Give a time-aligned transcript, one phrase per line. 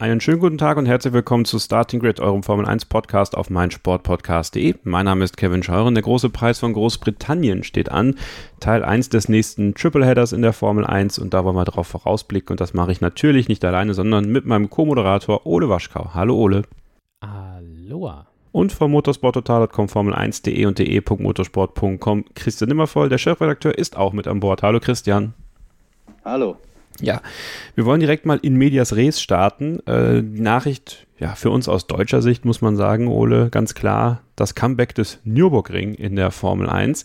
[0.00, 3.50] Einen schönen guten Tag und herzlich willkommen zu Starting Grid, eurem Formel 1 Podcast auf
[3.50, 4.76] meinsportpodcast.de.
[4.82, 5.94] Mein Name ist Kevin Scheuren.
[5.94, 8.14] Der große Preis von Großbritannien steht an.
[8.60, 12.54] Teil 1 des nächsten Tripleheaders in der Formel 1 und da wollen wir darauf vorausblicken
[12.54, 16.12] und das mache ich natürlich nicht alleine, sondern mit meinem Co-Moderator Ole Waschkau.
[16.14, 16.62] Hallo Ole.
[17.20, 18.26] Aloha.
[18.52, 24.62] Und vom motorsporttotal.com, Formel1.de und de.motorsport.com Christian Nimmervoll, der Chefredakteur, ist auch mit an Bord.
[24.62, 25.34] Hallo Christian.
[26.24, 26.56] Hallo.
[27.00, 27.22] Ja,
[27.74, 29.80] wir wollen direkt mal in Medias Res starten.
[29.86, 34.22] Äh, die Nachricht, ja, für uns aus deutscher Sicht muss man sagen, Ole, ganz klar,
[34.36, 37.04] das Comeback des Nürburgring in der Formel 1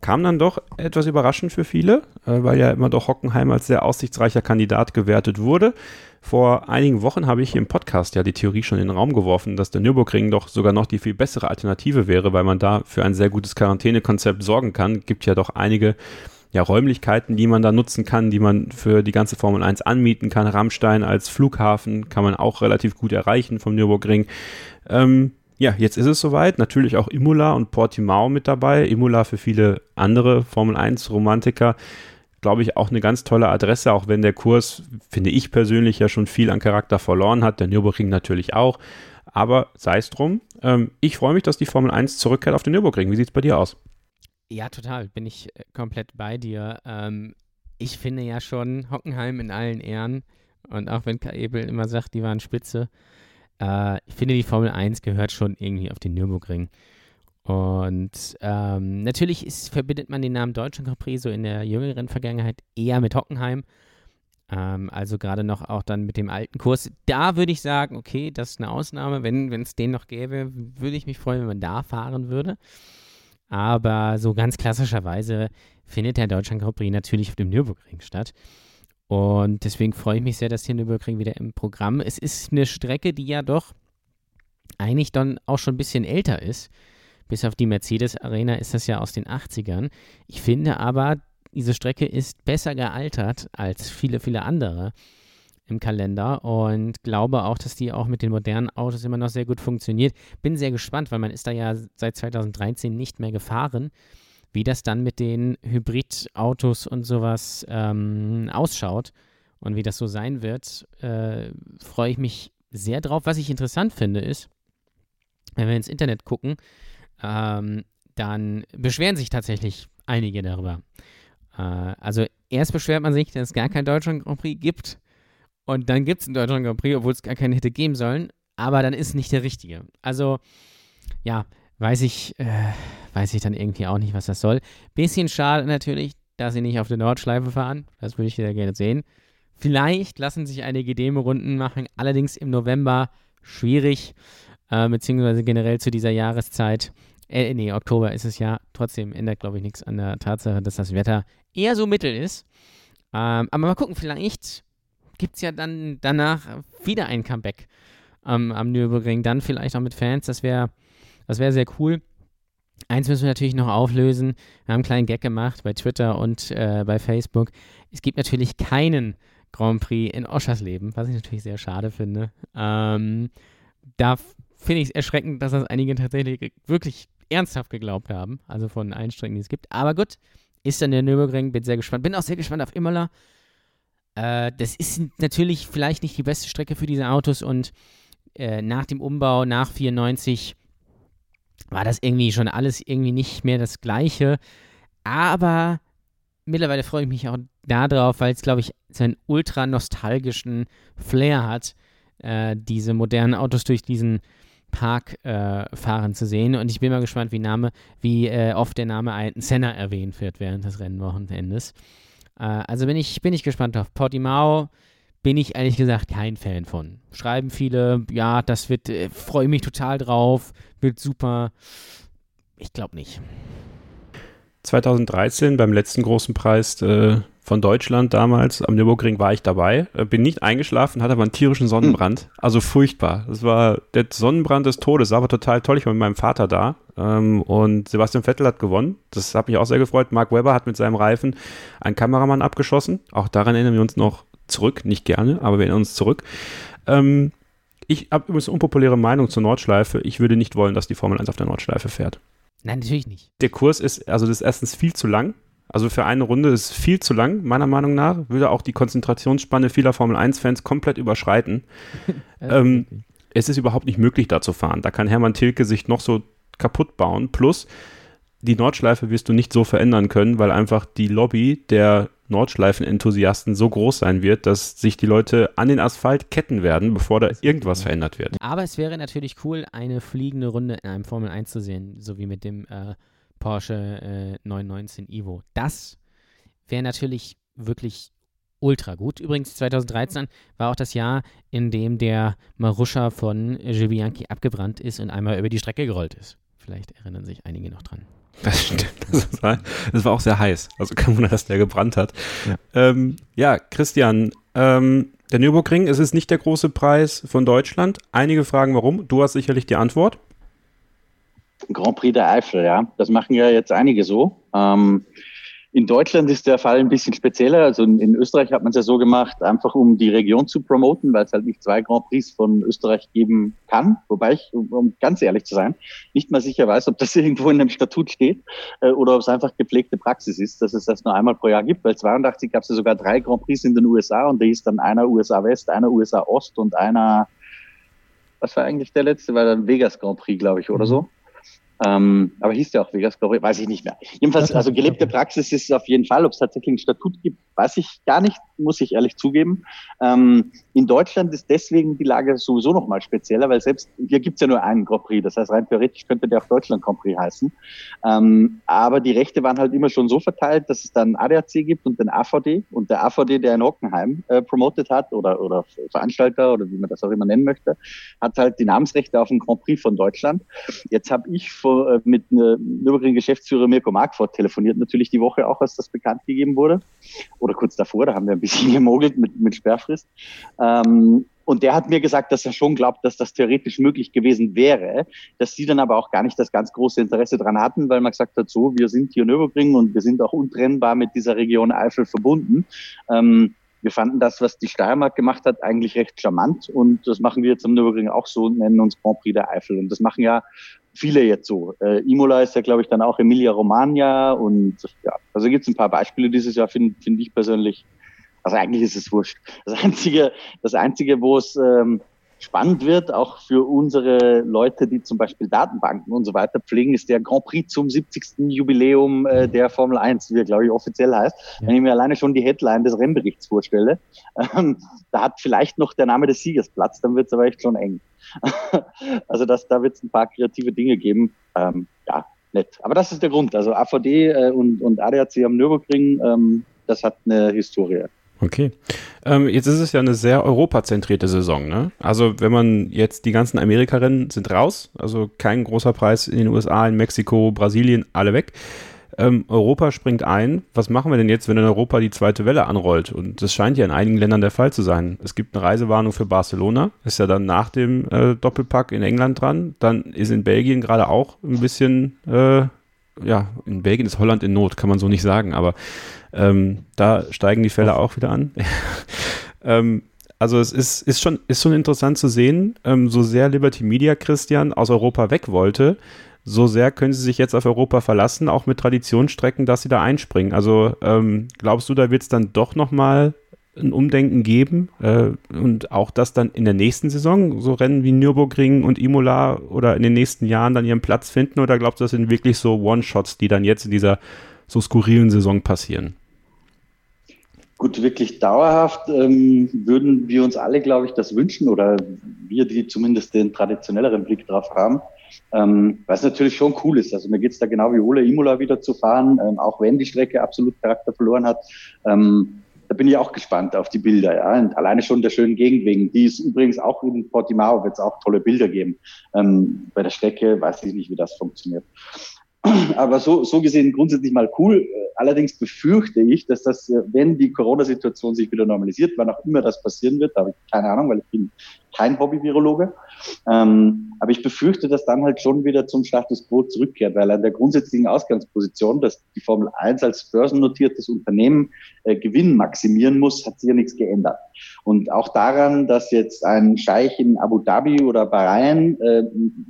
[0.00, 3.84] kam dann doch etwas überraschend für viele, äh, weil ja immer doch Hockenheim als sehr
[3.84, 5.74] aussichtsreicher Kandidat gewertet wurde.
[6.20, 9.12] Vor einigen Wochen habe ich hier im Podcast ja die Theorie schon in den Raum
[9.12, 12.82] geworfen, dass der Nürburgring doch sogar noch die viel bessere Alternative wäre, weil man da
[12.84, 15.00] für ein sehr gutes Quarantänekonzept sorgen kann.
[15.00, 15.96] Gibt ja doch einige
[16.50, 20.30] ja, Räumlichkeiten, die man da nutzen kann, die man für die ganze Formel 1 anmieten
[20.30, 20.46] kann.
[20.46, 24.26] Rammstein als Flughafen kann man auch relativ gut erreichen vom Nürburgring.
[24.88, 26.58] Ähm, ja, jetzt ist es soweit.
[26.58, 28.86] Natürlich auch Imola und Portimao mit dabei.
[28.86, 31.76] Imola für viele andere Formel 1 Romantiker,
[32.40, 36.08] glaube ich, auch eine ganz tolle Adresse, auch wenn der Kurs, finde ich persönlich, ja
[36.08, 37.60] schon viel an Charakter verloren hat.
[37.60, 38.78] Der Nürburgring natürlich auch.
[39.26, 40.40] Aber sei es drum.
[40.62, 43.10] Ähm, ich freue mich, dass die Formel 1 zurückkehrt auf den Nürburgring.
[43.10, 43.76] Wie sieht es bei dir aus?
[44.50, 45.08] Ja, total.
[45.08, 46.80] Bin ich äh, komplett bei dir.
[46.84, 47.34] Ähm,
[47.78, 50.24] ich finde ja schon Hockenheim in allen Ehren.
[50.68, 52.88] Und auch wenn Kai Ebel immer sagt, die waren spitze,
[53.60, 56.70] äh, ich finde, die Formel 1 gehört schon irgendwie auf den Nürburgring.
[57.42, 62.62] Und ähm, natürlich ist, verbindet man den Namen Deutschen Grand so in der jüngeren Vergangenheit
[62.76, 63.64] eher mit Hockenheim.
[64.50, 66.90] Ähm, also gerade noch auch dann mit dem alten Kurs.
[67.06, 69.22] Da würde ich sagen, okay, das ist eine Ausnahme.
[69.22, 72.58] Wenn es den noch gäbe, würde ich mich freuen, wenn man da fahren würde.
[73.48, 75.48] Aber so ganz klassischerweise
[75.86, 78.32] findet der Deutschland Grand Prix natürlich auf dem Nürburgring statt.
[79.06, 82.22] Und deswegen freue ich mich sehr, dass hier Nürburgring wieder im Programm ist.
[82.22, 83.72] Es ist eine Strecke, die ja doch
[84.76, 86.70] eigentlich dann auch schon ein bisschen älter ist.
[87.26, 89.90] Bis auf die Mercedes Arena ist das ja aus den 80ern.
[90.26, 91.16] Ich finde aber,
[91.52, 94.92] diese Strecke ist besser gealtert als viele, viele andere
[95.70, 99.44] im Kalender und glaube auch, dass die auch mit den modernen Autos immer noch sehr
[99.44, 100.14] gut funktioniert.
[100.42, 103.90] Bin sehr gespannt, weil man ist da ja seit 2013 nicht mehr gefahren,
[104.52, 109.12] wie das dann mit den Hybridautos und sowas ähm, ausschaut
[109.60, 110.86] und wie das so sein wird.
[111.00, 111.50] Äh,
[111.82, 113.26] Freue ich mich sehr drauf.
[113.26, 114.48] Was ich interessant finde, ist,
[115.54, 116.56] wenn wir ins Internet gucken,
[117.22, 120.82] ähm, dann beschweren sich tatsächlich einige darüber.
[121.56, 124.98] Äh, also erst beschwert man sich, dass es gar kein Deutschland Grand Prix gibt
[125.68, 128.30] und dann gibt es einen Deutschland Grand Prix, obwohl es gar keinen hätte geben sollen.
[128.56, 129.82] Aber dann ist nicht der richtige.
[130.00, 130.38] Also,
[131.24, 131.44] ja,
[131.76, 132.72] weiß ich, äh,
[133.12, 134.60] weiß ich dann irgendwie auch nicht, was das soll.
[134.94, 137.84] Bisschen schade natürlich, dass sie nicht auf der Nordschleife fahren.
[138.00, 139.02] Das würde ich wieder gerne sehen.
[139.56, 143.10] Vielleicht lassen sich einige Demo-Runden machen, allerdings im November
[143.42, 144.14] schwierig,
[144.70, 146.92] äh, beziehungsweise generell zu dieser Jahreszeit.
[147.28, 148.58] Äh, nee, Oktober ist es ja.
[148.72, 152.46] Trotzdem ändert, glaube ich, nichts an der Tatsache, dass das Wetter eher so mittel ist.
[153.12, 154.64] Ähm, aber mal gucken, vielleicht
[155.18, 157.68] gibt es ja dann danach wieder ein Comeback
[158.26, 159.22] ähm, am Nürburgring.
[159.22, 160.26] Dann vielleicht auch mit Fans.
[160.26, 160.70] Das wäre
[161.26, 162.00] das wär sehr cool.
[162.88, 164.34] Eins müssen wir natürlich noch auflösen.
[164.64, 167.50] Wir haben einen kleinen Gag gemacht bei Twitter und äh, bei Facebook.
[167.90, 169.16] Es gibt natürlich keinen
[169.52, 172.32] Grand Prix in Oschersleben, was ich natürlich sehr schade finde.
[172.54, 173.30] Ähm,
[173.96, 174.16] da
[174.56, 178.40] finde ich es erschreckend, dass das einige tatsächlich wirklich ernsthaft geglaubt haben.
[178.46, 179.66] Also von allen Strecken, die es gibt.
[179.70, 180.14] Aber gut,
[180.62, 181.52] ist dann der Nürburgring.
[181.52, 182.04] Bin sehr gespannt.
[182.04, 183.10] Bin auch sehr gespannt auf Imola.
[184.18, 187.72] Äh, das ist natürlich vielleicht nicht die beste Strecke für diese Autos und
[188.34, 190.56] äh, nach dem Umbau, nach 94,
[191.70, 194.38] war das irgendwie schon alles irgendwie nicht mehr das Gleiche.
[195.04, 195.80] Aber
[196.46, 201.46] mittlerweile freue ich mich auch darauf, weil es, glaube ich, so einen ultra nostalgischen Flair
[201.46, 201.74] hat,
[202.18, 204.20] äh, diese modernen Autos durch diesen
[204.72, 206.56] Park äh, fahren zu sehen.
[206.56, 210.20] Und ich bin mal gespannt, wie, Name, wie äh, oft der Name Ayrton Senna erwähnt
[210.20, 211.72] wird während des Rennwochenendes.
[212.38, 214.68] Äh, also bin ich, bin ich gespannt auf Portimao.
[215.22, 217.00] Bin ich ehrlich gesagt kein Fan von.
[217.10, 221.52] Schreiben viele, ja, das wird, äh, freue mich total drauf, wird super.
[222.56, 223.20] Ich glaube nicht.
[224.62, 230.04] 2013 beim letzten großen Preis äh, von Deutschland damals am Nürburgring war ich dabei, äh,
[230.04, 232.28] bin nicht eingeschlafen, hatte aber einen tierischen Sonnenbrand, hm.
[232.36, 233.24] also furchtbar.
[233.26, 235.78] Das war der Sonnenbrand des Todes, aber total toll.
[235.78, 238.96] Ich war mit meinem Vater da ähm, und Sebastian Vettel hat gewonnen.
[239.10, 240.12] Das hat mich auch sehr gefreut.
[240.12, 241.36] Mark Webber hat mit seinem Reifen
[241.80, 243.00] einen Kameramann abgeschossen.
[243.12, 246.24] Auch daran erinnern wir uns noch zurück, nicht gerne, aber wir erinnern uns zurück.
[246.86, 247.32] Ähm,
[247.86, 250.00] ich habe übrigens eine unpopuläre Meinung zur Nordschleife.
[250.02, 252.20] Ich würde nicht wollen, dass die Formel 1 auf der Nordschleife fährt.
[252.62, 253.30] Nein, natürlich nicht.
[253.40, 255.32] Der Kurs ist, also das ist erstens viel zu lang.
[255.68, 258.18] Also für eine Runde ist viel zu lang, meiner Meinung nach.
[258.28, 261.64] Würde auch die Konzentrationsspanne vieler Formel 1-Fans komplett überschreiten.
[262.40, 262.86] ähm,
[263.34, 264.82] es ist überhaupt nicht möglich, da zu fahren.
[264.82, 266.22] Da kann Hermann Tilke sich noch so
[266.56, 267.30] kaputt bauen.
[267.30, 267.66] Plus,
[268.40, 273.68] die Nordschleife wirst du nicht so verändern können, weil einfach die Lobby der Nordschleifen-Enthusiasten so
[273.68, 277.82] groß sein wird, dass sich die Leute an den Asphalt ketten werden, bevor da irgendwas
[277.82, 278.36] verändert wird.
[278.40, 282.18] Aber es wäre natürlich cool, eine fliegende Runde in einem Formel 1 zu sehen, so
[282.18, 282.94] wie mit dem äh,
[283.38, 285.42] Porsche äh, 919 Evo.
[285.54, 285.98] Das
[286.66, 288.12] wäre natürlich wirklich
[288.60, 289.20] ultra gut.
[289.20, 295.10] Übrigens, 2013 war auch das Jahr, in dem der Maruscha von Gilles abgebrannt ist und
[295.10, 296.36] einmal über die Strecke gerollt ist.
[296.58, 298.02] Vielleicht erinnern sich einige noch dran.
[298.42, 298.86] Das stimmt.
[299.10, 299.58] Das war,
[299.90, 300.68] das war auch sehr heiß.
[300.78, 302.12] Also kein Wunder, dass der gebrannt hat.
[302.46, 307.98] Ja, ähm, ja Christian, ähm, der Nürburgring, es ist nicht der große Preis von Deutschland.
[308.12, 309.08] Einige fragen, warum.
[309.08, 310.18] Du hast sicherlich die Antwort.
[311.72, 312.90] Grand Prix der Eifel, ja.
[312.96, 314.36] Das machen ja jetzt einige so.
[314.54, 315.04] Ähm,
[315.70, 317.62] in Deutschland ist der Fall ein bisschen spezieller.
[317.62, 321.12] Also in, Österreich hat man es ja so gemacht, einfach um die Region zu promoten,
[321.12, 323.98] weil es halt nicht zwei Grand Prix von Österreich geben kann.
[324.08, 325.74] Wobei ich, um ganz ehrlich zu sein,
[326.14, 328.42] nicht mal sicher weiß, ob das irgendwo in einem Statut steht
[328.80, 331.62] äh, oder ob es einfach gepflegte Praxis ist, dass es das nur einmal pro Jahr
[331.62, 331.84] gibt.
[331.84, 334.62] Weil 82 gab es ja sogar drei Grand Prix in den USA und da hieß
[334.62, 337.28] dann einer USA West, einer USA Ost und einer,
[338.40, 339.34] was war eigentlich der letzte?
[339.34, 341.08] War dann Vegas Grand Prix, glaube ich, oder so.
[341.84, 343.96] Ähm, aber hieß der auch Vegas, glaube ich, weiß ich nicht mehr.
[344.20, 346.24] Jedenfalls, also gelebte Praxis ist es auf jeden Fall.
[346.24, 349.62] Ob es tatsächlich ein Statut gibt, weiß ich gar nicht, muss ich ehrlich zugeben.
[350.00, 354.40] Ähm, in Deutschland ist deswegen die Lage sowieso nochmal spezieller, weil selbst hier gibt es
[354.40, 355.24] ja nur einen Grand Prix.
[355.24, 357.52] Das heißt, rein theoretisch könnte der auch Deutschland Grand Prix heißen.
[358.04, 361.86] Ähm, aber die Rechte waren halt immer schon so verteilt, dass es dann ADAC gibt
[361.86, 362.64] und den AVD.
[362.70, 366.88] Und der AVD, der in Hockenheim äh, promotet hat oder, oder Veranstalter oder wie man
[366.88, 367.76] das auch immer nennen möchte,
[368.20, 370.42] hat halt die Namensrechte auf den Grand Prix von Deutschland.
[370.90, 375.60] Jetzt habe ich vor äh, mit äh, Nürburgring-Geschäftsführer Mirko Markfort telefoniert, natürlich die Woche auch,
[375.60, 376.80] als das bekannt gegeben wurde.
[377.38, 380.06] Oder kurz davor, da haben wir ein bisschen gemogelt mit, mit Sperrfrist.
[380.60, 384.54] Ähm, und der hat mir gesagt, dass er schon glaubt, dass das theoretisch möglich gewesen
[384.54, 385.06] wäre,
[385.38, 388.12] dass sie dann aber auch gar nicht das ganz große Interesse dran hatten, weil man
[388.12, 391.72] gesagt hat, so, wir sind hier Nürburgring und wir sind auch untrennbar mit dieser Region
[391.72, 392.66] Eifel verbunden.
[393.10, 397.42] Ähm, wir fanden das, was die Steiermark gemacht hat, eigentlich recht charmant und das machen
[397.42, 399.78] wir jetzt am Nürburgring auch so, nennen uns Grand Prix der Eifel.
[399.78, 400.42] Und das machen ja
[400.94, 401.74] viele jetzt so.
[401.80, 405.68] Äh, Imola ist ja, glaube ich, dann auch Emilia Romagna und ja, also gibt es
[405.68, 407.86] ein paar Beispiele dieses Jahr, finde find ich persönlich.
[408.48, 409.36] Also eigentlich ist es wurscht.
[409.66, 412.00] Das Einzige, das Einzige, wo es ähm,
[412.38, 417.10] spannend wird, auch für unsere Leute, die zum Beispiel Datenbanken und so weiter pflegen, ist
[417.10, 418.48] der Grand Prix zum 70.
[418.48, 421.36] Jubiläum äh, der Formel 1, wie er, glaube ich, offiziell heißt.
[421.60, 421.68] Ja.
[421.68, 423.98] Wenn ich mir alleine schon die Headline des Rennberichts vorstelle,
[424.56, 424.78] ähm,
[425.10, 427.76] da hat vielleicht noch der Name des Siegers Platz, dann wird es aber echt schon
[427.76, 428.00] eng.
[429.28, 431.34] also das, da wird es ein paar kreative Dinge geben.
[431.54, 432.78] Ähm, ja, nett.
[432.82, 433.54] Aber das ist der Grund.
[433.54, 438.06] Also AVD äh, und, und ADAC am Nürburgring, ähm, das hat eine Historie.
[438.40, 438.70] Okay.
[439.24, 441.90] Ähm, jetzt ist es ja eine sehr europazentrierte Saison, ne?
[441.98, 446.48] Also wenn man jetzt die ganzen Amerika-Rennen sind raus, also kein großer Preis in den
[446.48, 448.52] USA, in Mexiko, Brasilien, alle weg.
[449.18, 450.62] Ähm, Europa springt ein.
[450.74, 453.10] Was machen wir denn jetzt, wenn in Europa die zweite Welle anrollt?
[453.10, 455.18] Und das scheint ja in einigen Ländern der Fall zu sein.
[455.24, 459.40] Es gibt eine Reisewarnung für Barcelona, ist ja dann nach dem äh, Doppelpack in England
[459.40, 459.74] dran.
[459.80, 462.66] Dann ist in Belgien gerade auch ein bisschen, äh,
[463.24, 465.74] ja, in Belgien ist Holland in Not, kann man so nicht sagen, aber
[466.32, 468.52] ähm, da steigen die Fälle auch wieder an.
[469.62, 470.02] ähm,
[470.38, 474.14] also es ist, ist, schon, ist schon interessant zu sehen, ähm, so sehr Liberty Media
[474.14, 475.96] Christian aus Europa weg wollte,
[476.44, 480.02] so sehr können sie sich jetzt auf Europa verlassen, auch mit Traditionsstrecken, dass sie da
[480.02, 480.52] einspringen.
[480.52, 483.34] Also ähm, glaubst du, da wird es dann doch nochmal
[483.78, 488.12] ein Umdenken geben äh, und auch das dann in der nächsten Saison, so Rennen wie
[488.12, 492.04] Nürburgring und Imola oder in den nächsten Jahren dann ihren Platz finden oder glaubst du,
[492.04, 494.18] das sind wirklich so One-Shots, die dann jetzt in dieser
[494.66, 496.14] so skurrilen Saison passieren?
[497.78, 501.96] Gut, wirklich dauerhaft ähm, würden wir uns alle, glaube ich, das wünschen oder
[502.48, 505.00] wir, die zumindest den traditionelleren Blick drauf haben.
[505.52, 507.14] Ähm, was natürlich schon cool ist.
[507.14, 510.06] Also mir geht's da genau wie Ole Imola wieder zu fahren, ähm, auch wenn die
[510.06, 511.58] Strecke absolut Charakter verloren hat.
[512.04, 514.34] Ähm, da bin ich auch gespannt auf die Bilder.
[514.34, 514.58] Ja.
[514.58, 516.10] Und alleine schon der schönen Gegend wegen.
[516.10, 518.98] Die ist übrigens auch in Portimao, wird es auch tolle Bilder geben.
[519.34, 521.84] Ähm, bei der Strecke weiß ich nicht, wie das funktioniert.
[522.96, 524.86] Aber so, so gesehen grundsätzlich mal cool.
[525.16, 529.82] Allerdings befürchte ich, dass das, wenn die Corona-Situation sich wieder normalisiert, wann auch immer das
[529.82, 531.50] passieren wird, da habe ich keine Ahnung, weil ich bin
[531.98, 532.94] kein Hobby-Virologe.
[533.50, 537.42] Ähm, aber ich befürchte, dass dann halt schon wieder zum Status quo zurückkehrt, weil an
[537.42, 541.70] der grundsätzlichen Ausgangsposition, dass die Formel 1 als börsennotiertes Unternehmen
[542.04, 544.38] äh, Gewinn maximieren muss, hat sich ja nichts geändert.
[544.84, 549.24] Und auch daran, dass jetzt ein Scheich in Abu Dhabi oder Bahrain äh,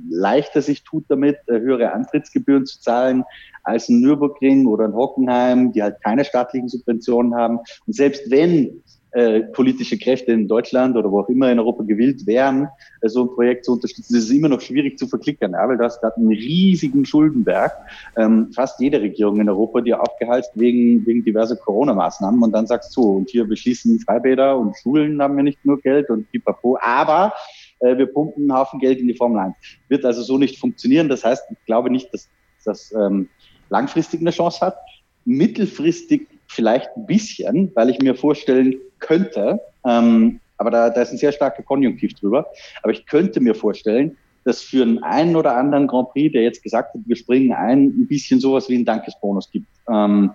[0.09, 3.23] leichter sich tut damit, äh, höhere Antrittsgebühren zu zahlen
[3.63, 7.59] als ein Nürburgring oder ein Hockenheim, die halt keine staatlichen Subventionen haben.
[7.85, 12.27] Und selbst wenn äh, politische Kräfte in Deutschland oder wo auch immer in Europa gewillt
[12.27, 12.67] wären,
[13.01, 15.77] äh, so ein Projekt zu unterstützen, das ist immer noch schwierig zu verklickern, ja, weil
[15.77, 17.71] du hast gerade einen riesigen Schuldenberg,
[18.17, 22.95] ähm, fast jede Regierung in Europa, die aufgehalst wegen, wegen diverser Corona-Maßnahmen und dann sagst
[22.95, 27.33] du, und hier beschließen Freibäder und Schulen haben ja nicht nur Geld und pipapo, aber
[27.79, 29.55] äh, wir pumpen einen Haufen Geld in die Formel 1.
[29.87, 31.09] Wird also so nicht funktionieren.
[31.09, 32.29] Das heißt, ich glaube nicht, dass
[32.65, 33.29] das ähm,
[33.69, 34.77] langfristig eine Chance hat.
[35.25, 41.17] Mittelfristig vielleicht ein bisschen, weil ich mir vorstellen könnte, ähm, aber da, da ist ein
[41.17, 42.47] sehr starker Konjunktiv drüber,
[42.83, 46.63] aber ich könnte mir vorstellen, dass für einen einen oder anderen Grand Prix, der jetzt
[46.63, 49.67] gesagt hat, wir springen ein, ein bisschen sowas wie einen Dankesbonus gibt.
[49.87, 50.31] Ähm,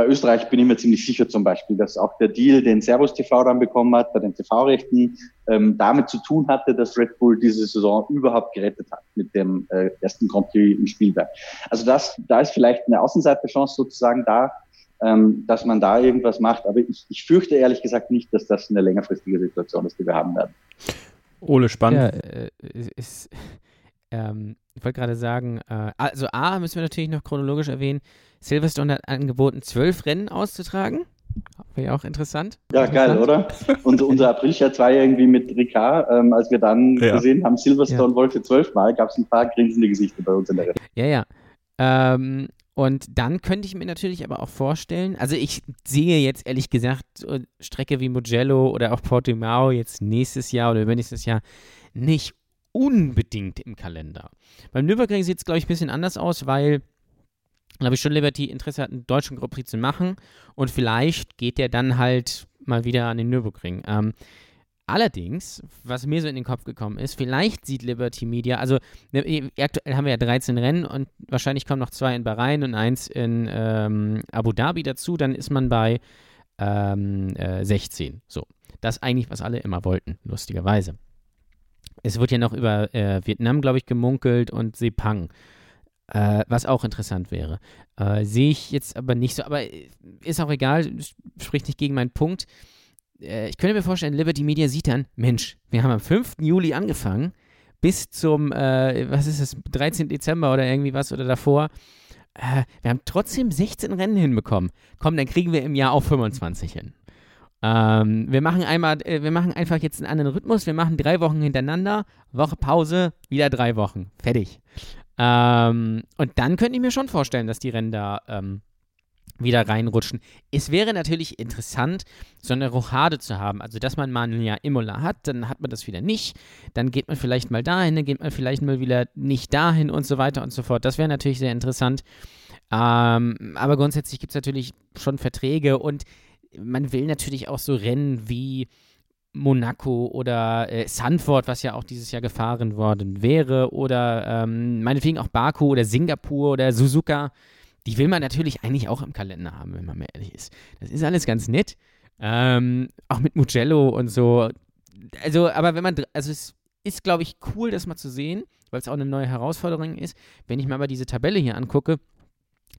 [0.00, 3.12] bei Österreich bin ich mir ziemlich sicher zum Beispiel, dass auch der Deal, den Servus
[3.12, 7.38] TV dann bekommen hat, bei den TV-Rechten, ähm, damit zu tun hatte, dass Red Bull
[7.38, 11.28] diese Saison überhaupt gerettet hat mit dem äh, ersten Grand Prix im Spielberg.
[11.68, 14.50] Also das, da ist vielleicht eine Außenseiterchance sozusagen da,
[15.02, 16.66] ähm, dass man da irgendwas macht.
[16.66, 20.14] Aber ich, ich fürchte ehrlich gesagt nicht, dass das eine längerfristige Situation ist, die wir
[20.14, 20.54] haben werden.
[21.40, 22.14] Ole, spannend.
[22.14, 22.50] Ja, äh,
[22.96, 23.30] ist,
[24.10, 28.00] ähm, ich wollte gerade sagen, äh, also A müssen wir natürlich noch chronologisch erwähnen,
[28.40, 31.06] Silverstone hat angeboten, zwölf Rennen auszutragen.
[31.74, 32.58] Wäre ja auch interessant.
[32.72, 33.08] Ja, interessant.
[33.08, 33.48] geil, oder?
[33.84, 37.14] Und unser Aprilscherz war ja irgendwie mit Ricard, ähm, als wir dann ja.
[37.14, 38.14] gesehen haben, Silverstone ja.
[38.14, 40.84] wollte zwölfmal, gab es ein paar grinsende Gesichter bei uns in der Rennung.
[40.94, 41.24] Ja, ja.
[41.78, 42.48] Ähm,
[42.80, 47.04] und dann könnte ich mir natürlich aber auch vorstellen, also ich sehe jetzt ehrlich gesagt
[47.60, 51.42] Strecke wie Mugello oder auch Portimao jetzt nächstes Jahr oder übernächstes Jahr
[51.92, 52.32] nicht
[52.72, 54.30] unbedingt im Kalender.
[54.72, 56.80] Beim Nürburgring sieht es, glaube ich, ein bisschen anders aus, weil
[57.80, 60.16] glaube ich, schon Liberty Interesse hat, einen deutschen Grand Prix zu machen.
[60.54, 63.82] Und vielleicht geht der dann halt mal wieder an den Nürburgring.
[63.86, 64.14] Ähm,
[64.90, 68.78] allerdings, was mir so in den Kopf gekommen ist, vielleicht sieht Liberty Media, also
[69.12, 72.74] ne, aktuell haben wir ja 13 Rennen und wahrscheinlich kommen noch zwei in Bahrain und
[72.74, 76.00] eins in ähm, Abu Dhabi dazu, dann ist man bei
[76.58, 78.22] ähm, äh, 16.
[78.28, 78.44] So.
[78.80, 80.96] Das eigentlich, was alle immer wollten, lustigerweise.
[82.02, 85.30] Es wird ja noch über äh, Vietnam, glaube ich, gemunkelt und Sepang.
[86.08, 87.60] Äh, was auch interessant wäre.
[87.96, 89.62] Äh, Sehe ich jetzt aber nicht so, aber
[90.24, 90.90] ist auch egal,
[91.40, 92.46] spricht nicht gegen meinen Punkt.
[93.20, 96.36] Äh, ich könnte mir vorstellen, Liberty Media sieht dann, Mensch, wir haben am 5.
[96.40, 97.32] Juli angefangen,
[97.80, 100.08] bis zum, äh, was ist das, 13.
[100.08, 101.68] Dezember oder irgendwie was oder davor.
[102.34, 104.70] Äh, wir haben trotzdem 16 Rennen hinbekommen.
[104.98, 106.92] Komm, dann kriegen wir im Jahr auch 25 hin.
[107.62, 110.66] Ähm, wir machen einmal, äh, wir machen einfach jetzt einen anderen Rhythmus.
[110.66, 114.10] Wir machen drei Wochen hintereinander, Woche Pause, wieder drei Wochen.
[114.22, 114.60] Fertig.
[115.18, 118.62] Ähm, und dann könnte ich mir schon vorstellen, dass die Rennen da ähm,
[119.42, 120.20] wieder reinrutschen.
[120.50, 122.04] Es wäre natürlich interessant,
[122.40, 123.60] so eine Rochade zu haben.
[123.62, 126.38] Also, dass man mal ein Jahr Imola hat, dann hat man das wieder nicht.
[126.74, 130.06] Dann geht man vielleicht mal dahin, dann geht man vielleicht mal wieder nicht dahin und
[130.06, 130.84] so weiter und so fort.
[130.84, 132.02] Das wäre natürlich sehr interessant.
[132.72, 136.04] Ähm, aber grundsätzlich gibt es natürlich schon Verträge und
[136.56, 138.68] man will natürlich auch so Rennen wie
[139.32, 145.18] Monaco oder äh, Sanford, was ja auch dieses Jahr gefahren worden wäre, oder ähm, meinetwegen
[145.18, 147.32] auch Baku oder Singapur oder Suzuka,
[147.86, 150.52] die will man natürlich eigentlich auch im Kalender haben, wenn man mal ehrlich ist.
[150.80, 151.76] Das ist alles ganz nett.
[152.18, 154.50] Ähm, auch mit Mugello und so.
[155.24, 158.80] Also, aber wenn man, also es ist, glaube ich, cool, das mal zu sehen, weil
[158.80, 160.16] es auch eine neue Herausforderung ist.
[160.46, 161.98] Wenn ich mir aber diese Tabelle hier angucke,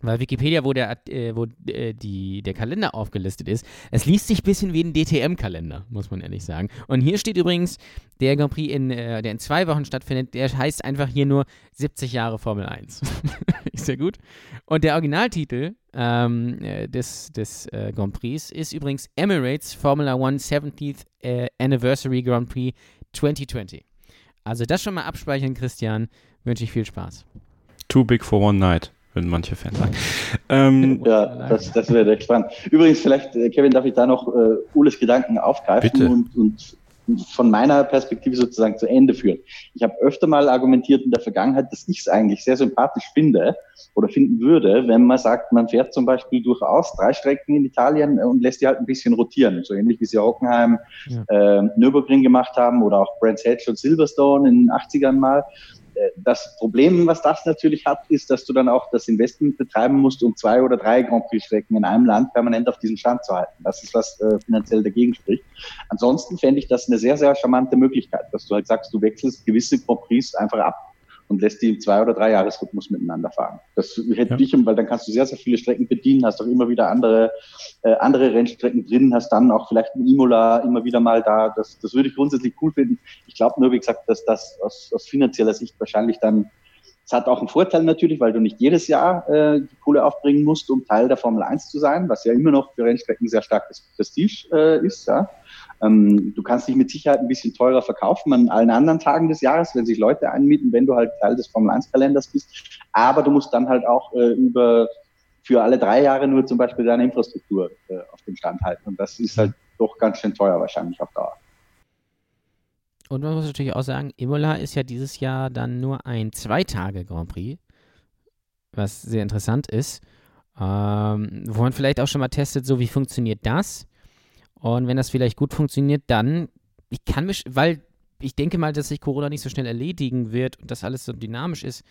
[0.01, 4.39] weil Wikipedia, wo, der, äh, wo äh, die, der Kalender aufgelistet ist, es liest sich
[4.39, 6.69] ein bisschen wie ein DTM-Kalender, muss man ehrlich sagen.
[6.87, 7.77] Und hier steht übrigens,
[8.19, 11.45] der Grand Prix, in, äh, der in zwei Wochen stattfindet, der heißt einfach hier nur
[11.73, 13.01] 70 Jahre Formel 1.
[13.71, 14.17] ist ja gut.
[14.65, 20.37] Und der Originaltitel ähm, äh, des, des äh, Grand Prix ist übrigens Emirates Formula One
[20.37, 22.77] 70th äh, Anniversary Grand Prix
[23.13, 23.83] 2020.
[24.43, 26.07] Also das schon mal abspeichern, Christian.
[26.43, 27.25] Wünsche ich viel Spaß.
[27.87, 29.91] Too big for one night würden manche Fans sagen.
[30.49, 32.51] Ähm, ja, das, das wäre spannend.
[32.69, 36.77] Übrigens, vielleicht, äh, Kevin, darf ich da noch äh, Ules Gedanken aufgreifen und, und
[37.33, 39.39] von meiner Perspektive sozusagen zu Ende führen.
[39.73, 43.55] Ich habe öfter mal argumentiert in der Vergangenheit, dass ich es eigentlich sehr sympathisch finde
[43.95, 48.19] oder finden würde, wenn man sagt, man fährt zum Beispiel durchaus drei Strecken in Italien
[48.19, 50.77] und lässt die halt ein bisschen rotieren, so ähnlich wie sie Hockenheim,
[51.07, 51.23] ja.
[51.59, 55.43] äh, Nürburgring gemacht haben oder auch Brands Hatch und Silverstone in den 80ern mal
[56.15, 60.23] das Problem, was das natürlich hat, ist, dass du dann auch das Investment betreiben musst,
[60.23, 63.63] um zwei oder drei Grand Prix-Strecken in einem Land permanent auf diesem Stand zu halten.
[63.63, 65.43] Das ist, was äh, finanziell dagegen spricht.
[65.89, 69.45] Ansonsten fände ich das eine sehr, sehr charmante Möglichkeit, dass du halt sagst, du wechselst
[69.45, 70.90] gewisse Grand Prix einfach ab
[71.31, 73.59] und lässt die im Zwei- oder Drei-Jahres-Rhythmus miteinander fahren.
[73.75, 74.39] Das hätte ja.
[74.39, 77.31] ich, weil dann kannst du sehr, sehr viele Strecken bedienen, hast auch immer wieder andere,
[77.83, 81.53] äh, andere Rennstrecken drin, hast dann auch vielleicht ein Imola immer wieder mal da.
[81.55, 82.99] Das, das würde ich grundsätzlich cool finden.
[83.27, 86.51] Ich glaube nur, wie gesagt, dass das aus, aus finanzieller Sicht wahrscheinlich dann
[87.03, 90.43] es hat auch einen Vorteil natürlich, weil du nicht jedes Jahr äh, die Kohle aufbringen
[90.43, 93.41] musst, um Teil der Formel 1 zu sein, was ja immer noch für Rennstrecken sehr
[93.41, 95.07] starkes Prestige äh, ist.
[95.07, 95.29] Ja.
[95.83, 99.41] Ähm, du kannst dich mit Sicherheit ein bisschen teurer verkaufen an allen anderen Tagen des
[99.41, 102.79] Jahres, wenn sich Leute einmieten, wenn du halt Teil des Formel 1 Kalenders bist.
[102.93, 104.87] Aber du musst dann halt auch äh, über
[105.43, 108.83] für alle drei Jahre nur zum Beispiel deine Infrastruktur äh, auf dem Stand halten.
[108.85, 111.33] Und das ist halt doch ganz schön teuer wahrscheinlich auf Dauer.
[113.09, 117.27] Und man muss natürlich auch sagen, Imola ist ja dieses Jahr dann nur ein Zwei-Tage-Grand
[117.27, 117.59] Prix,
[118.71, 120.01] was sehr interessant ist.
[120.59, 123.87] Ähm, wo man vielleicht auch schon mal testet, so wie funktioniert das?
[124.61, 126.47] Und wenn das vielleicht gut funktioniert, dann,
[126.89, 127.81] ich kann mich, weil
[128.19, 131.13] ich denke mal, dass sich Corona nicht so schnell erledigen wird und das alles so
[131.13, 131.83] dynamisch ist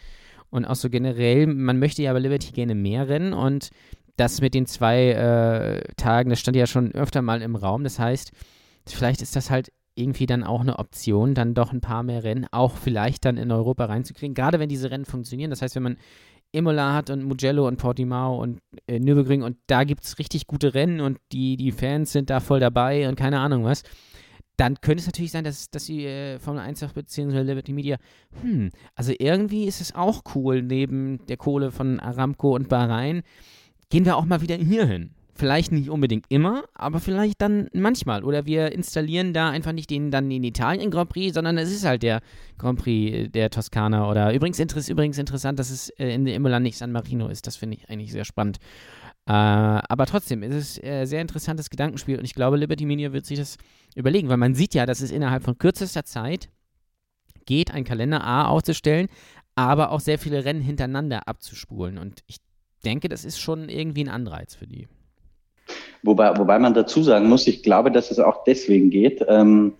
[0.50, 3.70] und auch so generell, man möchte ja bei Liberty gerne mehr rennen und
[4.16, 7.82] das mit den zwei äh, Tagen, das stand ja schon öfter mal im Raum.
[7.82, 8.30] Das heißt,
[8.86, 12.46] vielleicht ist das halt irgendwie dann auch eine Option, dann doch ein paar mehr Rennen
[12.52, 14.34] auch vielleicht dann in Europa reinzukriegen.
[14.34, 15.50] Gerade wenn diese Rennen funktionieren.
[15.50, 15.96] Das heißt, wenn man
[16.52, 20.74] Imola hat und Mugello und Portimao und äh, Nürburgring und da gibt es richtig gute
[20.74, 23.82] Rennen und die, die Fans sind da voll dabei und keine Ahnung was,
[24.56, 27.42] dann könnte es natürlich sein, dass, dass die äh, Formel 1 bzw.
[27.42, 27.96] Liberty Media,
[28.42, 33.22] hm, also irgendwie ist es auch cool, neben der Kohle von Aramco und Bahrain,
[33.88, 35.14] gehen wir auch mal wieder hier hin.
[35.40, 38.24] Vielleicht nicht unbedingt immer, aber vielleicht dann manchmal.
[38.24, 41.86] Oder wir installieren da einfach nicht den dann in Italien Grand Prix, sondern es ist
[41.86, 42.20] halt der
[42.58, 44.10] Grand Prix der Toskana.
[44.10, 47.46] Oder übrigens, interess übrigens interessant, dass es äh, in Imola nicht San Marino ist.
[47.46, 48.58] Das finde ich eigentlich sehr spannend.
[49.24, 53.14] Äh, aber trotzdem, es ist ein äh, sehr interessantes Gedankenspiel und ich glaube, Liberty Media
[53.14, 53.56] wird sich das
[53.94, 56.50] überlegen, weil man sieht ja, dass es innerhalb von kürzester Zeit
[57.46, 59.08] geht, einen Kalender A aufzustellen,
[59.54, 61.96] aber auch sehr viele Rennen hintereinander abzuspulen.
[61.96, 62.36] Und ich
[62.84, 64.86] denke, das ist schon irgendwie ein Anreiz für die.
[66.02, 69.74] Wobei, wobei man dazu sagen muss, ich glaube, dass es auch deswegen geht, ähm,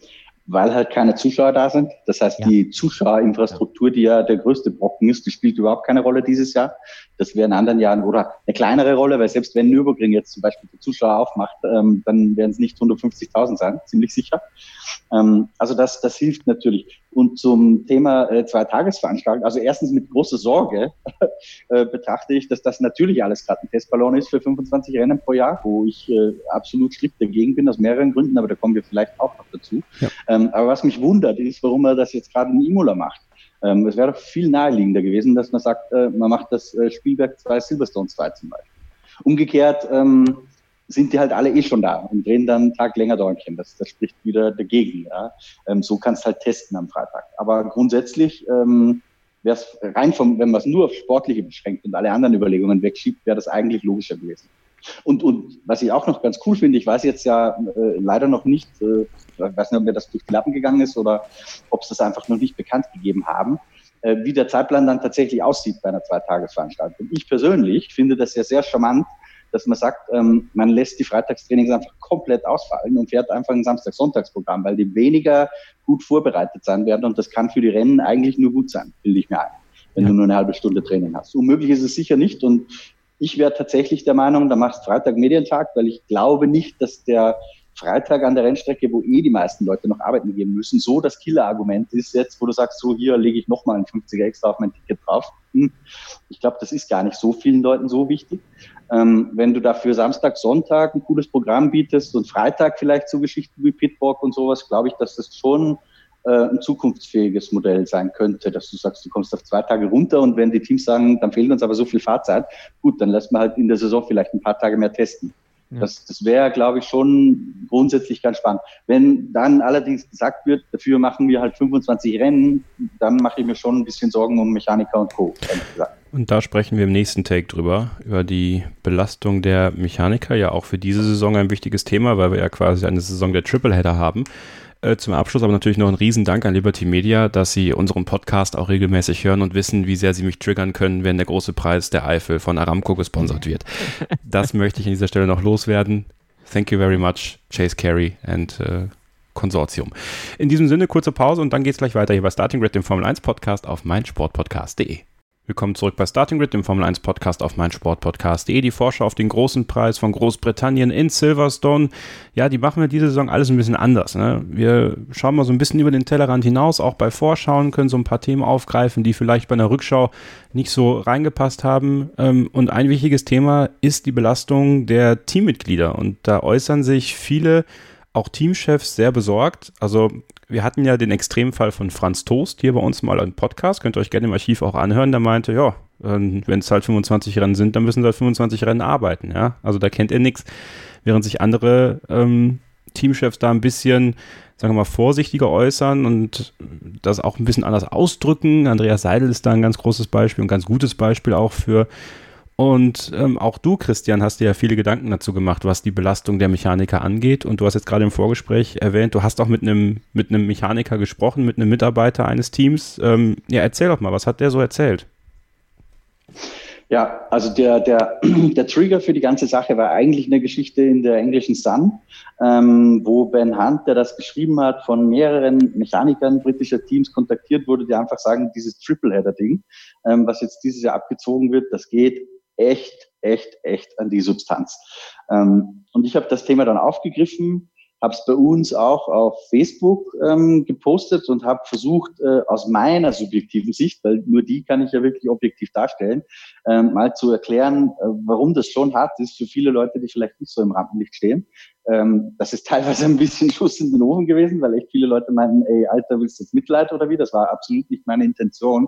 [0.47, 1.93] weil halt keine Zuschauer da sind.
[2.07, 2.49] Das heißt, ja.
[2.49, 6.75] die Zuschauerinfrastruktur, die ja der größte Brocken ist, die spielt überhaupt keine Rolle dieses Jahr.
[7.21, 10.41] Das wäre in anderen Jahren oder eine kleinere Rolle, weil selbst wenn Nürburgring jetzt zum
[10.41, 14.41] Beispiel die Zuschauer aufmacht, ähm, dann werden es nicht 150.000 sein, ziemlich sicher.
[15.13, 17.03] Ähm, also das, das hilft natürlich.
[17.13, 20.93] Und zum Thema äh, Zwei-Tagesveranstaltung, also erstens mit großer Sorge
[21.69, 25.35] äh, betrachte ich, dass das natürlich alles gerade ein Testballon ist für 25 Rennen pro
[25.35, 28.83] Jahr, wo ich äh, absolut strikt dagegen bin, aus mehreren Gründen, aber da kommen wir
[28.83, 29.83] vielleicht auch noch dazu.
[30.01, 30.09] Ja.
[30.29, 33.21] Ähm, aber was mich wundert, ist, warum er das jetzt gerade in Imola macht.
[33.63, 37.39] Ähm, es wäre viel naheliegender gewesen, dass man sagt, äh, man macht das äh, Spielwerk
[37.41, 38.71] 2 Silverstone 2 zum Beispiel.
[39.25, 40.37] Umgekehrt, ähm,
[40.91, 43.57] sind die halt alle eh schon da und drehen dann einen Tag länger Däumchen.
[43.57, 45.07] Das, das spricht wieder dagegen.
[45.09, 45.33] Ja.
[45.69, 47.25] Ähm, so kannst halt testen am Freitag.
[47.39, 49.01] Aber grundsätzlich ähm,
[49.43, 52.83] wäre es rein vom, wenn man es nur auf Sportliche beschränkt und alle anderen Überlegungen
[52.83, 54.49] wegschiebt, wäre das eigentlich logischer gewesen.
[55.05, 58.29] Und, und was ich auch noch ganz cool finde, ich weiß jetzt ja äh, leider
[58.29, 61.25] noch nicht, äh, ich weiß nicht, ob mir das durch die Lappen gegangen ist oder
[61.71, 63.59] ob es das einfach noch nicht bekannt gegeben haben,
[64.03, 67.09] äh, wie der Zeitplan dann tatsächlich aussieht bei einer Zweitagesveranstaltung.
[67.11, 69.07] Ich persönlich finde das ja sehr charmant,
[69.53, 73.65] dass man sagt, ähm, man lässt die Freitagstrainings einfach komplett ausfallen und fährt einfach ein
[73.65, 75.51] Samstag-Sonntagsprogramm, weil die weniger
[75.85, 79.19] gut vorbereitet sein werden und das kann für die Rennen eigentlich nur gut sein, bilde
[79.19, 79.51] ich mir ein,
[79.95, 80.11] wenn ja.
[80.11, 81.35] du nur eine halbe Stunde Training hast.
[81.35, 82.67] Unmöglich ist es sicher nicht und
[83.21, 87.39] ich wäre tatsächlich der Meinung, da machst Freitag Medientag, weil ich glaube nicht, dass der
[87.75, 91.19] Freitag an der Rennstrecke, wo eh die meisten Leute noch arbeiten gehen müssen, so das
[91.19, 94.59] Killer-Argument ist jetzt, wo du sagst, so hier lege ich nochmal ein 50er extra auf
[94.59, 95.31] mein Ticket drauf.
[95.53, 95.71] Hm.
[96.31, 98.41] Ich glaube, das ist gar nicht so vielen Leuten so wichtig.
[98.91, 103.63] Ähm, wenn du dafür Samstag, Sonntag ein cooles Programm bietest und Freitag vielleicht so Geschichten
[103.63, 105.79] wie Pitwalk und sowas, glaube ich, dass das schon
[106.25, 110.21] äh, ein zukunftsfähiges Modell sein könnte, dass du sagst, du kommst auf zwei Tage runter
[110.21, 112.45] und wenn die Teams sagen, dann fehlt uns aber so viel Fahrzeit,
[112.83, 115.33] gut, dann lässt man halt in der Saison vielleicht ein paar Tage mehr testen.
[115.71, 115.81] Ja.
[115.81, 118.61] Das, das wäre, glaube ich, schon grundsätzlich ganz spannend.
[118.87, 122.65] Wenn dann allerdings gesagt wird, dafür machen wir halt 25 Rennen,
[122.99, 125.33] dann mache ich mir schon ein bisschen Sorgen um Mechaniker und Co.
[126.13, 130.65] Und da sprechen wir im nächsten Take drüber, über die Belastung der Mechaniker, ja auch
[130.65, 134.25] für diese Saison ein wichtiges Thema, weil wir ja quasi eine Saison der Tripleheader haben.
[134.83, 138.57] Äh, zum Abschluss aber natürlich noch ein Riesendank an Liberty Media, dass sie unseren Podcast
[138.57, 141.91] auch regelmäßig hören und wissen, wie sehr sie mich triggern können, wenn der große Preis
[141.91, 143.65] der Eifel von Aramco gesponsert wird.
[144.23, 146.07] Das möchte ich an dieser Stelle noch loswerden.
[146.53, 148.89] Thank you very much, Chase Carey, and uh,
[149.35, 149.91] Konsortium.
[150.39, 152.75] In diesem Sinne kurze Pause und dann geht es gleich weiter hier bei Starting Grid,
[152.75, 155.01] dem Formel 1 Podcast auf meinsportpodcast.de.
[155.47, 158.61] Willkommen zurück bei Starting Grid, dem Formel 1 Podcast auf meinsportpodcast.de.
[158.61, 161.89] Die Vorschau auf den großen Preis von Großbritannien in Silverstone.
[162.35, 164.15] Ja, die machen wir diese Saison alles ein bisschen anders.
[164.15, 164.45] Ne?
[164.49, 167.97] Wir schauen mal so ein bisschen über den Tellerrand hinaus, auch bei Vorschauen, können so
[167.97, 170.11] ein paar Themen aufgreifen, die vielleicht bei einer Rückschau
[170.53, 172.11] nicht so reingepasst haben.
[172.17, 175.99] Ähm, und ein wichtiges Thema ist die Belastung der Teammitglieder.
[175.99, 177.65] Und da äußern sich viele
[178.13, 179.73] auch Teamchefs sehr besorgt.
[179.81, 180.11] Also
[180.51, 183.97] wir hatten ja den Extremfall von Franz Toast hier bei uns mal im Podcast, könnt
[183.97, 187.39] ihr euch gerne im Archiv auch anhören, der meinte, ja, ähm, wenn es halt 25
[187.39, 189.57] Rennen sind, dann müssen sie halt 25 Rennen arbeiten, ja.
[189.63, 190.45] Also da kennt er nichts.
[191.05, 192.59] Während sich andere ähm,
[192.95, 194.17] Teamchefs da ein bisschen,
[194.57, 196.53] sagen wir mal, vorsichtiger äußern und
[197.03, 198.67] das auch ein bisschen anders ausdrücken.
[198.67, 201.87] Andreas Seidel ist da ein ganz großes Beispiel und ganz gutes Beispiel auch für
[202.61, 206.39] und ähm, auch du, Christian, hast dir ja viele Gedanken dazu gemacht, was die Belastung
[206.39, 207.47] der Mechaniker angeht.
[207.47, 210.99] Und du hast jetzt gerade im Vorgespräch erwähnt, du hast auch mit einem mit Mechaniker
[210.99, 213.01] gesprochen, mit einem Mitarbeiter eines Teams.
[213.03, 215.07] Ähm, ja, erzähl doch mal, was hat der so erzählt?
[216.91, 221.03] Ja, also der, der, der Trigger für die ganze Sache war eigentlich eine Geschichte in
[221.03, 221.93] der englischen Sun,
[222.43, 227.87] ähm, wo Ben Hunt, der das geschrieben hat, von mehreren Mechanikern britischer Teams kontaktiert wurde,
[227.87, 229.63] die einfach sagen, dieses Triple-Header-Ding,
[230.05, 232.29] ähm, was jetzt dieses Jahr abgezogen wird, das geht
[232.61, 234.79] echt, echt, echt an die Substanz.
[235.31, 237.71] Ähm, und ich habe das Thema dann aufgegriffen,
[238.03, 243.13] habe es bei uns auch auf Facebook ähm, gepostet und habe versucht, äh, aus meiner
[243.13, 246.23] subjektiven Sicht, weil nur die kann ich ja wirklich objektiv darstellen,
[246.67, 250.41] ähm, mal zu erklären, äh, warum das schon hart ist für viele Leute, die vielleicht
[250.41, 251.47] nicht so im Rampenlicht stehen.
[251.93, 255.31] Ähm, das ist teilweise ein bisschen Schuss in den Ofen gewesen, weil echt viele Leute
[255.33, 257.19] meinten, ey, Alter, willst du jetzt Mitleid oder wie?
[257.19, 258.87] Das war absolut nicht meine Intention.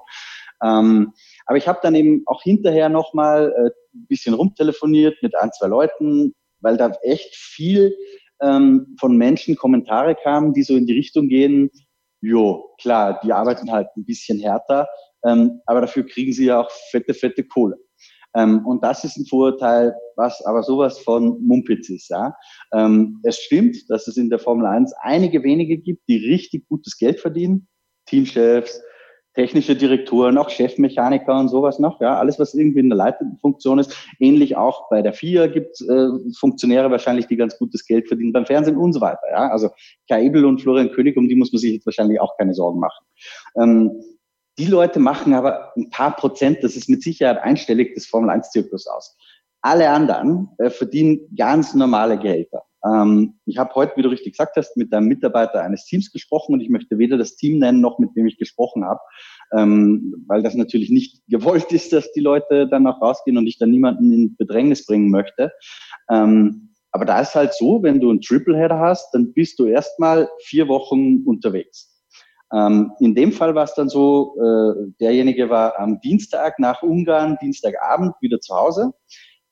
[0.63, 1.13] Ähm,
[1.47, 5.69] aber ich habe dann eben auch hinterher nochmal äh, ein bisschen rumtelefoniert mit ein, zwei
[5.69, 7.97] Leuten, weil da echt viel
[8.41, 11.71] ähm, von Menschen Kommentare kamen, die so in die Richtung gehen,
[12.21, 14.89] jo, klar, die arbeiten halt ein bisschen härter,
[15.25, 17.77] ähm, aber dafür kriegen sie ja auch fette, fette Kohle.
[18.35, 22.09] Ähm, und das ist ein Vorurteil, was aber sowas von Mumpitz ist.
[22.09, 22.35] Ja?
[22.73, 26.97] Ähm, es stimmt, dass es in der Formel 1 einige wenige gibt, die richtig gutes
[26.97, 27.69] Geld verdienen.
[28.07, 28.81] Teamchefs,
[29.35, 33.79] technische Direktoren, auch Chefmechaniker und sowas noch, ja, alles, was irgendwie in der leitenden Funktion
[33.79, 33.97] ist.
[34.19, 38.47] Ähnlich auch bei der FIA gibt äh, Funktionäre wahrscheinlich, die ganz gutes Geld verdienen, beim
[38.47, 39.49] Fernsehen und so weiter, ja.
[39.49, 39.71] Also
[40.09, 42.81] Kai Ebel und Florian König, um die muss man sich jetzt wahrscheinlich auch keine Sorgen
[42.81, 43.05] machen.
[43.57, 44.03] Ähm,
[44.59, 49.17] die Leute machen aber ein paar Prozent, das ist mit Sicherheit einstellig des Formel-1-Zirkus aus.
[49.63, 52.65] Alle anderen äh, verdienen ganz normale Gehälter.
[52.85, 56.55] Ähm, ich habe heute, wie du richtig gesagt hast, mit einem Mitarbeiter eines Teams gesprochen
[56.55, 59.01] und ich möchte weder das Team nennen, noch mit dem ich gesprochen habe,
[59.53, 63.59] ähm, weil das natürlich nicht gewollt ist, dass die Leute dann auch rausgehen und ich
[63.59, 65.53] dann niemanden in Bedrängnis bringen möchte.
[66.11, 70.29] Ähm, aber da ist halt so, wenn du einen Tripleheader hast, dann bist du erstmal
[70.45, 71.89] vier Wochen unterwegs.
[72.53, 77.39] Ähm, in dem Fall war es dann so, äh, derjenige war am Dienstag nach Ungarn,
[77.41, 78.93] Dienstagabend wieder zu Hause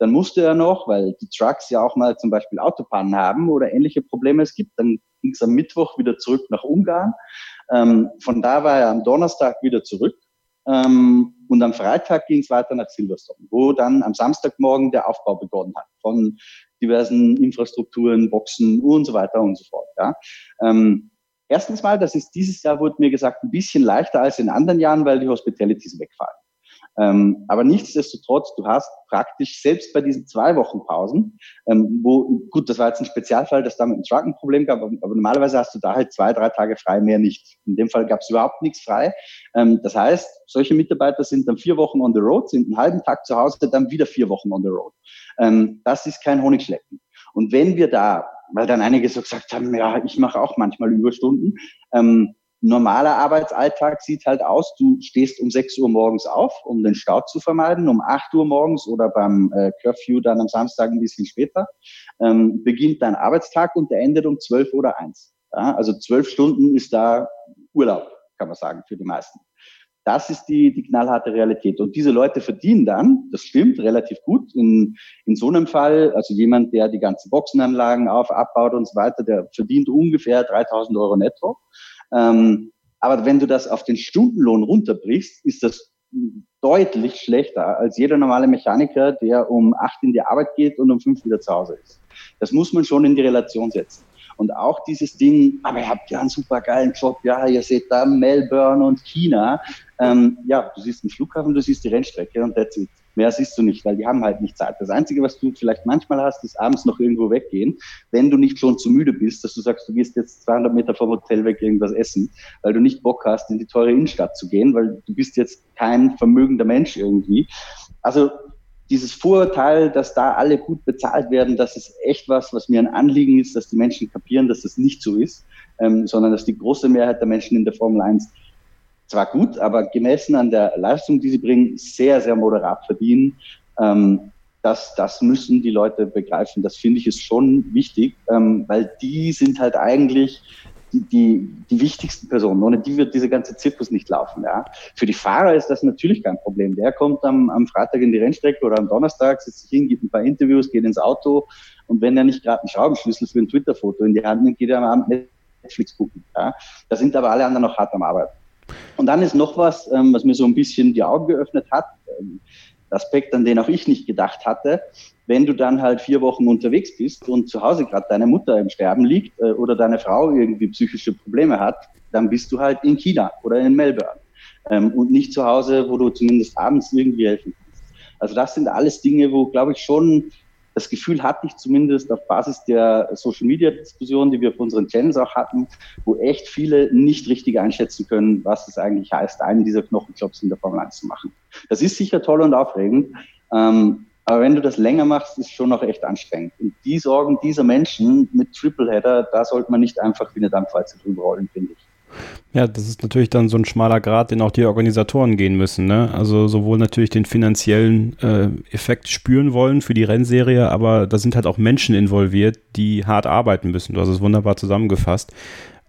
[0.01, 3.73] dann musste er noch, weil die Trucks ja auch mal zum Beispiel Autopannen haben oder
[3.73, 7.13] ähnliche Probleme es gibt, dann ging es am Mittwoch wieder zurück nach Ungarn.
[7.71, 10.17] Ähm, von da war er am Donnerstag wieder zurück.
[10.67, 15.37] Ähm, und am Freitag ging es weiter nach Silverstone, wo dann am Samstagmorgen der Aufbau
[15.37, 16.39] begonnen hat von
[16.83, 19.89] diversen Infrastrukturen, Boxen und so weiter und so fort.
[19.99, 20.15] Ja.
[20.63, 21.11] Ähm,
[21.49, 24.81] erstens mal, das ist dieses Jahr, wurde mir gesagt, ein bisschen leichter als in anderen
[24.81, 26.40] Jahren, weil die Hospitalities wegfallen.
[26.99, 32.69] Ähm, aber nichtsdestotrotz, du hast praktisch selbst bei diesen zwei Wochen Pausen, ähm, wo, gut,
[32.69, 35.15] das war jetzt ein Spezialfall, dass da mit dem Truck ein Problem gab, aber, aber,
[35.15, 37.59] normalerweise hast du da halt zwei, drei Tage frei, mehr nicht.
[37.67, 39.13] In dem Fall gab es überhaupt nichts frei.
[39.55, 43.03] Ähm, das heißt, solche Mitarbeiter sind dann vier Wochen on the road, sind einen halben
[43.03, 44.93] Tag zu Hause, dann wieder vier Wochen on the road.
[45.39, 47.01] Ähm, das ist kein Honigschlecken.
[47.33, 50.93] Und wenn wir da, weil dann einige so gesagt haben, ja, ich mache auch manchmal
[50.93, 51.55] Überstunden,
[51.95, 56.95] ähm, normaler Arbeitsalltag sieht halt aus, du stehst um 6 Uhr morgens auf, um den
[56.95, 61.01] Stau zu vermeiden, um 8 Uhr morgens oder beim äh, Curfew dann am Samstag ein
[61.01, 61.67] bisschen später,
[62.21, 65.35] ähm, beginnt dein Arbeitstag und der endet um 12 oder 1.
[65.53, 67.29] Ja, also zwölf Stunden ist da
[67.73, 69.41] Urlaub, kann man sagen, für die meisten.
[70.05, 71.79] Das ist die, die knallharte Realität.
[71.79, 74.55] Und diese Leute verdienen dann, das stimmt, relativ gut.
[74.55, 74.97] In,
[75.27, 79.23] in so einem Fall, also jemand, der die ganzen Boxenanlagen auf, abbaut und so weiter,
[79.23, 81.59] der verdient ungefähr 3000 Euro netto.
[82.13, 85.91] Ähm, aber wenn du das auf den Stundenlohn runterbrichst, ist das
[86.61, 91.01] deutlich schlechter als jeder normale Mechaniker, der um acht in die Arbeit geht und um
[91.01, 92.01] fünf wieder zu Hause ist.
[92.41, 94.05] Das muss man schon in die Relation setzen.
[94.37, 97.85] Und auch dieses Ding, aber ihr habt ja einen super geilen Job, ja, ihr seht
[97.91, 99.61] da Melbourne und China.
[99.99, 102.89] Ähm, ja, du siehst den Flughafen, du siehst die Rennstrecke und that's it.
[103.21, 104.77] Mehr siehst du nicht, weil die haben halt nicht Zeit.
[104.81, 107.77] Das Einzige, was du vielleicht manchmal hast, ist abends noch irgendwo weggehen,
[108.13, 110.95] wenn du nicht schon zu müde bist, dass du sagst, du gehst jetzt 200 Meter
[110.95, 112.31] vom Hotel weg irgendwas essen,
[112.63, 115.63] weil du nicht Bock hast, in die teure Innenstadt zu gehen, weil du bist jetzt
[115.77, 117.47] kein vermögender Mensch irgendwie.
[118.01, 118.31] Also
[118.89, 122.89] dieses Vorurteil, dass da alle gut bezahlt werden, das ist echt was, was mir ein
[122.89, 125.45] Anliegen ist, dass die Menschen kapieren, dass das nicht so ist,
[125.79, 128.33] ähm, sondern dass die große Mehrheit der Menschen in der Formel 1
[129.11, 133.37] zwar gut, aber gemessen an der Leistung, die sie bringen, sehr, sehr moderat verdienen.
[133.79, 134.31] Ähm,
[134.63, 136.63] das, das müssen die Leute begreifen.
[136.63, 140.43] Das finde ich ist schon wichtig, ähm, weil die sind halt eigentlich
[140.93, 142.63] die, die, die wichtigsten Personen.
[142.63, 144.45] Ohne die wird dieser ganze Zirkus nicht laufen.
[144.45, 144.65] Ja.
[144.95, 146.77] Für die Fahrer ist das natürlich kein Problem.
[146.77, 150.05] Der kommt am, am Freitag in die Rennstrecke oder am Donnerstag, setzt sich hin, gibt
[150.05, 151.47] ein paar Interviews, geht ins Auto
[151.87, 154.71] und wenn er nicht gerade einen Schraubenschlüssel für ein Twitter-Foto in die Hand nimmt, geht
[154.71, 155.27] er am Abend
[155.63, 156.23] Netflix gucken.
[156.37, 156.55] Ja.
[156.89, 158.40] Da sind aber alle anderen noch hart am Arbeiten.
[158.97, 161.87] Und dann ist noch was, ähm, was mir so ein bisschen die Augen geöffnet hat.
[162.19, 162.41] Ähm,
[162.91, 164.81] Aspekt, an den auch ich nicht gedacht hatte.
[165.27, 168.69] Wenn du dann halt vier Wochen unterwegs bist und zu Hause gerade deine Mutter im
[168.69, 171.77] Sterben liegt äh, oder deine Frau irgendwie psychische Probleme hat,
[172.13, 174.21] dann bist du halt in China oder in Melbourne
[174.71, 177.83] ähm, und nicht zu Hause, wo du zumindest abends irgendwie helfen kannst.
[178.19, 180.33] Also das sind alles Dinge, wo, glaube ich, schon
[180.81, 184.89] das Gefühl hatte ich zumindest auf Basis der Social Media Diskussion, die wir auf unseren
[184.89, 185.69] Channels auch hatten,
[186.05, 190.49] wo echt viele nicht richtig einschätzen können, was es eigentlich heißt, einen dieser Knochenjobs in
[190.49, 191.33] der Formel 1 zu machen.
[191.69, 193.15] Das ist sicher toll und aufregend,
[193.53, 196.53] ähm, aber wenn du das länger machst, ist es schon noch echt anstrengend.
[196.61, 200.99] Und die Sorgen dieser Menschen mit Tripleheader, da sollte man nicht einfach wie eine Dampfwalze
[200.99, 201.90] drüber rollen, finde ich.
[202.53, 205.87] Ja, das ist natürlich dann so ein schmaler Grad, den auch die Organisatoren gehen müssen.
[205.87, 206.11] Ne?
[206.13, 211.37] Also sowohl natürlich den finanziellen äh, Effekt spüren wollen für die Rennserie, aber da sind
[211.37, 213.95] halt auch Menschen involviert, die hart arbeiten müssen.
[213.95, 215.33] Du hast es wunderbar zusammengefasst.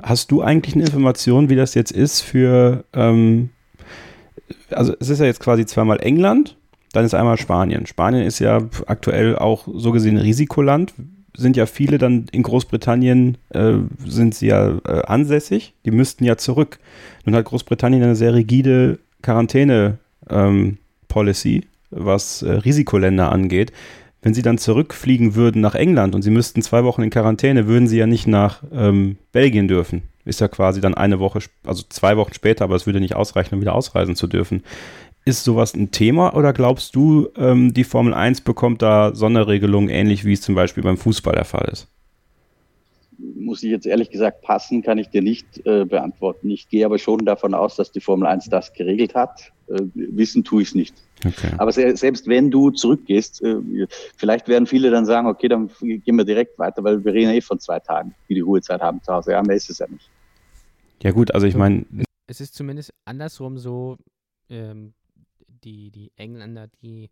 [0.01, 3.49] Hast du eigentlich eine Information, wie das jetzt ist für, ähm,
[4.69, 6.57] also es ist ja jetzt quasi zweimal England,
[6.93, 7.87] dann ist einmal Spanien.
[7.87, 10.93] Spanien ist ja aktuell auch so gesehen Risikoland
[11.35, 13.73] sind ja viele dann in Großbritannien, äh,
[14.05, 16.79] sind sie ja äh, ansässig, die müssten ja zurück.
[17.25, 23.71] Nun hat Großbritannien eine sehr rigide Quarantäne-Policy, ähm, was äh, Risikoländer angeht.
[24.21, 27.87] Wenn sie dann zurückfliegen würden nach England und sie müssten zwei Wochen in Quarantäne, würden
[27.87, 30.03] sie ja nicht nach ähm, Belgien dürfen.
[30.25, 33.55] Ist ja quasi dann eine Woche, also zwei Wochen später, aber es würde nicht ausreichen,
[33.55, 34.63] um wieder ausreisen zu dürfen.
[35.23, 40.25] Ist sowas ein Thema oder glaubst du, ähm, die Formel 1 bekommt da Sonderregelungen, ähnlich
[40.25, 41.87] wie es zum Beispiel beim Fußball der Fall ist?
[43.19, 46.49] Muss ich jetzt ehrlich gesagt passen, kann ich dir nicht äh, beantworten.
[46.49, 49.51] Ich gehe aber schon davon aus, dass die Formel 1 das geregelt hat.
[49.67, 50.95] Äh, wissen tue ich es nicht.
[51.23, 51.51] Okay.
[51.59, 53.57] Aber se selbst wenn du zurückgehst, äh,
[54.17, 57.41] vielleicht werden viele dann sagen, okay, dann gehen wir direkt weiter, weil wir reden eh
[57.41, 59.33] von zwei Tagen, die die Ruhezeit haben zu Hause.
[59.33, 60.09] Ja, mehr ist es ja nicht.
[61.03, 61.85] Ja gut, also ich meine...
[62.25, 63.97] Es ist zumindest andersrum so,
[64.49, 64.93] ähm,
[65.63, 67.09] die, die Engländer, die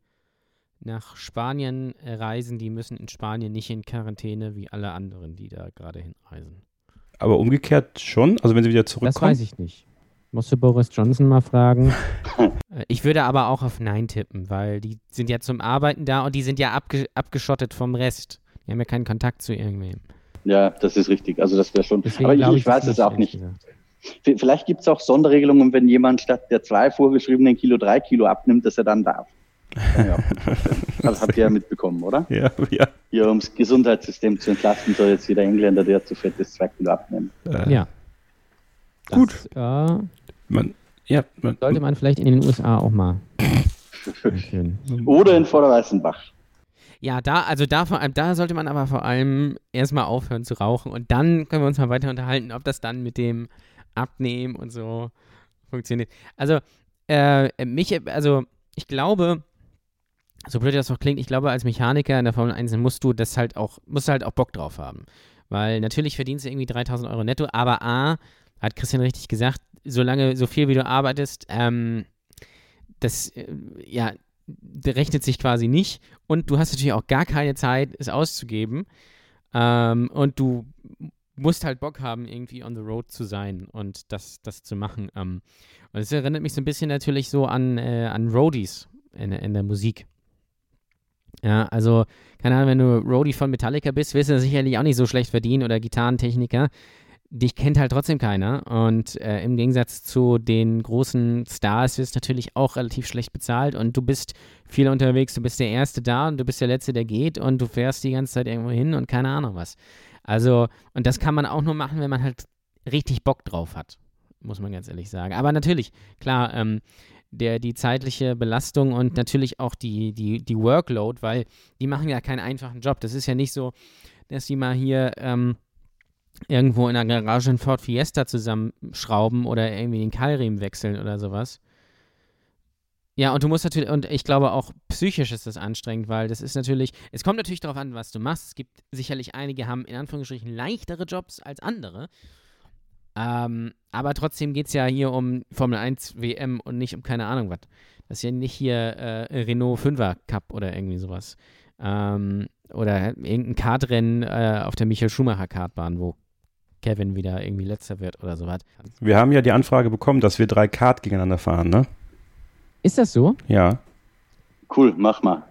[0.80, 5.70] nach Spanien reisen, die müssen in Spanien nicht in Quarantäne wie alle anderen, die da
[5.76, 6.62] gerade hinreisen.
[7.18, 8.40] Aber umgekehrt schon?
[8.42, 9.14] Also wenn sie wieder zurückkommen?
[9.14, 9.86] Das weiß ich nicht.
[10.32, 11.94] Musst du Boris Johnson mal fragen.
[12.72, 16.24] Äh, ich würde aber auch auf Nein tippen, weil die sind ja zum Arbeiten da
[16.24, 18.40] und die sind ja abge abgeschottet vom Rest.
[18.68, 20.02] Die haben ja keinen Kontakt zu irgendwem.
[20.44, 21.42] Ja, das ist richtig.
[21.42, 22.04] Also das wäre schon.
[22.04, 23.32] Deswegen aber ich, ich weiß es auch nicht.
[23.32, 23.66] Gesagt.
[24.24, 28.66] Vielleicht gibt es auch Sonderregelungen, wenn jemand statt der zwei vorgeschriebenen Kilo drei Kilo abnimmt,
[28.66, 29.28] dass er dann darf.
[29.98, 30.18] Ja,
[31.02, 32.26] das habt ihr ja mitbekommen, oder?
[32.30, 32.88] Ja, ja.
[33.12, 36.70] Hier, um das Gesundheitssystem zu entlasten, soll jetzt jeder Engländer, der zu fett ist, zwei
[36.70, 37.30] Kilo abnehmen.
[37.46, 37.88] Äh, ja.
[39.10, 39.50] Das, Gut.
[39.56, 39.60] Äh,
[40.48, 40.74] man,
[41.06, 43.18] ja, man, sollte man vielleicht in den USA auch mal.
[45.06, 46.32] oder in Vorderweißenbach.
[47.02, 50.56] Ja, da, also da, vor allem, da sollte man aber vor allem erstmal aufhören zu
[50.56, 53.48] rauchen und dann können wir uns mal weiter unterhalten, ob das dann mit dem
[54.00, 55.12] Abnehmen und so
[55.70, 56.10] funktioniert.
[56.36, 56.60] Also,
[57.08, 58.44] äh, mich, also
[58.76, 59.44] ich glaube,
[60.48, 63.14] so blöd das auch klingt, ich glaube, als Mechaniker in der Formel 1 musst du
[63.14, 65.06] das halt auch, musst du halt auch Bock drauf haben.
[65.50, 68.18] Weil natürlich verdienst du irgendwie 3000 Euro netto, aber A,
[68.62, 72.06] hat Christian richtig gesagt, solange, so viel wie du arbeitest, ähm,
[73.00, 73.48] das, äh,
[73.86, 74.14] ja,
[74.86, 76.02] rechnet sich quasi nicht.
[76.28, 78.86] Und du hast natürlich auch gar keine Zeit, es auszugeben.
[79.54, 80.66] Ähm, und du
[81.40, 85.10] musst halt Bock haben, irgendwie on the road zu sein und das, das zu machen.
[85.16, 85.42] Ähm,
[85.94, 89.54] und es erinnert mich so ein bisschen natürlich so an, äh, an Roadies in, in
[89.54, 90.06] der Musik.
[91.44, 92.06] Ja, also,
[92.42, 95.32] keine Ahnung, wenn du Roadie von Metallica bist, wirst du sicherlich auch nicht so schlecht
[95.32, 96.70] verdienen oder Gitarrentechniker.
[97.32, 98.66] Dich kennt halt trotzdem keiner.
[98.68, 103.76] Und äh, im Gegensatz zu den großen Stars wirst du natürlich auch relativ schlecht bezahlt
[103.76, 104.34] und du bist
[104.66, 105.36] viel unterwegs.
[105.36, 108.04] Du bist der Erste da und du bist der Letzte, der geht und du fährst
[108.04, 109.78] die ganze Zeit irgendwo hin und keine Ahnung was.
[110.24, 112.46] Also, und das kann man auch nur machen, wenn man halt
[112.90, 113.98] richtig Bock drauf hat,
[114.42, 115.34] muss man ganz ehrlich sagen.
[115.34, 116.82] Aber natürlich, klar, ähm,
[117.32, 121.46] der, die zeitliche Belastung und natürlich auch die, die, die Workload, weil
[121.80, 123.00] die machen ja keinen einfachen Job.
[123.00, 123.72] Das ist ja nicht so,
[124.30, 125.58] dass die mal hier ähm,
[126.48, 131.60] irgendwo in einer Garage einen Ford Fiesta zusammenschrauben oder irgendwie den Keilriemen wechseln oder sowas.
[133.20, 136.40] Ja, und du musst natürlich, und ich glaube auch psychisch ist das anstrengend, weil das
[136.40, 138.48] ist natürlich, es kommt natürlich darauf an, was du machst.
[138.48, 142.08] Es gibt sicherlich einige, haben in Anführungsstrichen leichtere Jobs als andere.
[143.18, 147.26] Ähm, aber trotzdem geht es ja hier um Formel 1 WM und nicht um keine
[147.26, 147.60] Ahnung was.
[148.08, 151.36] Das ist ja nicht hier äh, Renault 5er Cup oder irgendwie sowas.
[151.78, 156.16] Ähm, oder irgendein Kartrennen äh, auf der Michael Schumacher Kartbahn, wo
[156.82, 158.62] Kevin wieder irgendwie letzter wird oder sowas.
[159.02, 161.86] Wir haben ja die Anfrage bekommen, dass wir drei Kart gegeneinander fahren, ne?
[162.84, 163.36] Ist das so?
[163.48, 163.78] Ja.
[164.76, 165.44] Cool, mach mal.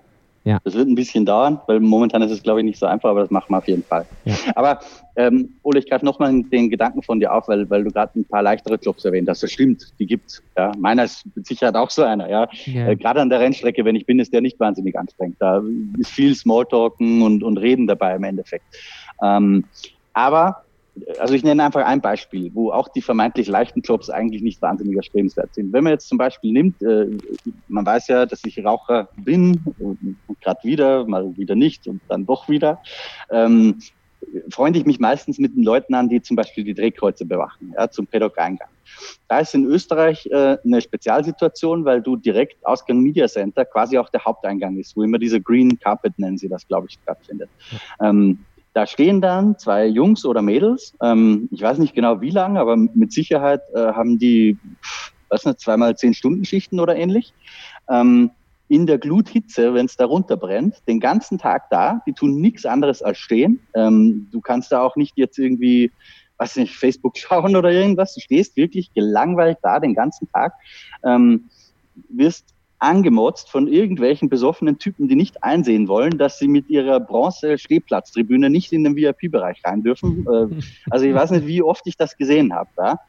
[0.44, 0.58] Ja.
[0.64, 3.20] Das wird ein bisschen dauern, weil momentan ist es, glaube ich, nicht so einfach, aber
[3.20, 4.06] das machen wir auf jeden Fall.
[4.24, 4.34] Ja.
[4.54, 4.80] Aber
[5.16, 8.24] ähm, Ole, ich greife nochmal den Gedanken von dir auf, weil, weil du gerade ein
[8.24, 9.42] paar leichtere Jobs erwähnt hast.
[9.42, 10.42] Das stimmt, die gibt's.
[10.56, 10.72] Ja.
[10.78, 12.30] Meiner ist mit Sicherheit auch so einer.
[12.30, 12.48] Ja.
[12.64, 12.88] Ja.
[12.88, 15.36] Äh, gerade an der Rennstrecke, wenn ich bin, ist der nicht wahnsinnig anstrengend.
[15.38, 15.62] Da
[15.98, 18.64] ist viel Smalltalken und, und Reden dabei im Endeffekt.
[19.22, 19.64] Ähm,
[20.14, 20.62] aber
[21.18, 24.96] also ich nenne einfach ein Beispiel, wo auch die vermeintlich leichten Jobs eigentlich nicht wahnsinnig
[24.96, 25.72] erstrebenswert sind.
[25.72, 27.06] Wenn man jetzt zum Beispiel nimmt, äh,
[27.68, 32.26] man weiß ja, dass ich Raucher bin, und gerade wieder, mal wieder nicht und dann
[32.26, 32.80] doch wieder,
[33.30, 33.78] ähm,
[34.50, 37.88] freunde ich mich meistens mit den Leuten an, die zum Beispiel die Drehkreuze bewachen, ja,
[37.90, 38.68] zum Paddock-Eingang.
[39.28, 44.08] Da ist in Österreich äh, eine Spezialsituation, weil du direkt Ausgang Media Center quasi auch
[44.08, 47.50] der Haupteingang ist, wo immer diese Green Carpet nennen sie das, glaube ich, stattfindet.
[48.00, 52.61] Ähm, da stehen dann zwei Jungs oder Mädels, ähm, ich weiß nicht genau wie lange,
[52.61, 54.59] aber mit Sicherheit äh, haben die,
[55.31, 57.33] weiß nicht, zweimal zehn Stunden Schichten oder ähnlich.
[57.88, 58.31] Ähm,
[58.68, 63.02] in der Gluthitze, wenn es da runterbrennt, den ganzen Tag da, die tun nichts anderes
[63.02, 63.61] als stehen.
[63.74, 65.90] Ähm, du kannst da auch nicht jetzt irgendwie,
[66.37, 68.14] weiß nicht, Facebook schauen oder irgendwas.
[68.14, 70.52] Du stehst wirklich gelangweilt da den ganzen Tag,
[71.02, 71.48] ähm,
[72.11, 78.50] wirst angemotzt von irgendwelchen besoffenen Typen, die nicht einsehen wollen, dass sie mit ihrer Bronze-Stehplatztribüne
[78.50, 80.26] nicht in den VIP-Bereich rein dürfen.
[80.26, 82.70] Äh, also ich weiß nicht, wie oft ich das gesehen habe.
[82.78, 83.00] Ja?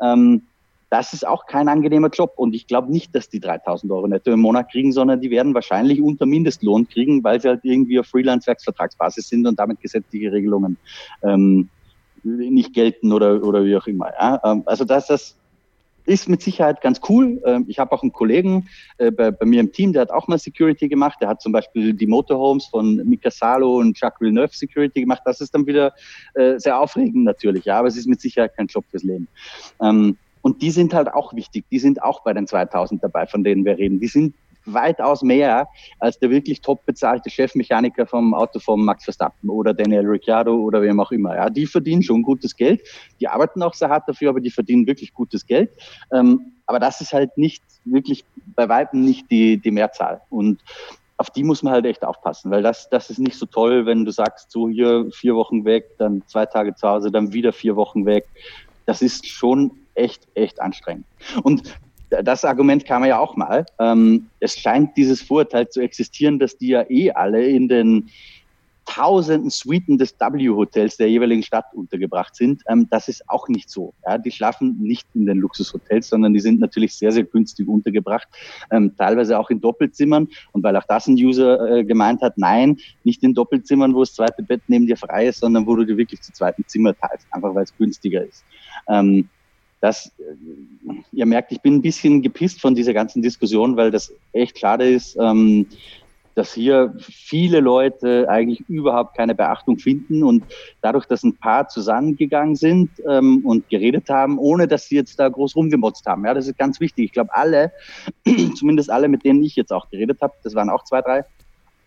[0.00, 0.42] Ähm,
[0.90, 4.32] das ist auch kein angenehmer Job und ich glaube nicht, dass die 3000 Euro netto
[4.32, 8.06] im Monat kriegen, sondern die werden wahrscheinlich unter Mindestlohn kriegen, weil sie halt irgendwie auf
[8.06, 10.78] Freelance-Werksvertragsbasis sind und damit gesetzliche Regelungen
[11.22, 11.68] ähm,
[12.22, 14.08] nicht gelten oder, oder wie auch immer.
[14.18, 14.40] Ja?
[14.44, 15.37] Ähm, also das, das
[16.08, 17.40] ist mit Sicherheit ganz cool.
[17.44, 20.26] Ähm, Ich habe auch einen Kollegen äh, bei, bei mir im Team, der hat auch
[20.26, 21.18] mal Security gemacht.
[21.20, 25.22] Der hat zum Beispiel die Motorhomes von Mika Salo und Jacques Villeneuve Security gemacht.
[25.24, 25.92] Das ist dann wieder
[26.34, 29.28] äh, sehr aufregend natürlich, ja, aber es ist mit Sicherheit kein Job fürs Leben.
[29.82, 31.66] Ähm, und die sind halt auch wichtig.
[31.70, 34.00] Die sind auch bei den 2000 dabei, von denen wir reden.
[34.00, 34.34] Die sind
[34.72, 40.06] weitaus mehr als der wirklich top bezahlte Chefmechaniker vom Auto von Max Verstappen oder Daniel
[40.06, 41.34] Ricciardo oder wem auch immer.
[41.36, 42.80] Ja, die verdienen schon gutes Geld.
[43.20, 45.70] Die arbeiten auch sehr hart dafür, aber die verdienen wirklich gutes Geld.
[46.12, 50.20] Ähm, aber das ist halt nicht wirklich bei weitem nicht die, die Mehrzahl.
[50.28, 50.60] Und
[51.16, 54.04] auf die muss man halt echt aufpassen, weil das, das ist nicht so toll, wenn
[54.04, 57.74] du sagst, so hier vier Wochen weg, dann zwei Tage zu Hause, dann wieder vier
[57.74, 58.26] Wochen weg.
[58.86, 61.06] Das ist schon echt, echt anstrengend.
[61.42, 61.78] Und
[62.10, 63.66] das Argument kam ja auch mal.
[63.78, 68.10] Ähm, es scheint dieses Vorurteil zu existieren, dass die ja eh alle in den
[68.88, 72.62] tausenden Suiten des W-Hotels der jeweiligen Stadt untergebracht sind.
[72.68, 73.92] Ähm, das ist auch nicht so.
[74.06, 78.26] Ja, die schlafen nicht in den Luxushotels, sondern die sind natürlich sehr, sehr günstig untergebracht,
[78.70, 80.28] ähm, teilweise auch in Doppelzimmern.
[80.52, 84.14] Und weil auch das ein User äh, gemeint hat, nein, nicht in Doppelzimmern, wo das
[84.14, 87.26] zweite Bett neben dir frei ist, sondern wo du dir wirklich zu zweiten Zimmer teilst,
[87.30, 88.42] einfach weil es günstiger ist.
[88.88, 89.28] Ähm,
[89.80, 94.12] das, äh, ihr merkt, ich bin ein bisschen gepisst von dieser ganzen Diskussion, weil das
[94.32, 95.66] echt schade ist, ähm,
[96.38, 100.44] dass hier viele Leute eigentlich überhaupt keine Beachtung finden und
[100.82, 105.28] dadurch, dass ein paar zusammengegangen sind ähm, und geredet haben, ohne dass sie jetzt da
[105.28, 106.24] groß rumgemotzt haben.
[106.24, 107.06] Ja, das ist ganz wichtig.
[107.06, 107.72] Ich glaube, alle,
[108.56, 111.24] zumindest alle, mit denen ich jetzt auch geredet habe, das waren auch zwei, drei,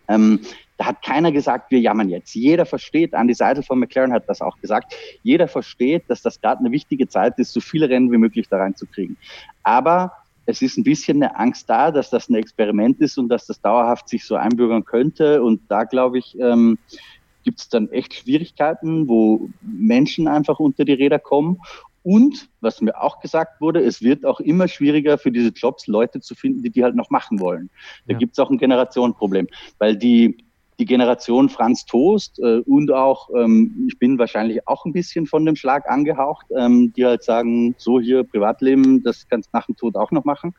[0.08, 0.40] ähm,
[0.82, 2.34] da hat keiner gesagt, wir jammern jetzt.
[2.34, 4.92] Jeder versteht, Andy Seidel von McLaren hat das auch gesagt,
[5.22, 8.56] jeder versteht, dass das gerade eine wichtige Zeit ist, so viele Rennen wie möglich da
[8.56, 9.16] reinzukriegen.
[9.62, 10.10] Aber
[10.44, 13.60] es ist ein bisschen eine Angst da, dass das ein Experiment ist und dass das
[13.60, 15.44] dauerhaft sich so einbürgern könnte.
[15.44, 16.78] Und da glaube ich, ähm,
[17.44, 21.58] gibt es dann echt Schwierigkeiten, wo Menschen einfach unter die Räder kommen.
[22.02, 26.18] Und was mir auch gesagt wurde, es wird auch immer schwieriger für diese Jobs Leute
[26.20, 27.70] zu finden, die die halt noch machen wollen.
[28.06, 28.18] Da Ja.
[28.18, 29.46] gibt es auch ein Generationenproblem,
[29.78, 30.44] weil die
[30.82, 35.46] die Generation Franz Toast äh, und auch, ähm, ich bin wahrscheinlich auch ein bisschen von
[35.46, 39.76] dem Schlag angehaucht, ähm, die halt sagen, so hier Privatleben, das kannst du nach dem
[39.76, 40.56] Tod auch noch machen.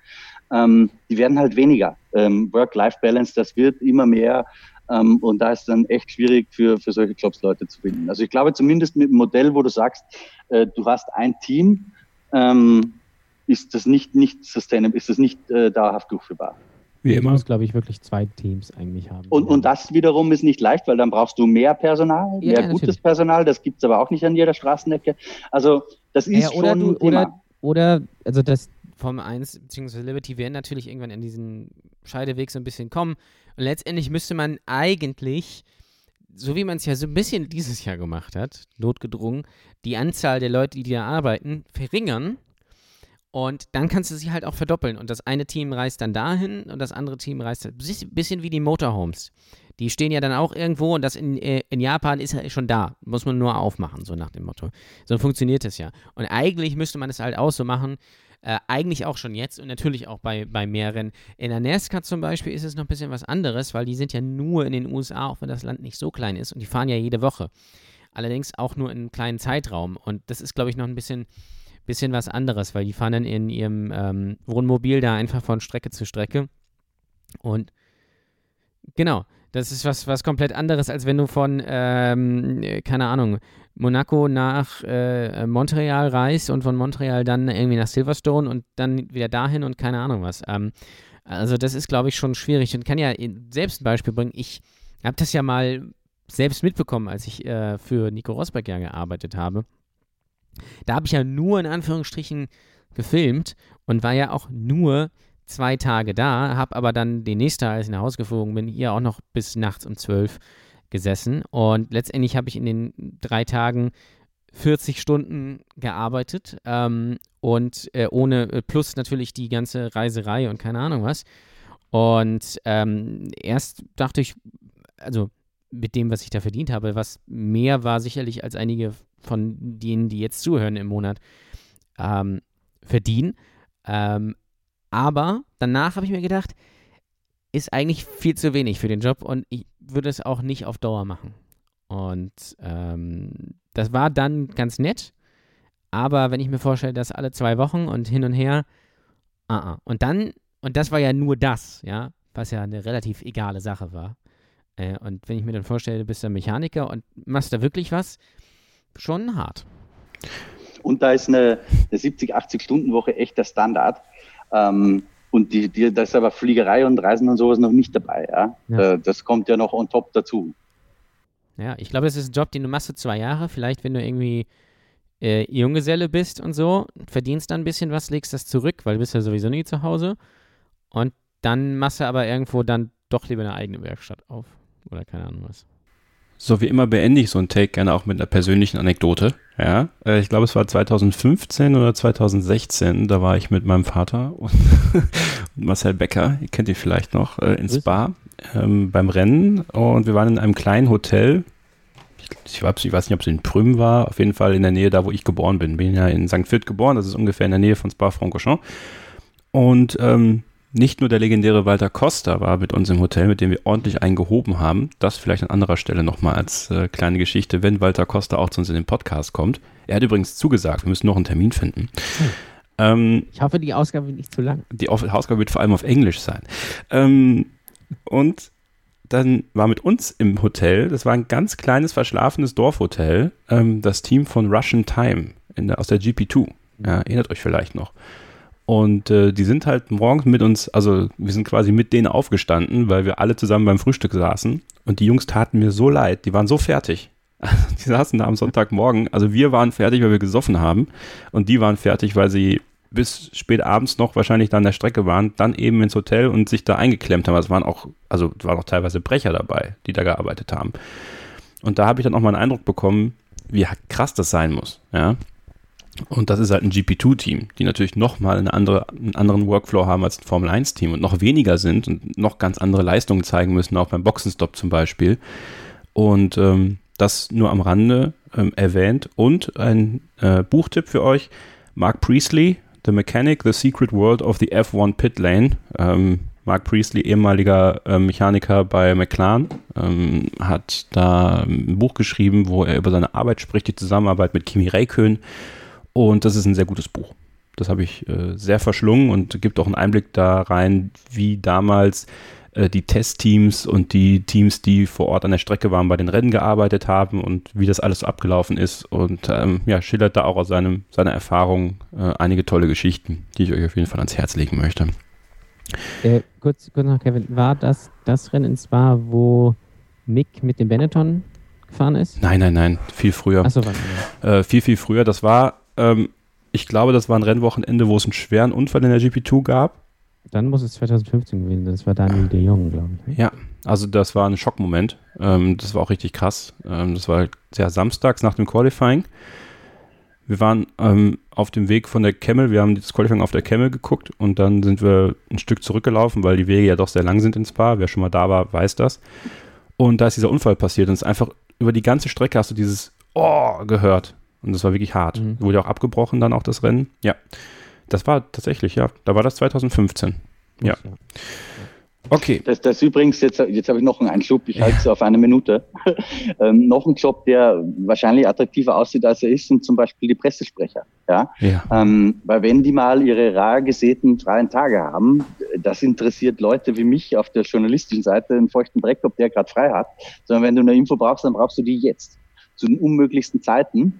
[0.49, 1.97] Ähm, die werden halt weniger.
[2.13, 4.45] Ähm, Work-Life-Balance, das wird immer mehr.
[4.89, 8.07] Ähm, und da ist dann echt schwierig für, für solche Jobs Leute zu finden.
[8.09, 10.05] Also ich glaube zumindest mit dem Modell, wo du sagst,
[10.47, 11.87] äh, du hast ein Team,
[12.31, 12.93] ähm,
[13.45, 16.55] ist das nicht, nicht sustainable, ist das nicht äh, dauerhaft durchführbar.
[17.03, 17.29] Wie immer.
[17.29, 19.27] Du musst, glaube ich, wirklich zwei Teams eigentlich haben.
[19.29, 22.61] Und, und das wiederum ist nicht leicht, weil dann brauchst du mehr Personal, ja, mehr
[22.61, 23.43] ja, gutes Personal.
[23.43, 25.15] Das gibt es aber auch nicht an jeder Straßenecke.
[25.51, 25.83] Also
[26.13, 30.01] das ist ja, oder schon du, oder, oder, also das Form 1 bzw.
[30.01, 31.71] Liberty werden natürlich irgendwann in diesen
[32.05, 33.15] Scheideweg so ein bisschen kommen.
[33.57, 35.65] Und letztendlich müsste man eigentlich,
[36.33, 39.43] so wie man es ja so ein bisschen dieses Jahr gemacht hat, notgedrungen,
[39.83, 42.37] die Anzahl der Leute, die da arbeiten, verringern
[43.33, 44.95] und dann kannst du sie halt auch verdoppeln.
[44.95, 47.65] Und das eine Team reist dann dahin und das andere Team reist.
[47.65, 47.75] Ein
[48.11, 49.31] bisschen wie die Motorhomes.
[49.79, 52.67] Die stehen ja dann auch irgendwo und das in, äh, in Japan ist ja schon
[52.67, 52.95] da.
[53.03, 54.69] Muss man nur aufmachen, so nach dem Motto.
[55.05, 55.89] So funktioniert es ja.
[56.13, 57.97] Und eigentlich müsste man es halt auch so machen.
[58.41, 61.11] Äh, eigentlich auch schon jetzt und natürlich auch bei, bei mehreren.
[61.37, 64.13] In der NASCAR zum Beispiel ist es noch ein bisschen was anderes, weil die sind
[64.13, 66.51] ja nur in den USA, auch wenn das Land nicht so klein ist.
[66.53, 67.49] Und die fahren ja jede Woche.
[68.11, 69.97] Allerdings auch nur in einem kleinen Zeitraum.
[69.97, 71.25] Und das ist, glaube ich, noch ein bisschen
[71.85, 75.89] bisschen was anderes, weil die fahren dann in ihrem ähm, Wohnmobil da einfach von Strecke
[75.89, 76.47] zu Strecke.
[77.39, 77.71] Und
[78.95, 83.39] genau, das ist was, was komplett anderes, als wenn du von, ähm, keine Ahnung,
[83.75, 89.29] Monaco nach äh, Montreal reist und von Montreal dann irgendwie nach Silverstone und dann wieder
[89.29, 90.41] dahin und keine Ahnung was.
[90.47, 90.71] Ähm,
[91.23, 93.13] also das ist, glaube ich, schon schwierig und kann ja
[93.49, 94.31] selbst ein Beispiel bringen.
[94.33, 94.61] Ich
[95.03, 95.87] habe das ja mal
[96.27, 99.65] selbst mitbekommen, als ich äh, für Nico Rosberg ja gearbeitet habe.
[100.85, 102.47] Da habe ich ja nur in Anführungsstrichen
[102.93, 105.09] gefilmt und war ja auch nur
[105.45, 108.67] zwei Tage da, habe aber dann den nächsten Tag, als ich nach Hause geflogen bin,
[108.67, 110.39] hier auch noch bis nachts um zwölf
[110.89, 111.43] gesessen.
[111.49, 113.91] Und letztendlich habe ich in den drei Tagen
[114.53, 120.79] 40 Stunden gearbeitet ähm, und äh, ohne, äh, plus natürlich die ganze Reiserei und keine
[120.79, 121.23] Ahnung was.
[121.89, 124.35] Und ähm, erst dachte ich,
[124.97, 125.29] also
[125.71, 128.93] mit dem, was ich da verdient habe, was mehr war sicherlich als einige
[129.23, 131.19] von denen, die jetzt zuhören im Monat,
[131.97, 132.41] ähm,
[132.83, 133.35] verdienen.
[133.85, 134.35] Ähm,
[134.89, 136.53] aber danach habe ich mir gedacht,
[137.51, 140.77] ist eigentlich viel zu wenig für den Job und ich würde es auch nicht auf
[140.77, 141.33] Dauer machen.
[141.87, 143.31] Und ähm,
[143.73, 145.13] das war dann ganz nett,
[145.91, 148.65] aber wenn ich mir vorstelle, dass alle zwei Wochen und hin und her,
[149.51, 149.77] uh -uh.
[149.83, 153.93] und dann, und das war ja nur das, ja, was ja eine relativ egale Sache
[153.93, 154.17] war.
[154.75, 157.91] Äh, und wenn ich mir dann vorstelle, du bist der Mechaniker und machst da wirklich
[157.91, 158.17] was,
[158.95, 159.65] schon hart.
[160.81, 164.01] Und da ist eine, eine 70, 80 Stunden Woche echt der Standard.
[164.51, 168.27] Ähm, und die, die, da ist aber Fliegerei und Reisen und sowas noch nicht dabei.
[168.29, 168.55] Ja?
[168.67, 168.93] ja.
[168.93, 170.53] Äh, das kommt ja noch on top dazu.
[171.57, 173.49] Ja, ich glaube, das ist ein Job, den du machst du zwei Jahre.
[173.49, 174.47] Vielleicht, wenn du irgendwie
[175.21, 178.99] äh, Junggeselle bist und so, verdienst dann ein bisschen was, legst das zurück, weil du
[178.99, 180.17] bist ja sowieso nie zu Hause.
[180.89, 184.45] Und dann machst du aber irgendwo dann doch lieber eine eigene Werkstatt auf.
[184.89, 185.65] Oder keine Ahnung was.
[186.37, 189.33] So wie immer beende ich so einen Take gerne auch mit einer persönlichen Anekdote.
[189.57, 193.07] Ja, äh, ich glaube, es war 2015 oder 2016.
[193.07, 194.51] Da war ich mit meinem Vater und,
[195.55, 198.11] Marcel Becker, ihr kennt ihn vielleicht noch, äh, in Spa
[198.55, 199.61] ähm, beim Rennen.
[199.61, 201.43] Und wir waren in einem kleinen Hotel.
[202.17, 204.07] Ich, ich, weiß, ich weiß nicht, ob es in Prüm war.
[204.07, 205.77] Auf jeden Fall in der Nähe da, wo ich geboren bin.
[205.77, 206.51] Bin ja in St.
[206.51, 206.95] Vith geboren.
[206.95, 208.65] Das ist ungefähr in der Nähe von Spa-Francorchamps.
[209.51, 210.43] Und ähm,
[210.73, 214.01] nicht nur der legendäre Walter Costa war mit uns im Hotel, mit dem wir ordentlich
[214.01, 214.89] eingehoben haben.
[214.99, 218.61] Das vielleicht an anderer Stelle nochmal als äh, kleine Geschichte, wenn Walter Costa auch zu
[218.61, 219.61] uns in den Podcast kommt.
[219.85, 221.89] Er hat übrigens zugesagt, wir müssen noch einen Termin finden.
[222.17, 222.29] Hm.
[222.79, 224.63] Ähm, ich hoffe, die Ausgabe wird nicht zu lang.
[224.71, 226.41] Die Ausgabe wird vor allem auf Englisch sein.
[226.89, 227.45] Ähm,
[228.05, 228.51] und
[229.07, 234.01] dann war mit uns im Hotel, das war ein ganz kleines, verschlafenes Dorfhotel, ähm, das
[234.01, 236.47] Team von Russian Time der, aus der GP2.
[236.83, 237.93] Ja, erinnert euch vielleicht noch.
[238.65, 242.89] Und äh, die sind halt morgens mit uns, also wir sind quasi mit denen aufgestanden,
[242.89, 244.61] weil wir alle zusammen beim Frühstück saßen.
[244.85, 247.09] Und die Jungs taten mir so leid, die waren so fertig.
[247.79, 249.11] die saßen da am Sonntagmorgen.
[249.11, 250.87] Also wir waren fertig, weil wir gesoffen haben.
[251.31, 255.05] Und die waren fertig, weil sie bis spät abends noch wahrscheinlich da an der Strecke
[255.05, 257.35] waren, dann eben ins Hotel und sich da eingeklemmt haben.
[257.35, 260.73] Es waren auch, also waren auch teilweise Brecher dabei, die da gearbeitet haben.
[261.63, 263.13] Und da habe ich dann auch mal einen Eindruck bekommen,
[263.49, 264.79] wie krass das sein muss.
[264.91, 265.15] Ja,
[266.09, 270.03] und das ist halt ein GP2-Team, die natürlich nochmal eine andere, einen anderen Workflow haben
[270.03, 273.89] als ein Formel-1-Team und noch weniger sind und noch ganz andere Leistungen zeigen müssen, auch
[273.89, 275.17] beim Boxenstopp zum Beispiel.
[275.93, 279.09] Und ähm, das nur am Rande ähm, erwähnt.
[279.15, 281.29] Und ein äh, Buchtipp für euch:
[281.75, 285.51] Mark Priestley, The Mechanic, The Secret World of the F1 Pit Lane.
[285.77, 292.65] Ähm, Mark Priestley, ehemaliger äh, Mechaniker bei McLaren, ähm, hat da ein Buch geschrieben, wo
[292.65, 295.19] er über seine Arbeit spricht, die Zusammenarbeit mit Kimi Räikkönen
[295.93, 297.13] und das ist ein sehr gutes Buch.
[297.55, 302.07] Das habe ich äh, sehr verschlungen und gibt auch einen Einblick da rein, wie damals
[302.53, 306.09] äh, die Testteams und die Teams, die vor Ort an der Strecke waren, bei den
[306.09, 308.85] Rennen gearbeitet haben und wie das alles so abgelaufen ist.
[308.85, 313.43] Und ähm, ja, schildert da auch aus seinem, seiner Erfahrung äh, einige tolle Geschichten, die
[313.43, 314.87] ich euch auf jeden Fall ans Herz legen möchte.
[316.03, 319.55] Äh, kurz, kurz noch, Kevin, war das das Rennen in Spa, wo
[320.05, 321.23] Mick mit dem Benetton
[321.67, 322.21] gefahren ist?
[322.21, 323.45] Nein, nein, nein, viel früher.
[323.45, 323.61] Achso,
[324.21, 325.03] äh, viel, viel früher.
[325.03, 326.09] Das war, ähm,
[326.51, 329.83] ich glaube, das war ein Rennwochenende, wo es einen schweren Unfall in der GP2 gab.
[330.31, 331.73] Dann muss es 2015 gewesen sein.
[331.73, 333.07] Das war Daniel de Jong, glaube ich.
[333.07, 333.23] Ne?
[333.23, 333.31] Ja,
[333.65, 334.97] also das war ein Schockmoment.
[335.19, 336.53] Ähm, das war auch richtig krass.
[336.65, 339.03] Ähm, das war sehr samstags nach dem Qualifying.
[340.25, 343.41] Wir waren ähm, auf dem Weg von der Camel, wir haben das Qualifying auf der
[343.41, 347.03] Camel geguckt und dann sind wir ein Stück zurückgelaufen, weil die Wege ja doch sehr
[347.03, 347.77] lang sind ins Spa.
[347.77, 349.01] Wer schon mal da war, weiß das.
[349.75, 351.27] Und da ist dieser Unfall passiert und es ist einfach
[351.59, 354.15] über die ganze Strecke hast du dieses Oh gehört.
[354.43, 355.19] Und das war wirklich hart.
[355.19, 355.39] Mhm.
[355.39, 356.89] Wurde auch abgebrochen dann auch das Rennen.
[357.03, 357.15] Ja.
[357.89, 358.89] Das war tatsächlich, ja.
[359.05, 360.15] Da war das 2015.
[360.61, 360.77] Ja.
[362.09, 362.41] Okay.
[362.43, 365.17] Das, das übrigens, jetzt, jetzt habe ich noch einen Einschub, ich halte es auf eine
[365.17, 365.63] Minute.
[366.39, 370.15] ähm, noch ein Job, der wahrscheinlich attraktiver aussieht, als er ist, sind zum Beispiel die
[370.15, 370.85] Pressesprecher.
[371.07, 371.31] Ja?
[371.39, 371.63] ja.
[371.71, 375.23] Ähm, weil wenn die mal ihre rar gesäten freien Tage haben,
[375.57, 379.49] das interessiert Leute wie mich auf der journalistischen Seite einen feuchten Dreck, ob der gerade
[379.49, 379.87] frei hat.
[380.25, 382.17] Sondern wenn du eine Info brauchst, dann brauchst du die jetzt.
[382.55, 383.99] Zu den unmöglichsten Zeiten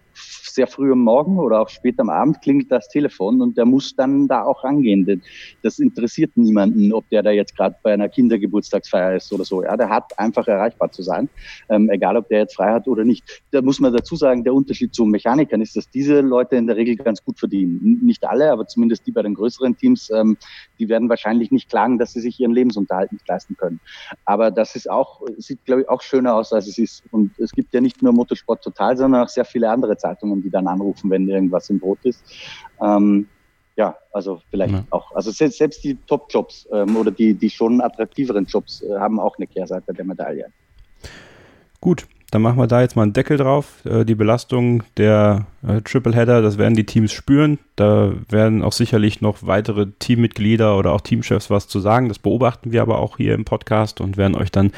[0.54, 3.96] sehr früh am Morgen oder auch spät am Abend klingelt das Telefon und der muss
[3.96, 5.06] dann da auch rangehen.
[5.06, 5.22] Denn
[5.64, 9.64] das interessiert niemanden, ob der da jetzt gerade bei einer Kindergeburtstagsfeier ist oder so.
[9.64, 11.30] Ja, der hat einfach erreichbar zu sein,
[11.70, 13.44] ähm, egal ob der jetzt frei hat oder nicht.
[13.52, 16.76] Da muss man dazu sagen, der Unterschied zu Mechanikern ist, dass diese Leute in der
[16.76, 18.00] Regel ganz gut verdienen.
[18.04, 20.38] Nicht alle, aber zumindest die bei den größeren Teams, ähm,
[20.80, 23.80] die werden wahrscheinlich nicht klagen, dass sie sich ihren Lebensunterhalt nicht leisten können.
[24.26, 27.04] Aber das ist auch, sieht glaube ich auch schöner aus, als es ist.
[27.12, 30.50] Und es gibt ja nicht nur Motorsport total, sondern auch sehr viele andere Zeitungen, die
[30.50, 32.24] dann anrufen, wenn irgendwas im Brot ist.
[32.82, 33.28] Ähm,
[33.76, 34.86] ja, also vielleicht ja.
[34.92, 39.20] auch, also selbst, selbst die Top-Jobs ähm, oder die, die schon attraktiveren Jobs äh, haben
[39.20, 40.46] auch eine Kehrseite der Medaille.
[41.82, 43.86] Gut, dann machen wir da jetzt mal einen Deckel drauf.
[43.86, 47.60] Äh, die Belastung der äh, Tripleheader, das werden die Teams spüren.
[47.76, 52.08] Da werden auch sicherlich noch weitere Teammitglieder oder auch Teamchefs was zu sagen.
[52.08, 54.72] Das beobachten wir aber auch hier im Podcast und werden euch dann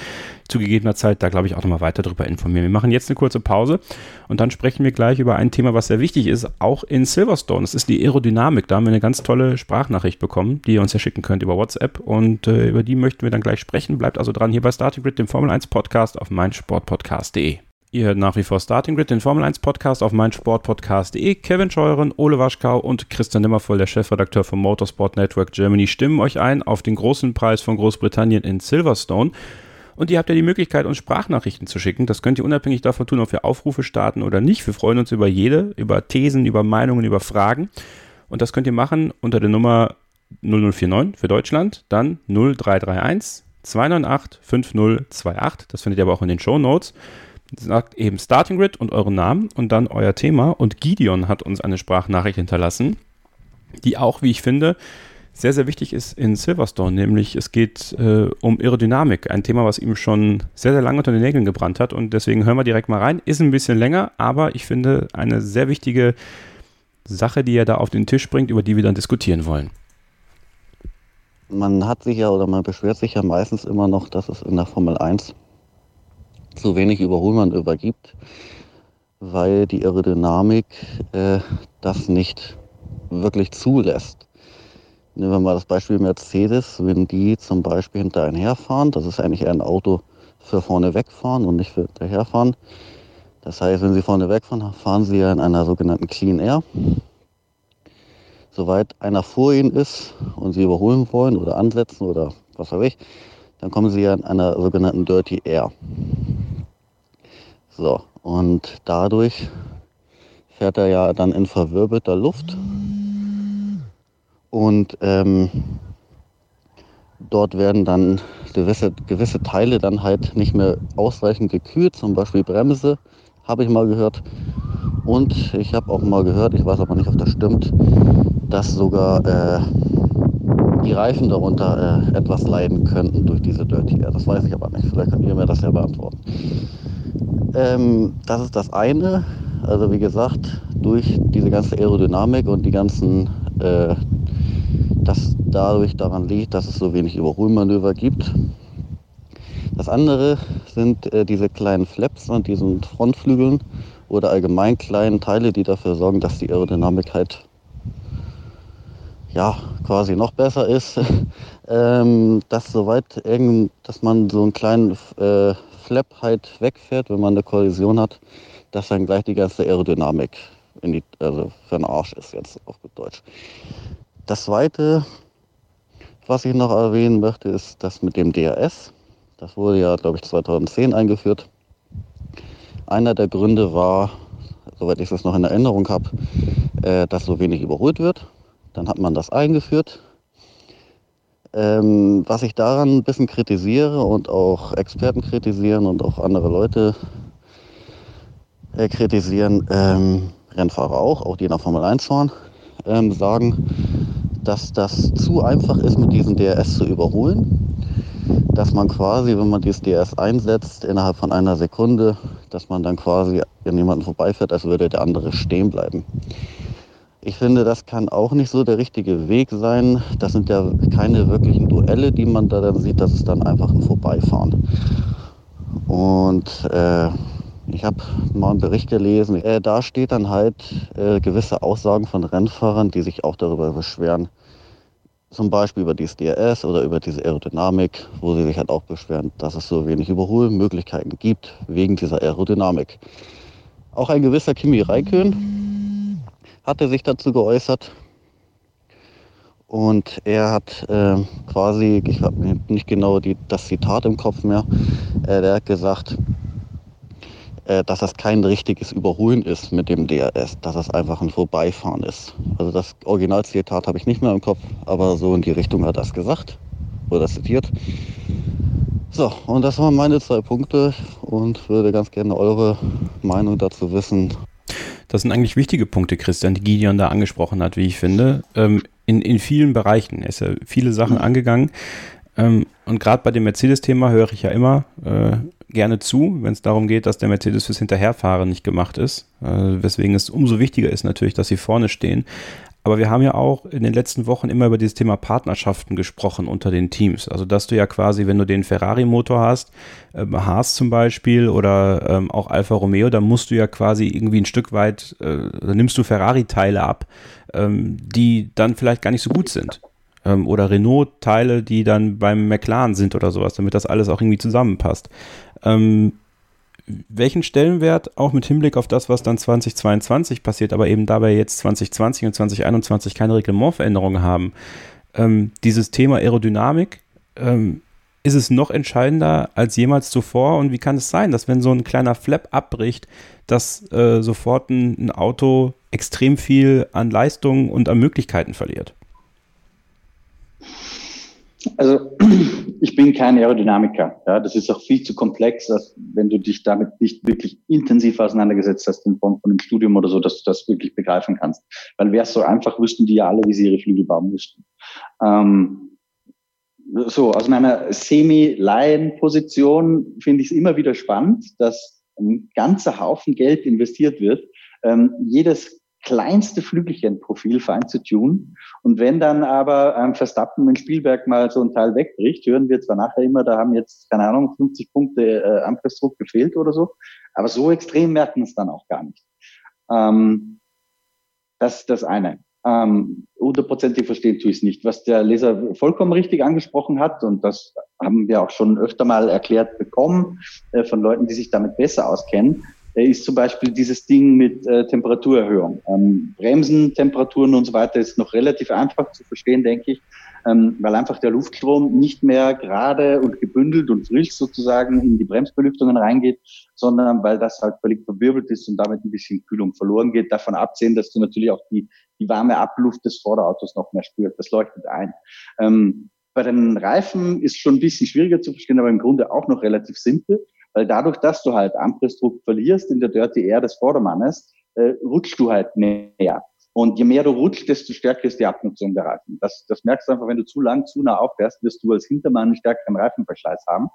[0.47, 2.63] zu gegebener Zeit da, glaube ich, auch nochmal weiter darüber informieren.
[2.63, 3.79] Wir machen jetzt eine kurze Pause
[4.27, 7.61] und dann sprechen wir gleich über ein Thema, was sehr wichtig ist, auch in Silverstone.
[7.61, 8.67] Das ist die Aerodynamik.
[8.67, 11.55] Da haben wir eine ganz tolle Sprachnachricht bekommen, die ihr uns ja schicken könnt über
[11.55, 13.97] WhatsApp und äh, über die möchten wir dann gleich sprechen.
[13.97, 17.44] Bleibt also dran hier bei Starting Grid, dem Formel 1 Podcast auf meinsportpodcast.de.
[17.95, 21.35] Ihr hört nach wie vor Starting Grid, den Formel 1 Podcast auf meinsportpodcast.de.
[21.35, 26.37] Kevin Scheuren, Ole Waschkau und Christian Nimmervoll, der Chefredakteur vom Motorsport Network Germany, stimmen euch
[26.37, 29.31] ein auf den großen Preis von Großbritannien in Silverstone.
[29.95, 32.05] Und ihr habt ja die Möglichkeit, uns Sprachnachrichten zu schicken.
[32.05, 34.67] Das könnt ihr unabhängig davon tun, ob wir Aufrufe starten oder nicht.
[34.67, 37.69] Wir freuen uns über jede, über Thesen, über Meinungen, über Fragen.
[38.27, 39.95] Und das könnt ihr machen unter der Nummer
[40.41, 45.69] 0049 für Deutschland, dann 0331 298 5028.
[45.69, 46.93] Das findet ihr aber auch in den Show Notes.
[47.59, 50.49] Sagt eben Starting Grid und euren Namen und dann euer Thema.
[50.49, 52.97] Und Gideon hat uns eine Sprachnachricht hinterlassen,
[53.83, 54.75] die auch, wie ich finde,
[55.35, 59.77] sehr, sehr wichtig ist in Silverstone, nämlich es geht äh, um Aerodynamik, ein Thema, was
[59.77, 62.87] ihm schon sehr, sehr lange unter den Nägeln gebrannt hat und deswegen hören wir direkt
[62.87, 63.21] mal rein.
[63.25, 66.15] Ist ein bisschen länger, aber ich finde eine sehr wichtige
[67.05, 69.71] Sache, die er da auf den Tisch bringt, über die wir dann diskutieren wollen.
[71.49, 74.55] Man hat sich ja oder man beschwert sich ja meistens immer noch, dass es in
[74.55, 75.35] der Formel 1
[76.55, 78.15] zu wenig Überholmanöver gibt,
[79.19, 80.65] weil die Aerodynamik
[81.11, 81.39] äh,
[81.81, 82.57] das nicht
[83.09, 84.27] wirklich zulässt.
[85.15, 89.43] Nehmen wir mal das Beispiel Mercedes, wenn die zum Beispiel hinter herfahren, das ist eigentlich
[89.43, 90.01] eher ein Auto
[90.39, 92.55] für vorne wegfahren und nicht für hinterherfahren.
[93.41, 96.63] Das heißt, wenn sie vorne wegfahren, fahren sie ja in einer sogenannten Clean Air.
[98.51, 102.97] Soweit einer vor ihnen ist und sie überholen wollen oder ansetzen oder was weiß ich,
[103.59, 105.71] dann kommen sie ja in einer sogenannten Dirty Air.
[107.77, 109.49] So, und dadurch
[110.57, 112.55] fährt er ja dann in verwirbelter Luft
[114.49, 115.49] und ähm,
[117.29, 118.21] dort werden dann
[118.53, 122.97] gewisse, gewisse Teile dann halt nicht mehr ausreichend gekühlt, zum Beispiel Bremse,
[123.43, 124.23] habe ich mal gehört.
[125.05, 127.73] Und ich habe auch mal gehört, ich weiß aber nicht, ob das stimmt,
[128.49, 129.59] dass sogar äh,
[130.85, 134.11] die Reifen darunter äh, etwas leiden könnten durch diese Dirty Air.
[134.11, 134.87] Das weiß ich aber nicht.
[134.87, 136.19] Vielleicht könnt ihr mir das ja beantworten.
[137.53, 139.25] Ähm, das ist das eine.
[139.63, 143.95] Also wie gesagt, durch diese ganze Aerodynamik und die ganzen äh,
[145.05, 148.33] das dadurch daran liegt, dass es so wenig Überholmanöver gibt.
[149.77, 150.37] Das andere
[150.73, 153.59] sind äh, diese kleinen Flaps an diesen Frontflügeln
[154.07, 157.45] oder allgemein kleinen Teile, die dafür sorgen, dass die Aerodynamik halt
[159.33, 160.99] ja quasi noch besser ist.
[161.67, 165.53] ähm, dass soweit irgend, dass man so einen kleinen äh,
[165.85, 168.19] Flap halt wegfährt, wenn man eine Kollision hat,
[168.71, 170.37] dass dann gleich die ganze Aerodynamik
[170.81, 173.21] in die, also für den Arsch ist jetzt auf gut Deutsch.
[174.25, 175.05] Das zweite,
[176.25, 178.91] was ich noch erwähnen möchte, ist das mit dem DRS.
[179.37, 181.47] Das wurde ja, glaube ich, 2010 eingeführt.
[182.87, 184.09] Einer der Gründe war,
[184.79, 186.09] soweit ich das noch in Erinnerung habe,
[186.81, 188.25] äh, dass so wenig überholt wird.
[188.73, 190.01] Dann hat man das eingeführt.
[191.55, 196.95] Ähm, was ich daran ein bisschen kritisiere und auch Experten kritisieren und auch andere Leute
[198.75, 202.29] äh, kritisieren, ähm, Rennfahrer auch, auch die der Formel 1 fahren,
[202.85, 203.69] ähm, sagen,
[204.43, 207.61] dass das zu einfach ist, mit diesem DRS zu überholen.
[208.49, 212.17] Dass man quasi, wenn man dieses DRS einsetzt, innerhalb von einer Sekunde,
[212.49, 216.03] dass man dann quasi an jemanden vorbeifährt, als würde der andere stehen bleiben.
[217.27, 220.03] Ich finde, das kann auch nicht so der richtige Weg sein.
[220.19, 223.01] Das sind ja keine wirklichen Duelle, die man da dann sieht.
[223.01, 224.63] Das ist dann einfach ein Vorbeifahren.
[225.87, 227.09] Und äh,
[227.65, 227.97] ich habe
[228.35, 229.43] mal einen Bericht gelesen.
[229.43, 230.53] Äh, da steht dann halt
[230.95, 234.29] äh, gewisse Aussagen von Rennfahrern, die sich auch darüber beschweren.
[235.31, 239.31] Zum Beispiel über dieses DRS oder über diese Aerodynamik, wo sie sich halt auch beschweren,
[239.39, 242.99] dass es so wenig Überholmöglichkeiten gibt wegen dieser Aerodynamik.
[243.95, 245.65] Auch ein gewisser Kimi Räikkönen
[246.65, 247.91] hatte sich dazu geäußert.
[249.67, 254.63] Und er hat äh, quasi, ich habe nicht genau die, das Zitat im Kopf mehr,
[255.23, 256.17] äh, der hat gesagt,
[257.65, 262.03] äh, dass das kein richtiges Überholen ist mit dem DRS, dass es einfach ein Vorbeifahren
[262.03, 262.35] ist.
[262.59, 265.97] Also das Originalzitat habe ich nicht mehr im Kopf, aber so in die Richtung hat
[265.97, 266.59] er es gesagt
[267.09, 267.71] oder zitiert.
[269.09, 272.77] So, und das waren meine zwei Punkte und würde ganz gerne eure
[273.23, 274.31] Meinung dazu wissen.
[275.15, 278.43] Das sind eigentlich wichtige Punkte, Christian, die Gideon da angesprochen hat, wie ich finde.
[278.53, 280.21] Ähm, in, in vielen Bereichen.
[280.21, 281.71] Er ist ja viele Sachen angegangen.
[282.35, 285.37] Ähm, und gerade bei dem Mercedes-Thema höre ich ja immer, äh,
[285.69, 289.25] gerne zu, wenn es darum geht, dass der Mercedes fürs Hinterherfahren nicht gemacht ist.
[289.41, 292.25] Äh, weswegen es umso wichtiger ist natürlich, dass sie vorne stehen.
[292.85, 296.45] Aber wir haben ja auch in den letzten Wochen immer über dieses Thema Partnerschaften gesprochen
[296.45, 297.27] unter den Teams.
[297.27, 299.71] Also, dass du ja quasi, wenn du den Ferrari-Motor hast,
[300.13, 304.39] äh, Haas zum Beispiel oder ähm, auch Alfa Romeo, dann musst du ja quasi irgendwie
[304.39, 307.07] ein Stück weit, äh, dann nimmst du Ferrari-Teile ab,
[307.55, 309.81] ähm, die dann vielleicht gar nicht so gut sind.
[310.23, 314.37] Ähm, oder Renault-Teile, die dann beim McLaren sind oder sowas, damit das alles auch irgendwie
[314.37, 315.09] zusammenpasst.
[315.63, 316.13] Ähm,
[316.87, 321.57] welchen Stellenwert, auch mit Hinblick auf das, was dann 2022 passiert, aber eben dabei jetzt
[321.59, 324.53] 2020 und 2021 keine Reglementveränderungen haben,
[325.15, 326.99] ähm, dieses Thema Aerodynamik,
[327.35, 327.81] ähm,
[328.23, 330.57] ist es noch entscheidender als jemals zuvor?
[330.57, 333.07] Und wie kann es sein, dass wenn so ein kleiner Flap abbricht,
[333.45, 338.95] dass äh, sofort ein, ein Auto extrem viel an Leistung und an Möglichkeiten verliert?
[341.77, 342.17] Also
[342.81, 344.21] ich bin kein Aerodynamiker.
[344.27, 348.19] Ja, das ist auch viel zu komplex, dass, wenn du dich damit nicht wirklich intensiv
[348.19, 351.63] auseinandergesetzt hast in Form von einem Studium oder so, dass du das wirklich begreifen kannst.
[351.97, 354.65] Weil wäre es so einfach, wüssten die ja alle, wie sie ihre Flügel bauen müssten.
[355.23, 355.91] Ähm,
[357.07, 363.65] so, aus meiner Semi-Laien-Position finde ich es immer wieder spannend, dass ein ganzer Haufen Geld
[363.65, 364.43] investiert wird.
[364.83, 368.55] Ähm, jedes kleinste Flügelchenprofil fein zu tun.
[368.83, 372.79] Und wenn dann aber ähm, Verstappen in Spielberg mal so ein Teil wegbricht, hören wir
[372.79, 376.93] zwar nachher immer, da haben jetzt, keine Ahnung, 50 Punkte äh, Anpressdruck gefehlt oder so,
[377.33, 379.25] aber so extrem merken es dann auch gar nicht.
[379.91, 380.59] Ähm,
[381.59, 382.39] das ist das eine.
[382.65, 384.85] Ähm, hundertprozentig verstehen tue ich es nicht.
[384.85, 389.29] Was der Leser vollkommen richtig angesprochen hat, und das haben wir auch schon öfter mal
[389.29, 390.39] erklärt bekommen
[390.71, 392.63] äh, von Leuten, die sich damit besser auskennen,
[393.03, 395.81] ist zum Beispiel dieses Ding mit äh, Temperaturerhöhung.
[395.87, 400.01] Ähm, Bremsen, Temperaturen und so weiter ist noch relativ einfach zu verstehen, denke ich,
[400.45, 405.25] ähm, weil einfach der Luftstrom nicht mehr gerade und gebündelt und frisch sozusagen in die
[405.25, 406.39] Bremsbelüftungen reingeht,
[406.75, 410.31] sondern weil das halt völlig verwirbelt ist und damit ein bisschen Kühlung verloren geht.
[410.31, 411.89] Davon absehen, dass du natürlich auch die,
[412.19, 414.39] die warme Abluft des Vorderautos noch mehr spürst.
[414.39, 415.13] Das leuchtet ein.
[415.59, 419.47] Ähm, bei den Reifen ist schon ein bisschen schwieriger zu verstehen, aber im Grunde auch
[419.47, 420.45] noch relativ simpel.
[420.75, 425.39] Weil dadurch, dass du halt Anpressdruck verlierst in der Dirty Air des Vordermannes, äh, rutschst
[425.39, 426.43] du halt mehr.
[426.73, 429.37] Und je mehr du rutschst, desto stärker ist die Abnutzung der Reifen.
[429.39, 432.05] Das, das merkst du einfach, wenn du zu lang, zu nah auffährst, wirst du als
[432.05, 433.87] Hintermann einen stärkeren Reifenverschleiß haben.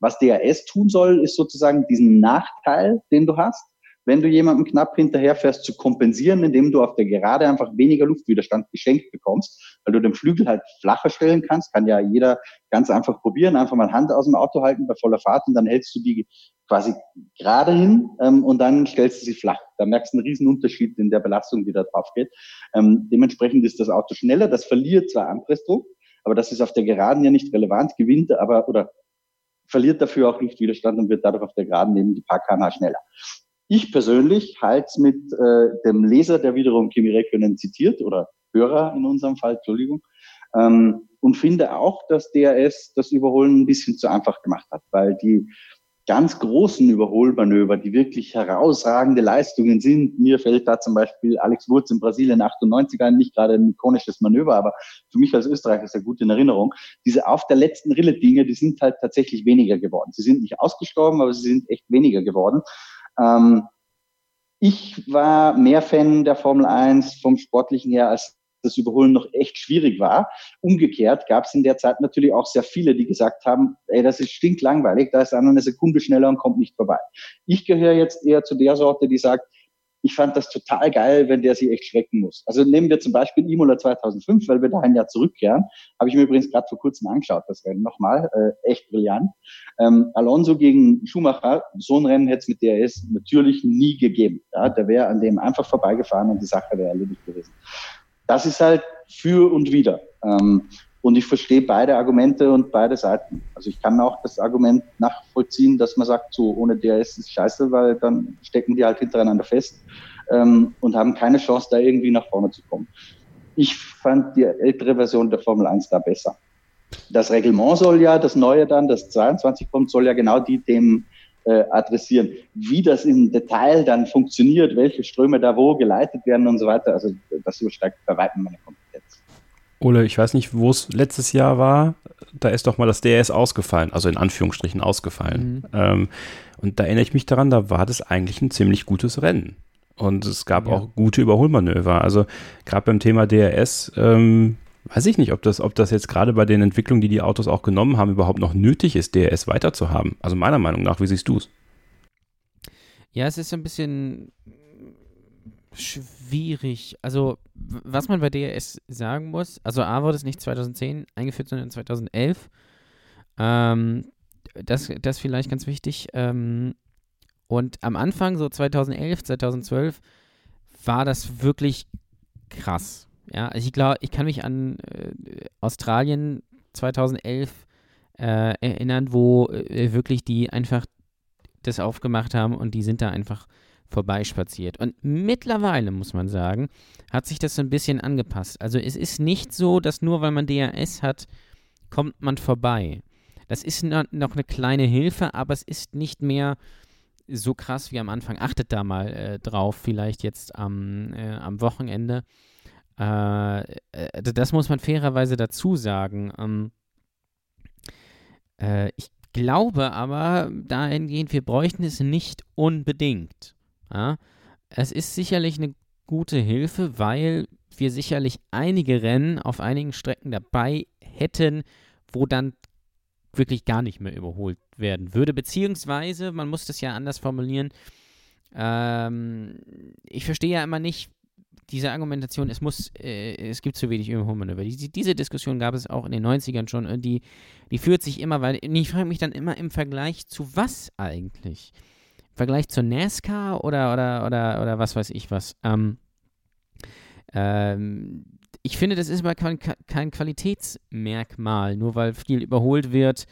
[0.00, 3.62] Was DRS tun soll, ist sozusagen diesen Nachteil, den du hast,
[4.06, 8.70] wenn du jemandem knapp hinterherfährst, zu kompensieren, indem du auf der Gerade einfach weniger Luftwiderstand
[8.70, 12.38] geschenkt bekommst, weil du den Flügel halt flacher stellen kannst, kann ja jeder
[12.70, 15.66] ganz einfach probieren, einfach mal Hand aus dem Auto halten bei voller Fahrt und dann
[15.66, 16.26] hältst du die
[16.68, 16.94] quasi
[17.38, 19.58] gerade hin ähm, und dann stellst du sie flach.
[19.78, 22.30] Da merkst du einen riesen Unterschied in der Belastung, die da drauf geht.
[22.74, 25.86] Ähm, dementsprechend ist das Auto schneller, das verliert zwar Anpressdruck,
[26.24, 28.90] aber das ist auf der Geraden ja nicht relevant, gewinnt aber oder
[29.68, 32.98] verliert dafür auch Luftwiderstand und wird dadurch auf der Geraden neben die kmh schneller.
[33.68, 38.94] Ich persönlich halte es mit äh, dem Leser, der wiederum Kimi Räikkönen zitiert, oder Hörer
[38.96, 40.02] in unserem Fall, Entschuldigung,
[40.54, 45.16] ähm, und finde auch, dass DRS das Überholen ein bisschen zu einfach gemacht hat, weil
[45.20, 45.48] die
[46.06, 50.18] ganz großen Überholmanöver, die wirklich herausragende Leistungen sind.
[50.20, 54.20] Mir fällt da zum Beispiel Alex Wurz in Brasilien 98 ein, nicht gerade ein ikonisches
[54.20, 54.72] Manöver, aber
[55.10, 56.72] für mich als Österreicher sehr gut in Erinnerung.
[57.04, 60.12] Diese auf der letzten Rille Dinge, die sind halt tatsächlich weniger geworden.
[60.12, 62.62] Sie sind nicht ausgestorben, aber sie sind echt weniger geworden.
[63.18, 63.66] Ähm,
[64.58, 69.56] ich war mehr Fan der Formel 1 vom Sportlichen her als das Überholen noch echt
[69.58, 70.28] schwierig war.
[70.60, 74.20] Umgekehrt gab es in der Zeit natürlich auch sehr viele, die gesagt haben, ey, das
[74.20, 76.98] ist stinklangweilig, da ist einer eine Sekunde schneller und kommt nicht vorbei.
[77.46, 79.46] Ich gehöre jetzt eher zu der Sorte, die sagt,
[80.06, 82.42] ich fand das total geil, wenn der sich echt schrecken muss.
[82.46, 85.64] Also nehmen wir zum Beispiel Imola 2005, weil wir da ein Jahr zurückkehren.
[86.00, 88.28] Habe ich mir übrigens gerade vor kurzem angeschaut, das Rennen nochmal.
[88.32, 89.30] Äh, echt brillant.
[89.78, 94.40] Ähm, Alonso gegen Schumacher, so ein Rennen hätte es mit DRS natürlich nie gegeben.
[94.52, 97.52] Ja, der wäre an dem einfach vorbeigefahren und die Sache wäre erledigt gewesen
[98.26, 100.00] das ist halt für und wieder.
[100.24, 100.68] Ähm,
[101.06, 103.40] und ich verstehe beide Argumente und beide Seiten.
[103.54, 107.70] Also ich kann auch das Argument nachvollziehen, dass man sagt, so ohne DRS ist scheiße,
[107.70, 109.76] weil dann stecken die halt hintereinander fest
[110.32, 112.88] ähm, und haben keine Chance, da irgendwie nach vorne zu kommen.
[113.54, 116.36] Ich fand die ältere Version der Formel 1 da besser.
[117.10, 121.06] Das Reglement soll ja, das neue dann, das 22 kommt, soll ja genau die Themen
[121.44, 122.30] äh, adressieren.
[122.54, 126.94] Wie das im Detail dann funktioniert, welche Ströme da wo geleitet werden und so weiter,
[126.94, 127.10] also
[127.44, 128.85] das übersteigt bei weitem meine Kompetenz.
[129.78, 131.94] Ole, ich weiß nicht, wo es letztes Jahr war,
[132.32, 135.66] da ist doch mal das DRS ausgefallen, also in Anführungsstrichen ausgefallen.
[135.72, 135.78] Mhm.
[135.78, 136.08] Ähm,
[136.58, 139.56] und da erinnere ich mich daran, da war das eigentlich ein ziemlich gutes Rennen.
[139.96, 140.74] Und es gab ja.
[140.74, 142.02] auch gute Überholmanöver.
[142.02, 142.26] Also
[142.64, 146.44] gerade beim Thema DRS ähm, weiß ich nicht, ob das, ob das jetzt gerade bei
[146.44, 150.16] den Entwicklungen, die die Autos auch genommen haben, überhaupt noch nötig ist, DRS weiterzuhaben.
[150.20, 151.48] Also meiner Meinung nach, wie siehst du es?
[153.12, 154.32] Ja, es ist ein bisschen
[155.76, 156.96] schwierig.
[157.02, 161.70] Also, was man bei DRS sagen muss, also A wurde es nicht 2010 eingeführt, sondern
[161.70, 162.48] 2011.
[163.38, 164.12] Ähm,
[164.54, 166.08] das, das vielleicht ganz wichtig.
[166.12, 166.74] Ähm,
[167.48, 170.00] und am Anfang, so 2011, 2012,
[170.84, 171.86] war das wirklich
[172.48, 173.08] krass.
[173.32, 177.66] Ja, also ich glaube, ich kann mich an äh, Australien 2011
[178.18, 180.86] äh, erinnern, wo äh, wirklich die einfach
[181.62, 183.46] das aufgemacht haben und die sind da einfach
[183.90, 184.78] vorbeispaziert.
[184.78, 186.68] Und mittlerweile, muss man sagen,
[187.10, 188.60] hat sich das so ein bisschen angepasst.
[188.60, 191.26] Also es ist nicht so, dass nur weil man DRS hat,
[191.90, 193.02] kommt man vorbei.
[193.48, 196.56] Das ist noch eine kleine Hilfe, aber es ist nicht mehr
[197.28, 198.38] so krass wie am Anfang.
[198.38, 202.22] Achtet da mal äh, drauf, vielleicht jetzt am, äh, am Wochenende.
[202.98, 203.60] Äh,
[203.92, 206.32] äh, das muss man fairerweise dazu sagen.
[206.38, 206.72] Ähm,
[208.60, 213.55] äh, ich glaube aber dahingehend, wir bräuchten es nicht unbedingt.
[213.92, 214.16] Ja?
[214.68, 215.74] Es ist sicherlich eine
[216.06, 221.62] gute Hilfe, weil wir sicherlich einige Rennen auf einigen Strecken dabei hätten,
[222.12, 222.54] wo dann
[223.34, 225.34] wirklich gar nicht mehr überholt werden würde.
[225.34, 227.70] Beziehungsweise, man muss das ja anders formulieren,
[228.54, 229.58] ähm,
[230.04, 231.10] ich verstehe ja immer nicht,
[231.70, 234.62] diese Argumentation, es muss, äh, es gibt zu wenig Überholmanöver.
[234.62, 237.22] Diese, diese Diskussion gab es auch in den 90ern schon und die,
[237.70, 241.72] die führt sich immer, weil ich frage mich dann immer im Vergleich zu was eigentlich?
[242.36, 245.56] Vergleich zur NASCAR oder, oder, oder, oder was weiß ich was?
[245.64, 245.98] Ähm,
[247.32, 248.24] ähm,
[248.62, 253.26] ich finde, das ist aber kein, kein Qualitätsmerkmal, nur weil viel überholt wird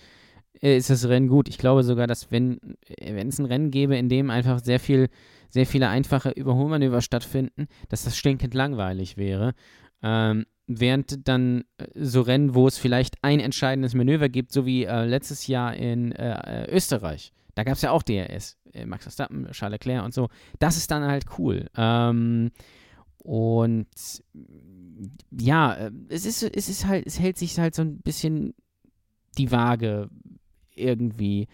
[0.63, 1.49] äh, ist das Rennen gut.
[1.49, 2.59] Ich glaube sogar, dass wenn
[2.99, 5.09] es ein Rennen gäbe, in dem einfach sehr viel
[5.55, 9.55] sehr viele einfache Überholmanöver stattfinden, dass das stinkend langweilig wäre.
[10.03, 14.85] Ähm, während dann äh, so Rennen, wo es vielleicht ein entscheidendes Manöver gibt, so wie
[14.85, 19.47] äh, letztes Jahr in äh, Österreich, da gab es ja auch DRS, äh, Max Verstappen,
[19.53, 20.29] Charles Leclerc und so,
[20.59, 21.69] das ist dann halt cool.
[21.77, 22.51] Ähm,
[23.19, 23.87] und
[25.31, 28.55] ja, äh, es ist, es ist halt, es hält sich halt so ein bisschen
[29.39, 30.11] die Waage
[30.75, 31.49] irgendwie.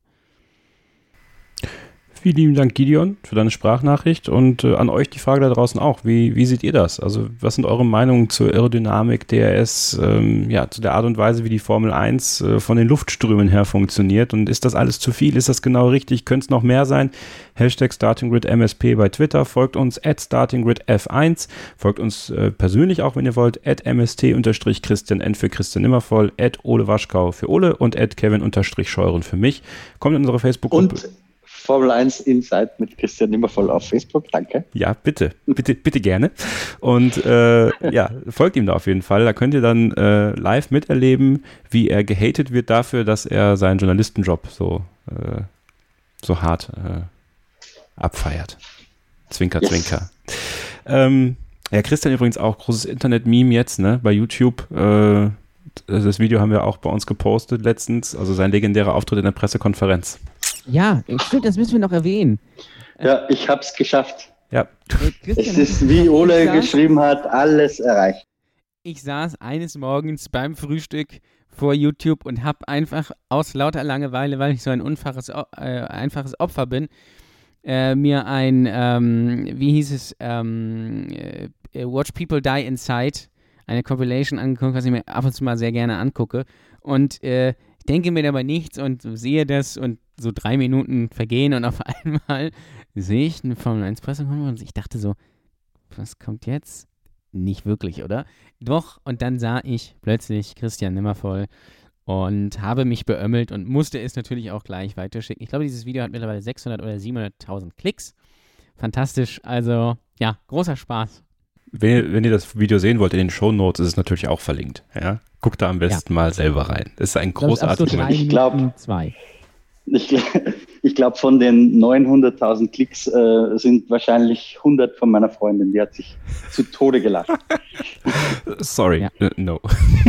[2.21, 5.79] Vielen lieben Dank, Gideon, für deine Sprachnachricht und äh, an euch die Frage da draußen
[5.79, 5.99] auch.
[6.03, 6.99] Wie, wie seht ihr das?
[6.99, 11.45] Also, was sind eure Meinungen zur Aerodynamik, DRS, ähm, ja, zu der Art und Weise,
[11.45, 14.33] wie die Formel 1 äh, von den Luftströmen her funktioniert?
[14.33, 15.37] Und ist das alles zu viel?
[15.37, 16.25] Ist das genau richtig?
[16.25, 17.11] Könnte es noch mehr sein?
[17.53, 19.45] Hashtag StartingGridMSP bei Twitter.
[19.45, 21.47] Folgt uns at StartingGridF1.
[21.77, 26.57] Folgt uns äh, persönlich auch, wenn ihr wollt, at MST-Christian N für Christian Nimmervoll, at
[26.63, 29.63] Ole Waschkau für Ole und at Kevin-Scheuren für mich.
[29.99, 31.09] Kommt in unsere Facebook-Gruppe.
[31.59, 34.31] Formel 1 Insight mit Christian Nimmervoll auf Facebook.
[34.31, 34.63] Danke.
[34.73, 35.31] Ja, bitte.
[35.45, 36.31] Bitte, bitte gerne.
[36.79, 39.25] Und äh, ja, folgt ihm da auf jeden Fall.
[39.25, 43.77] Da könnt ihr dann äh, live miterleben, wie er gehatet wird dafür, dass er seinen
[43.77, 45.41] Journalistenjob so, äh,
[46.23, 47.01] so hart äh,
[47.95, 48.57] abfeiert.
[49.29, 49.69] Zwinker, yes.
[49.69, 50.09] zwinker.
[50.85, 51.35] Ähm,
[51.71, 54.65] ja, Christian übrigens auch großes Internet-Meme jetzt, ne, bei YouTube.
[54.71, 55.29] Äh,
[55.85, 59.31] das Video haben wir auch bei uns gepostet letztens, also sein legendärer Auftritt in der
[59.31, 60.19] Pressekonferenz.
[60.69, 62.39] Ja, stimmt, das müssen wir noch erwähnen.
[62.99, 64.31] Ja, ich habe es geschafft.
[64.51, 64.67] Ja.
[65.25, 68.25] es ist, wie Ole saß, geschrieben hat, alles erreicht.
[68.83, 74.53] Ich saß eines Morgens beim Frühstück vor YouTube und habe einfach aus lauter Langeweile, weil
[74.53, 76.87] ich so ein unfaches, äh, einfaches Opfer bin,
[77.63, 81.49] äh, mir ein, ähm, wie hieß es, ähm, äh,
[81.85, 83.19] Watch People Die Inside,
[83.67, 86.45] eine Compilation angeguckt, was ich mir ab und zu mal sehr gerne angucke.
[86.81, 87.53] Und äh,
[87.89, 92.51] denke mir dabei nichts und sehe das und so drei Minuten vergehen und auf einmal
[92.95, 95.15] sehe ich eine Formel 1 Pressekonferenz und ich dachte so,
[95.95, 96.87] was kommt jetzt?
[97.31, 98.25] Nicht wirklich, oder?
[98.59, 101.45] Doch, und dann sah ich plötzlich Christian Nimmervoll
[102.05, 105.43] und habe mich beömmelt und musste es natürlich auch gleich weiterschicken.
[105.43, 108.15] Ich glaube, dieses Video hat mittlerweile 600 oder 700.000 Klicks.
[108.75, 111.23] Fantastisch, also ja, großer Spaß.
[111.71, 114.39] Wenn, wenn, ihr das Video sehen wollt, in den Show Notes ist es natürlich auch
[114.39, 114.83] verlinkt.
[114.95, 115.19] Ja?
[115.41, 116.15] Guckt da am besten ja.
[116.15, 116.91] mal selber rein.
[116.97, 119.15] Das ist ein großartiger Ich glaube, zwei.
[119.85, 120.13] Ich,
[120.81, 125.71] ich glaube, von den 900.000 Klicks äh, sind wahrscheinlich 100 von meiner Freundin.
[125.71, 126.17] Die hat sich
[126.51, 127.29] zu Tode gelacht.
[128.59, 129.09] Sorry, ja.
[129.21, 129.59] uh, no.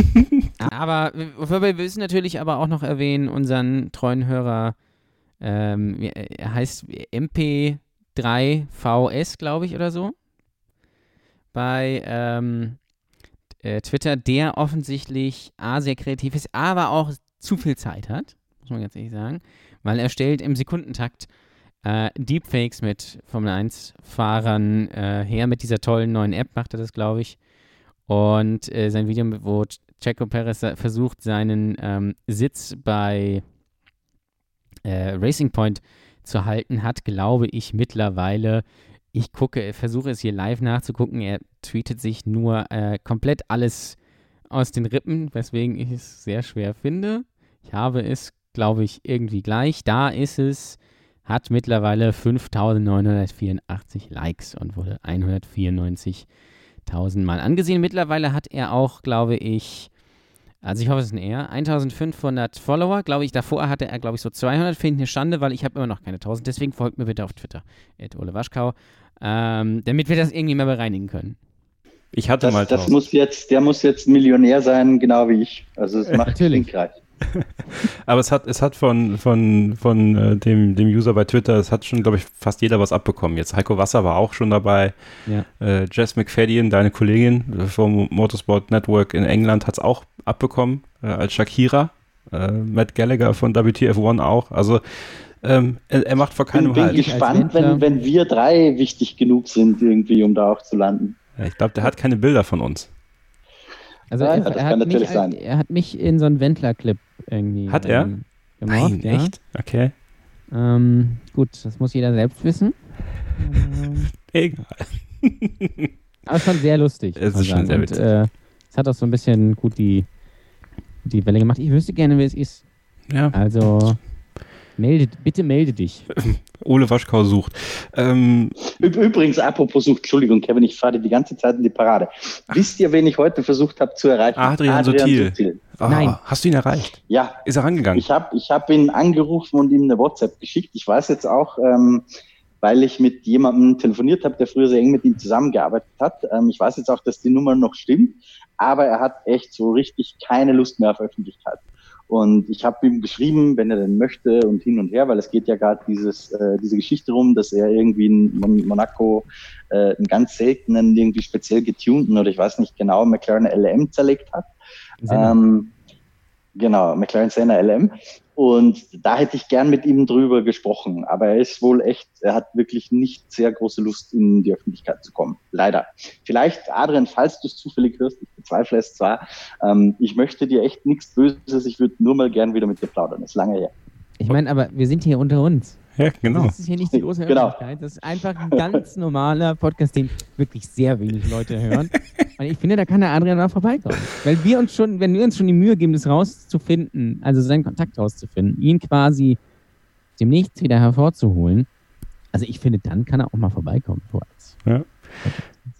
[0.71, 4.75] aber wir müssen natürlich aber auch noch erwähnen, unseren treuen Hörer,
[5.39, 7.77] ähm, er heißt MP
[8.17, 10.11] 3VS, glaube ich, oder so.
[11.53, 12.77] Bei ähm,
[13.63, 18.69] äh, Twitter, der offensichtlich A, sehr kreativ ist, aber auch zu viel Zeit hat, muss
[18.69, 19.41] man ganz ehrlich sagen,
[19.83, 21.27] weil er stellt im Sekundentakt
[21.83, 25.47] äh, Deepfakes mit Formel 1-Fahrern äh, her.
[25.47, 27.37] Mit dieser tollen neuen App macht er das, glaube ich.
[28.05, 29.63] Und äh, sein Video, wo
[29.99, 33.41] Checo Perez versucht, seinen ähm, Sitz bei
[34.83, 35.81] äh, Racing Point
[36.23, 38.63] zu halten, hat, glaube ich, mittlerweile.
[39.11, 41.21] Ich gucke, versuche es hier live nachzugucken.
[41.21, 43.97] Er tweetet sich nur äh, komplett alles
[44.49, 47.23] aus den Rippen, weswegen ich es sehr schwer finde.
[47.61, 49.83] Ich habe es, glaube ich, irgendwie gleich.
[49.83, 50.77] Da ist es
[51.23, 57.81] hat mittlerweile 5984 Likes und wurde 194.000 Mal angesehen.
[57.81, 59.91] Mittlerweile hat er auch, glaube ich,
[60.61, 63.01] also ich hoffe, es ist ein Er, 1500 Follower.
[63.01, 64.75] Glaube ich, davor hatte er, glaube ich, so 200.
[64.75, 66.45] Finde ich eine Schande, weil ich habe immer noch keine 1000.
[66.45, 67.63] Deswegen folgt mir bitte auf Twitter,
[68.17, 68.73] Ole Waschkau,
[69.21, 71.35] ähm, damit wir das irgendwie mal bereinigen können.
[72.11, 72.79] Ich hatte das, mal 1000.
[72.79, 75.65] Das muss jetzt, der muss jetzt Millionär sein, genau wie ich.
[75.75, 76.73] Also es macht Natürlich.
[78.05, 81.71] Aber es hat, es hat von, von, von äh, dem, dem User bei Twitter, es
[81.71, 83.37] hat schon, glaube ich, fast jeder was abbekommen.
[83.37, 84.93] Jetzt Heiko Wasser war auch schon dabei.
[85.27, 85.45] Ja.
[85.59, 91.07] Äh, Jess McFadden, deine Kollegin vom Motorsport Network in England, hat es auch abbekommen äh,
[91.07, 91.91] als Shakira.
[92.31, 94.51] Äh, Matt Gallagher von WTF1 auch.
[94.51, 94.79] Also
[95.43, 96.93] ähm, er, er, macht vor keinem Halt.
[96.93, 101.15] bin gespannt, wenn, wenn wir drei wichtig genug sind, irgendwie, um da auch zu landen.
[101.37, 102.89] Ja, ich glaube, der hat keine Bilder von uns.
[104.09, 105.31] Also Ja, er, ja, das er, kann hat natürlich mich, sein.
[105.33, 106.97] er hat mich in so einen Wendler-Clip
[107.29, 108.03] irgendwie Hat er?
[108.03, 108.23] ähm,
[108.59, 109.23] gemorft, Nein, ja.
[109.23, 109.41] echt?
[109.57, 109.91] Okay.
[110.53, 112.73] Ähm, gut, das muss jeder selbst wissen.
[113.39, 114.65] Ähm, Egal.
[116.25, 117.15] aber schon sehr lustig.
[117.19, 118.23] Es ist schon sehr Und, äh,
[118.69, 120.05] es hat auch so ein bisschen gut die,
[121.05, 121.59] die Welle gemacht.
[121.59, 122.65] Ich wüsste gerne, wer es ist.
[123.11, 123.95] Ja, Also
[124.81, 126.05] melde, bitte melde dich.
[126.63, 127.53] Ole Waschkau sucht.
[127.95, 131.69] Ähm, Üb übrigens, apropos Sucht, Entschuldigung, Kevin, ich fahre dir die ganze Zeit in die
[131.69, 132.09] Parade.
[132.53, 134.37] Wisst ihr, wen ich heute versucht habe zu erreichen?
[134.39, 135.59] Adrian Sutil.
[135.79, 136.15] ah, Nein.
[136.23, 137.01] Hast du ihn erreicht?
[137.07, 137.97] Ja, Ist er rangegangen?
[137.97, 140.69] ich habe ich hab ihn angerufen und ihm eine WhatsApp geschickt.
[140.73, 142.03] Ich weiß jetzt auch, ähm,
[142.59, 146.21] weil ich mit jemandem telefoniert habe, der früher sehr eng mit ihm zusammengearbeitet hat.
[146.31, 148.13] Ähm, ich weiß jetzt auch, dass die Nummer noch stimmt,
[148.57, 151.57] aber er hat echt so richtig keine Lust mehr auf Öffentlichkeit.
[152.11, 155.31] Und ich habe ihm geschrieben, wenn er denn möchte und hin und her, weil es
[155.31, 159.23] geht ja gerade dieses äh, diese Geschichte rum, dass er irgendwie in Mon Monaco
[159.69, 164.29] äh, einen ganz seltenen, irgendwie speziell getunten oder ich weiß nicht genau, McLaren LM zerlegt
[164.33, 164.43] hat.
[165.09, 165.71] Ähm,
[166.55, 167.91] genau, McLaren Senna LM.
[168.35, 171.03] Und da hätte ich gern mit ihm drüber gesprochen.
[171.05, 175.03] Aber er ist wohl echt, er hat wirklich nicht sehr große Lust, in die Öffentlichkeit
[175.03, 175.37] zu kommen.
[175.51, 175.85] Leider.
[176.23, 179.27] Vielleicht, Adrian, falls du es zufällig hörst, ich bezweifle es zwar,
[179.61, 182.87] ähm, ich möchte dir echt nichts Böses, ich würde nur mal gern wieder mit dir
[182.87, 183.21] plaudern.
[183.21, 183.71] Ist lange her.
[184.17, 185.77] Ich meine, aber wir sind hier unter uns.
[185.97, 186.45] Ja, genau.
[186.45, 187.47] Das ist hier nicht die große Genau.
[187.49, 187.81] Öffentlichkeit.
[187.81, 191.89] Das ist einfach ein ganz normaler Podcast, den wirklich sehr wenig Leute hören.
[192.39, 193.97] Und ich finde, da kann der Adrian mal vorbeikommen.
[194.23, 197.63] Weil wir uns schon, wenn wir uns schon die Mühe geben, das rauszufinden, also seinen
[197.63, 199.37] Kontakt rauszufinden, ihn quasi
[200.13, 201.67] aus dem Nichts wieder hervorzuholen,
[202.31, 204.01] also ich finde, dann kann er auch mal vorbeikommen.
[204.11, 204.57] So als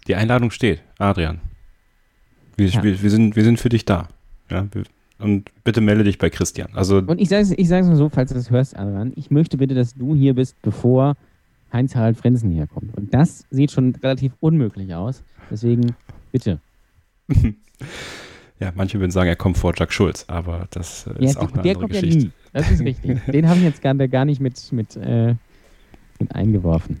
[0.06, 1.40] Die Einladung steht, Adrian.
[2.56, 2.82] Wir, Ja.
[2.82, 4.08] wir, wir, sind, wir sind für dich da.
[4.50, 4.82] Ja, wir,
[5.22, 6.68] und bitte melde dich bei Christian.
[6.74, 9.30] Also, Und ich sage es ich sag's mal so, falls du das hörst, Adrian, ich
[9.30, 11.14] möchte bitte, dass du hier bist, bevor
[11.72, 12.96] Heinz-Harald Frenzen herkommt.
[12.96, 15.22] Und das sieht schon relativ unmöglich aus.
[15.50, 15.94] Deswegen,
[16.30, 16.58] bitte.
[18.60, 21.52] ja, manche würden sagen, er kommt vor Jack Schulz, aber das äh, ist Ja, auch
[21.52, 22.18] eine der andere kommt Geschichte.
[22.18, 22.30] ja nie.
[22.52, 23.20] Das ist richtig.
[23.26, 25.34] Den habe ich jetzt gar, gar nicht mit, mit, äh,
[26.18, 27.00] mit eingeworfen.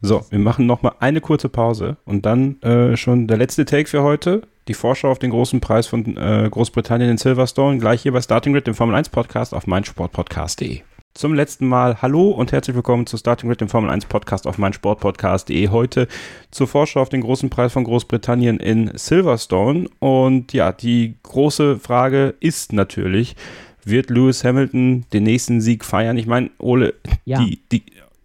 [0.00, 4.02] So, wir machen nochmal eine kurze Pause und dann äh, schon der letzte Take für
[4.02, 4.42] heute.
[4.68, 8.52] Die Vorschau auf den großen Preis von äh, Großbritannien in Silverstone, gleich hier bei Starting
[8.52, 10.82] Grid, dem Formel 1 Podcast auf meinsportpodcast.de.
[11.14, 14.58] Zum letzten Mal hallo und herzlich willkommen zu Starting Grid, dem Formel 1 Podcast auf
[14.58, 15.68] meinsportpodcast.de.
[15.68, 16.06] Heute
[16.52, 19.88] zur Vorschau auf den großen Preis von Großbritannien in Silverstone.
[19.98, 23.34] Und ja, die große Frage ist natürlich,
[23.84, 26.16] wird Lewis Hamilton den nächsten Sieg feiern?
[26.18, 26.94] Ich meine, Ole,
[27.24, 27.40] Ja.
[27.40, 27.82] die, die,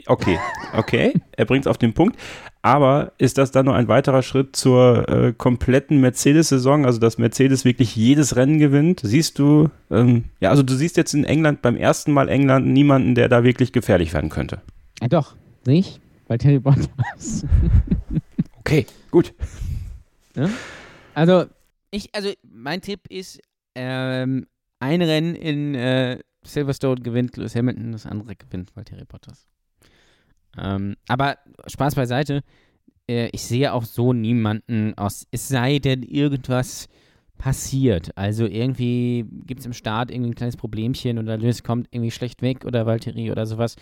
[0.08, 0.40] okay,
[0.74, 2.18] okay, er bringt es auf den Punkt.
[2.62, 7.64] Aber ist das dann nur ein weiterer Schritt zur äh, kompletten Mercedes-Saison, also dass Mercedes
[7.64, 9.00] wirklich jedes Rennen gewinnt?
[9.04, 13.16] Siehst du, ähm, ja, also du siehst jetzt in England beim ersten Mal England niemanden,
[13.16, 14.62] der da wirklich gefährlich werden könnte.
[15.02, 15.36] Ja, doch,
[15.66, 17.46] ich, bei Terry Bottas.
[18.60, 19.34] Okay, gut.
[20.36, 20.50] ne?
[21.14, 21.46] Also,
[21.90, 23.40] ich, also mein Tipp ist,
[23.76, 24.46] ähm,
[24.80, 29.48] ein Rennen in äh, Silverstone gewinnt Lewis Hamilton, das andere gewinnt Valtteri Bottas.
[30.58, 31.38] Ähm, aber
[31.68, 32.44] Spaß beiseite,
[33.10, 36.88] äh, ich sehe auch so niemanden aus, es sei denn irgendwas
[37.38, 38.12] passiert.
[38.16, 42.42] Also irgendwie gibt es im Start irgendwie ein kleines Problemchen oder Lewis kommt irgendwie schlecht
[42.42, 43.76] weg oder Valtteri oder sowas.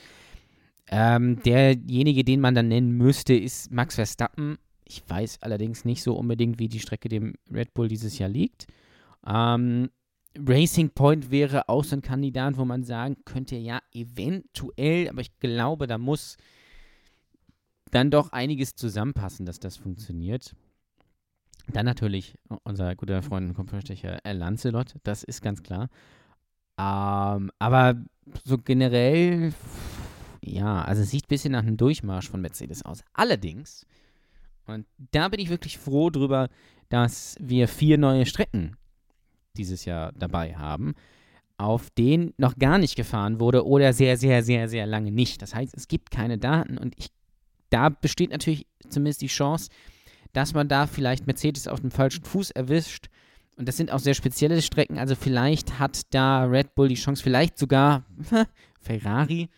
[0.88, 4.58] Ähm, derjenige, den man dann nennen müsste, ist Max Verstappen.
[4.84, 8.68] Ich weiß allerdings nicht so unbedingt, wie die Strecke dem Red Bull dieses Jahr liegt.
[9.26, 9.90] Ähm,
[10.38, 15.40] Racing Point wäre auch so ein Kandidat, wo man sagen könnte, ja, eventuell, aber ich
[15.40, 16.38] glaube, da muss
[17.92, 20.56] dann doch einiges zusammenpassen, dass das funktioniert.
[21.68, 25.90] Dann natürlich unser guter Freund und Kopfverstecher äh, Lancelot, das ist ganz klar.
[26.78, 27.96] Ähm, aber
[28.44, 29.54] so generell,
[30.44, 33.04] ja, also es sieht ein bisschen nach einem Durchmarsch von Mercedes aus.
[33.14, 33.86] Allerdings,
[34.68, 36.50] und da bin ich wirklich froh drüber,
[36.90, 38.78] dass wir vier neue Strecken
[39.58, 40.94] dieses Jahr dabei haben,
[41.58, 45.42] auf denen noch gar nicht gefahren wurde oder sehr, sehr, sehr, sehr lange nicht.
[45.42, 47.10] Das heißt, es gibt keine Daten und ich,
[47.70, 49.70] da besteht natürlich zumindest die Chance,
[50.34, 53.08] dass man da vielleicht Mercedes auf dem falschen Fuß erwischt.
[53.58, 54.98] Und das sind auch sehr spezielle Strecken.
[54.98, 58.04] Also vielleicht hat da Red Bull die Chance, vielleicht sogar
[58.82, 59.50] Ferrari.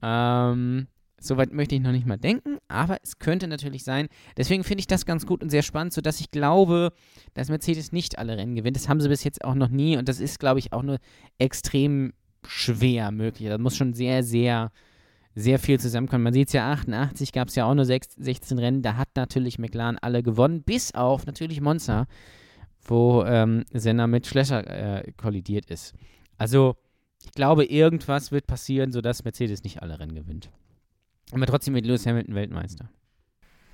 [0.00, 0.86] Ähm,
[1.22, 4.08] Soweit möchte ich noch nicht mal denken, aber es könnte natürlich sein.
[4.36, 6.92] Deswegen finde ich das ganz gut und sehr spannend, sodass ich glaube,
[7.34, 8.76] dass Mercedes nicht alle Rennen gewinnt.
[8.76, 10.98] Das haben sie bis jetzt auch noch nie und das ist, glaube ich, auch nur
[11.38, 12.12] extrem
[12.44, 13.48] schwer möglich.
[13.48, 14.72] Da muss schon sehr, sehr,
[15.34, 16.24] sehr viel zusammenkommen.
[16.24, 18.82] Man sieht es ja, 88 gab es ja auch nur 6, 16 Rennen.
[18.82, 22.06] Da hat natürlich McLaren alle gewonnen, bis auf natürlich Monza,
[22.84, 25.94] wo ähm, Senna mit Schlecher äh, kollidiert ist.
[26.38, 26.76] Also,
[27.24, 30.50] ich glaube, irgendwas wird passieren, sodass Mercedes nicht alle Rennen gewinnt.
[31.32, 32.90] Aber trotzdem mit Lewis Hamilton Weltmeister.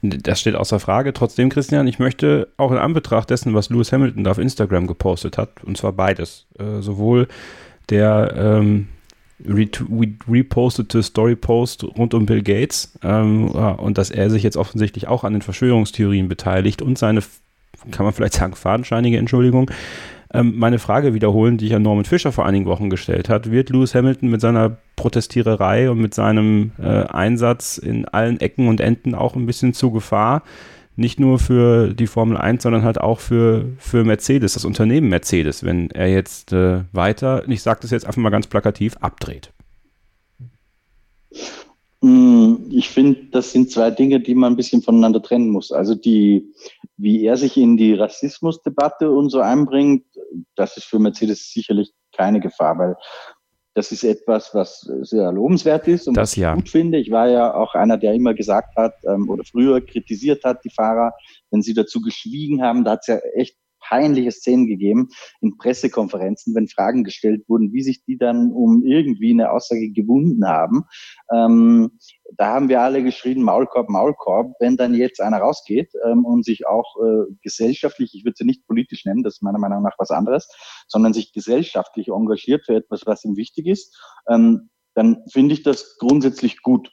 [0.03, 1.13] Das steht außer Frage.
[1.13, 5.39] Trotzdem, Christian, ich möchte auch in Anbetracht dessen, was Lewis Hamilton da auf Instagram gepostet
[5.39, 7.27] hat, und zwar beides, äh, sowohl
[7.91, 8.89] der ähm,
[9.47, 15.25] repostete Story-Post rund um Bill Gates ähm, ja, und dass er sich jetzt offensichtlich auch
[15.25, 17.23] an den Verschwörungstheorien beteiligt und seine,
[17.91, 19.71] kann man vielleicht sagen, fadenscheinige Entschuldigung,
[20.33, 23.51] ähm, meine Frage wiederholen, die ich an Norman Fischer vor einigen Wochen gestellt hat.
[23.51, 28.81] Wird Lewis Hamilton mit seiner Protestiererei und mit seinem äh, Einsatz in allen Ecken und
[28.81, 30.43] Enden auch ein bisschen zu Gefahr?
[30.99, 35.63] Nicht nur für die Formel 1, sondern halt auch für, für Mercedes, das Unternehmen Mercedes,
[35.63, 39.53] wenn er jetzt äh, weiter, ich sage das jetzt einfach mal ganz plakativ, abdreht.
[42.01, 45.71] Mm, ich finde, das sind zwei Dinge, die man ein bisschen voneinander trennen muss.
[45.71, 46.53] Also die,
[46.97, 50.05] wie er sich in die Rassismusdebatte und so einbringt,
[50.57, 52.97] das ist für Mercedes sicherlich keine Gefahr, weil
[53.79, 56.51] das ist etwas, was sehr lobenswert ist und das was ja.
[56.51, 56.99] ich gut finde.
[56.99, 60.71] Ich war ja auch einer, der immer gesagt hat ähm, oder früher kritisiert hat, die
[60.71, 61.13] Fahrer,
[61.53, 63.57] wenn sie dazu geschwiegen haben, da hat es ja echt
[63.89, 65.09] peinliche Szenen gegeben
[65.41, 70.47] in Pressekonferenzen, wenn Fragen gestellt wurden, wie sich die dann um irgendwie eine Aussage gewunden
[70.47, 70.85] haben.
[71.33, 71.99] Ähm,
[72.37, 74.53] da haben wir alle geschrien, Maulkorb, Maulkorb.
[74.61, 78.67] Wenn dann jetzt einer rausgeht ähm, und sich auch äh, gesellschaftlich, ich würde sie nicht
[78.67, 80.49] politisch nennen, das ist meiner Meinung nach was anderes,
[80.89, 85.97] sondern sich gesellschaftlich engagiert für etwas, was ihm wichtig ist, ähm, dann finde ich das
[85.99, 86.91] grundsätzlich gut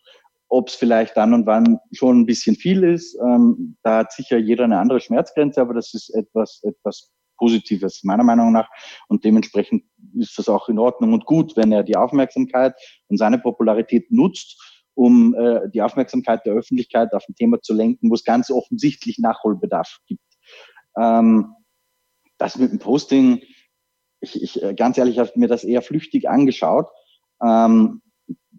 [0.47, 3.17] ob es vielleicht dann und wann schon ein bisschen viel ist.
[3.19, 8.23] Ähm, da hat sicher jeder eine andere Schmerzgrenze, aber das ist etwas, etwas Positives meiner
[8.23, 8.69] Meinung nach.
[9.07, 9.83] Und dementsprechend
[10.15, 12.73] ist das auch in Ordnung und gut, wenn er die Aufmerksamkeit
[13.07, 14.61] und seine Popularität nutzt,
[14.93, 19.19] um äh, die Aufmerksamkeit der Öffentlichkeit auf ein Thema zu lenken, wo es ganz offensichtlich
[19.19, 20.23] Nachholbedarf gibt.
[20.97, 21.53] Ähm,
[22.37, 23.41] das mit dem Posting,
[24.21, 26.87] ich, ich äh, ganz ehrlich, habe mir das eher flüchtig angeschaut.
[27.45, 28.01] Ähm,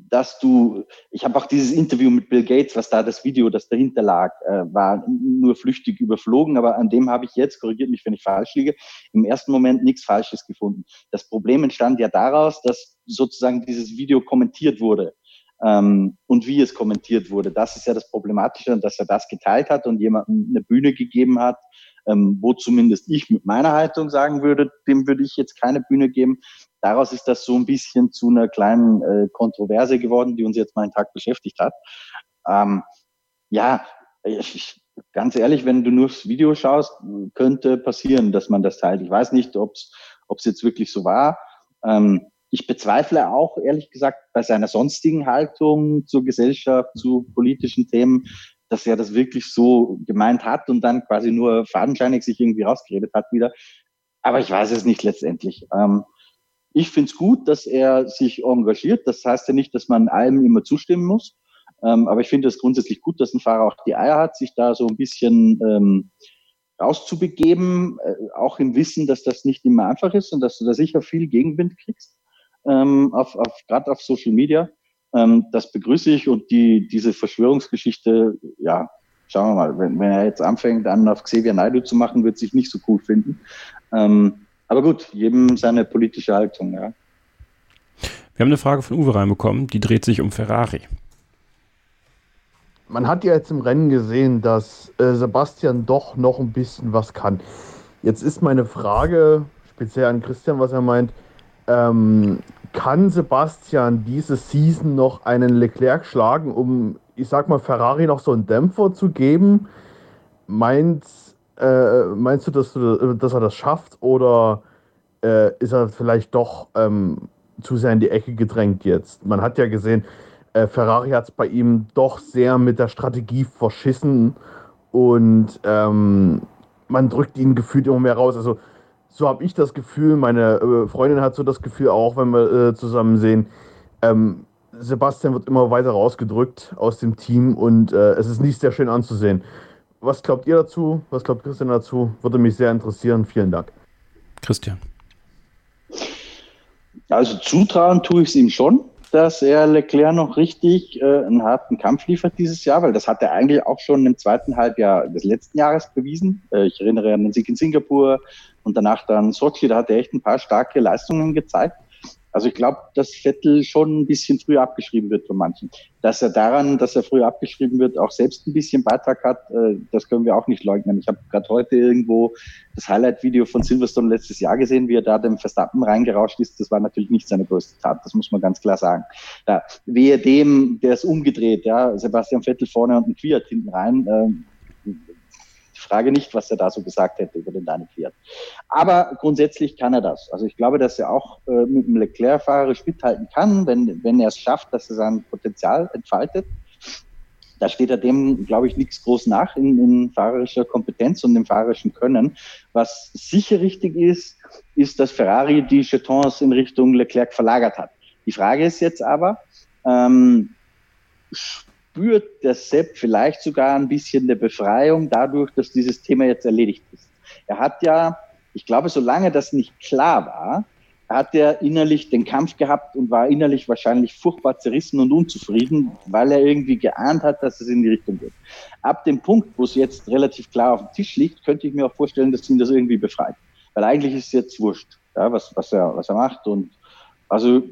[0.09, 3.69] dass du, ich habe auch dieses Interview mit Bill Gates, was da das Video, das
[3.69, 8.03] dahinter lag, äh, war nur flüchtig überflogen, aber an dem habe ich jetzt, korrigiert mich,
[8.05, 8.75] wenn ich falsch liege,
[9.13, 10.85] im ersten Moment nichts Falsches gefunden.
[11.11, 15.15] Das Problem entstand ja daraus, dass sozusagen dieses Video kommentiert wurde
[15.65, 17.51] ähm, und wie es kommentiert wurde.
[17.51, 21.39] Das ist ja das Problematische, dass er das geteilt hat und jemandem eine Bühne gegeben
[21.39, 21.57] hat,
[22.07, 26.09] ähm, wo zumindest ich mit meiner Haltung sagen würde, dem würde ich jetzt keine Bühne
[26.09, 26.39] geben.
[26.81, 30.77] Daraus ist das so ein bisschen zu einer kleinen äh, Kontroverse geworden, die uns jetzt
[30.77, 31.73] mal einen Tag beschäftigt hat.
[32.49, 32.83] Ähm,
[33.51, 33.85] ja,
[34.25, 34.81] ich,
[35.13, 36.93] ganz ehrlich, wenn du nur das Video schaust,
[37.35, 39.03] könnte passieren, dass man das teilt.
[39.03, 41.39] Ich weiß nicht, ob es jetzt wirklich so war.
[41.85, 48.25] Ähm, ich bezweifle auch, ehrlich gesagt, bei seiner sonstigen Haltung zur Gesellschaft, zu politischen Themen,
[48.69, 53.13] dass er das wirklich so gemeint hat und dann quasi nur fadenscheinig sich irgendwie rausgeredet
[53.15, 53.53] hat wieder.
[54.23, 55.67] Aber ich weiß es nicht letztendlich.
[55.73, 56.05] Ähm,
[56.73, 59.07] ich finde es gut, dass er sich engagiert.
[59.07, 61.37] Das heißt ja nicht, dass man allem immer zustimmen muss.
[61.83, 64.55] Ähm, aber ich finde es grundsätzlich gut, dass ein Fahrer auch die Eier hat, sich
[64.55, 66.11] da so ein bisschen ähm,
[66.81, 70.75] rauszubegeben, äh, auch im Wissen, dass das nicht immer einfach ist und dass du da
[70.75, 72.19] sicher viel Gegenwind kriegst,
[72.69, 74.69] ähm, auf, auf, gerade auf Social Media.
[75.15, 78.89] Ähm, das begrüße ich und die, diese Verschwörungsgeschichte, ja,
[79.29, 82.39] schauen wir mal, wenn, wenn er jetzt anfängt, dann auf Xavier Naidu zu machen, wird
[82.39, 83.41] sich nicht so cool finden.
[83.93, 84.35] Ähm,
[84.69, 86.93] aber gut, jedem seine politische Haltung, ja.
[88.35, 90.83] Wir haben eine Frage von Uwe reinbekommen, die dreht sich um Ferrari.
[92.89, 97.15] man hat ja jetzt im Rennen gesehen, dass äh, Sebastian doch noch ein bisschen was
[97.15, 97.41] kann.
[98.03, 101.13] Jetzt ist meine Frage, speziell an Christian, was er meint,
[101.67, 102.41] ähm,
[102.73, 108.33] kann Sebastian diese Season noch einen Leclerc schlagen, um, ich sag mal, Ferrari noch so
[108.33, 109.69] einen Dämpfer zu geben?
[110.47, 114.63] Meinst, äh, meinst du, dass, du, dass er das schafft oder
[115.25, 117.29] äh, ist er vielleicht doch ähm,
[117.63, 119.25] zu sehr in die Ecke gedrängt jetzt?
[119.25, 120.05] Man hat ja gesehen,
[120.53, 124.37] äh, Ferrari hat es bei ihm doch sehr mit der Strategie verschissen
[124.93, 126.43] und ähm,
[126.89, 128.37] man drückt ihn gefühlt immer mehr raus.
[128.37, 128.59] Also
[129.17, 132.53] so habe ich das Gefühl, meine äh, Freundin hat so das Gefühl auch, wenn wir
[132.53, 133.47] äh, zusammen sehen.
[134.03, 134.45] Ähm,
[134.79, 138.91] Sebastian wird immer weiter rausgedrückt aus dem Team und äh, es ist nicht sehr schön
[138.91, 139.43] anzusehen.
[140.03, 141.01] Was glaubt ihr dazu?
[141.09, 142.15] Was glaubt Christian dazu?
[142.21, 143.25] Würde mich sehr interessieren.
[143.25, 143.73] Vielen Dank.
[144.43, 144.77] Christian.
[147.09, 148.85] Also zutrauen tue ich es ihm schon,
[149.17, 153.23] dass er Leclerc noch richtig äh, einen harten Kampf liefert dieses Jahr, weil das hat
[153.23, 156.43] er eigentlich auch schon im zweiten Halbjahr des letzten Jahres bewiesen.
[156.53, 158.21] Äh, ich erinnere an den Sieg in Singapur
[158.63, 161.79] und danach dann Sochi, da hat er echt ein paar starke Leistungen gezeigt.
[162.37, 165.71] Also ich glaube, dass Vettel schon ein bisschen früh abgeschrieben wird von manchen.
[166.03, 169.77] Dass er daran, dass er früh abgeschrieben wird, auch selbst ein bisschen Beitrag hat, äh,
[169.91, 170.99] das können wir auch nicht leugnen.
[170.99, 172.35] Ich habe gerade heute irgendwo
[172.75, 176.61] das Highlight-Video von Silverstone letztes Jahr gesehen, wie er da dem Verstappen reingerauscht ist.
[176.61, 179.05] Das war natürlich nicht seine größte Tat, das muss man ganz klar sagen.
[179.47, 184.07] Da, wehe dem, der ist umgedreht, ja, Sebastian Vettel vorne und ein Quiert hinten rein.
[184.07, 184.56] Äh,
[185.87, 188.13] frage nicht, was er da so gesagt hätte über den Daniel Fiat.
[188.69, 190.31] Aber grundsätzlich kann er das.
[190.33, 194.21] Also ich glaube, dass er auch äh, mit dem Leclerc fahrerisch mithalten kann, wenn, wenn
[194.21, 196.47] er es schafft, dass er sein Potenzial entfaltet.
[197.59, 201.47] Da steht er dem, glaube ich, nichts groß nach in, in fahrerischer Kompetenz und im
[201.47, 202.37] fahrerischen Können.
[202.73, 204.37] Was sicher richtig ist,
[204.75, 207.91] ist, dass Ferrari die Jetons in Richtung Leclerc verlagert hat.
[208.27, 209.39] Die Frage ist jetzt aber,
[209.87, 210.51] ähm,
[211.97, 216.83] spürt der Sepp vielleicht sogar ein bisschen der Befreiung dadurch, dass dieses Thema jetzt erledigt
[216.93, 217.09] ist.
[217.47, 218.19] Er hat ja,
[218.53, 220.65] ich glaube, solange das nicht klar war,
[221.09, 226.33] hat er innerlich den Kampf gehabt und war innerlich wahrscheinlich furchtbar zerrissen und unzufrieden, weil
[226.33, 228.33] er irgendwie geahnt hat, dass es in die Richtung geht.
[228.83, 231.87] Ab dem Punkt, wo es jetzt relativ klar auf dem Tisch liegt, könnte ich mir
[231.87, 233.37] auch vorstellen, dass ihn das irgendwie befreit.
[233.73, 236.47] Weil eigentlich ist es jetzt wurscht, ja, was, was, er, was er macht.
[236.47, 236.71] Und
[237.29, 237.63] also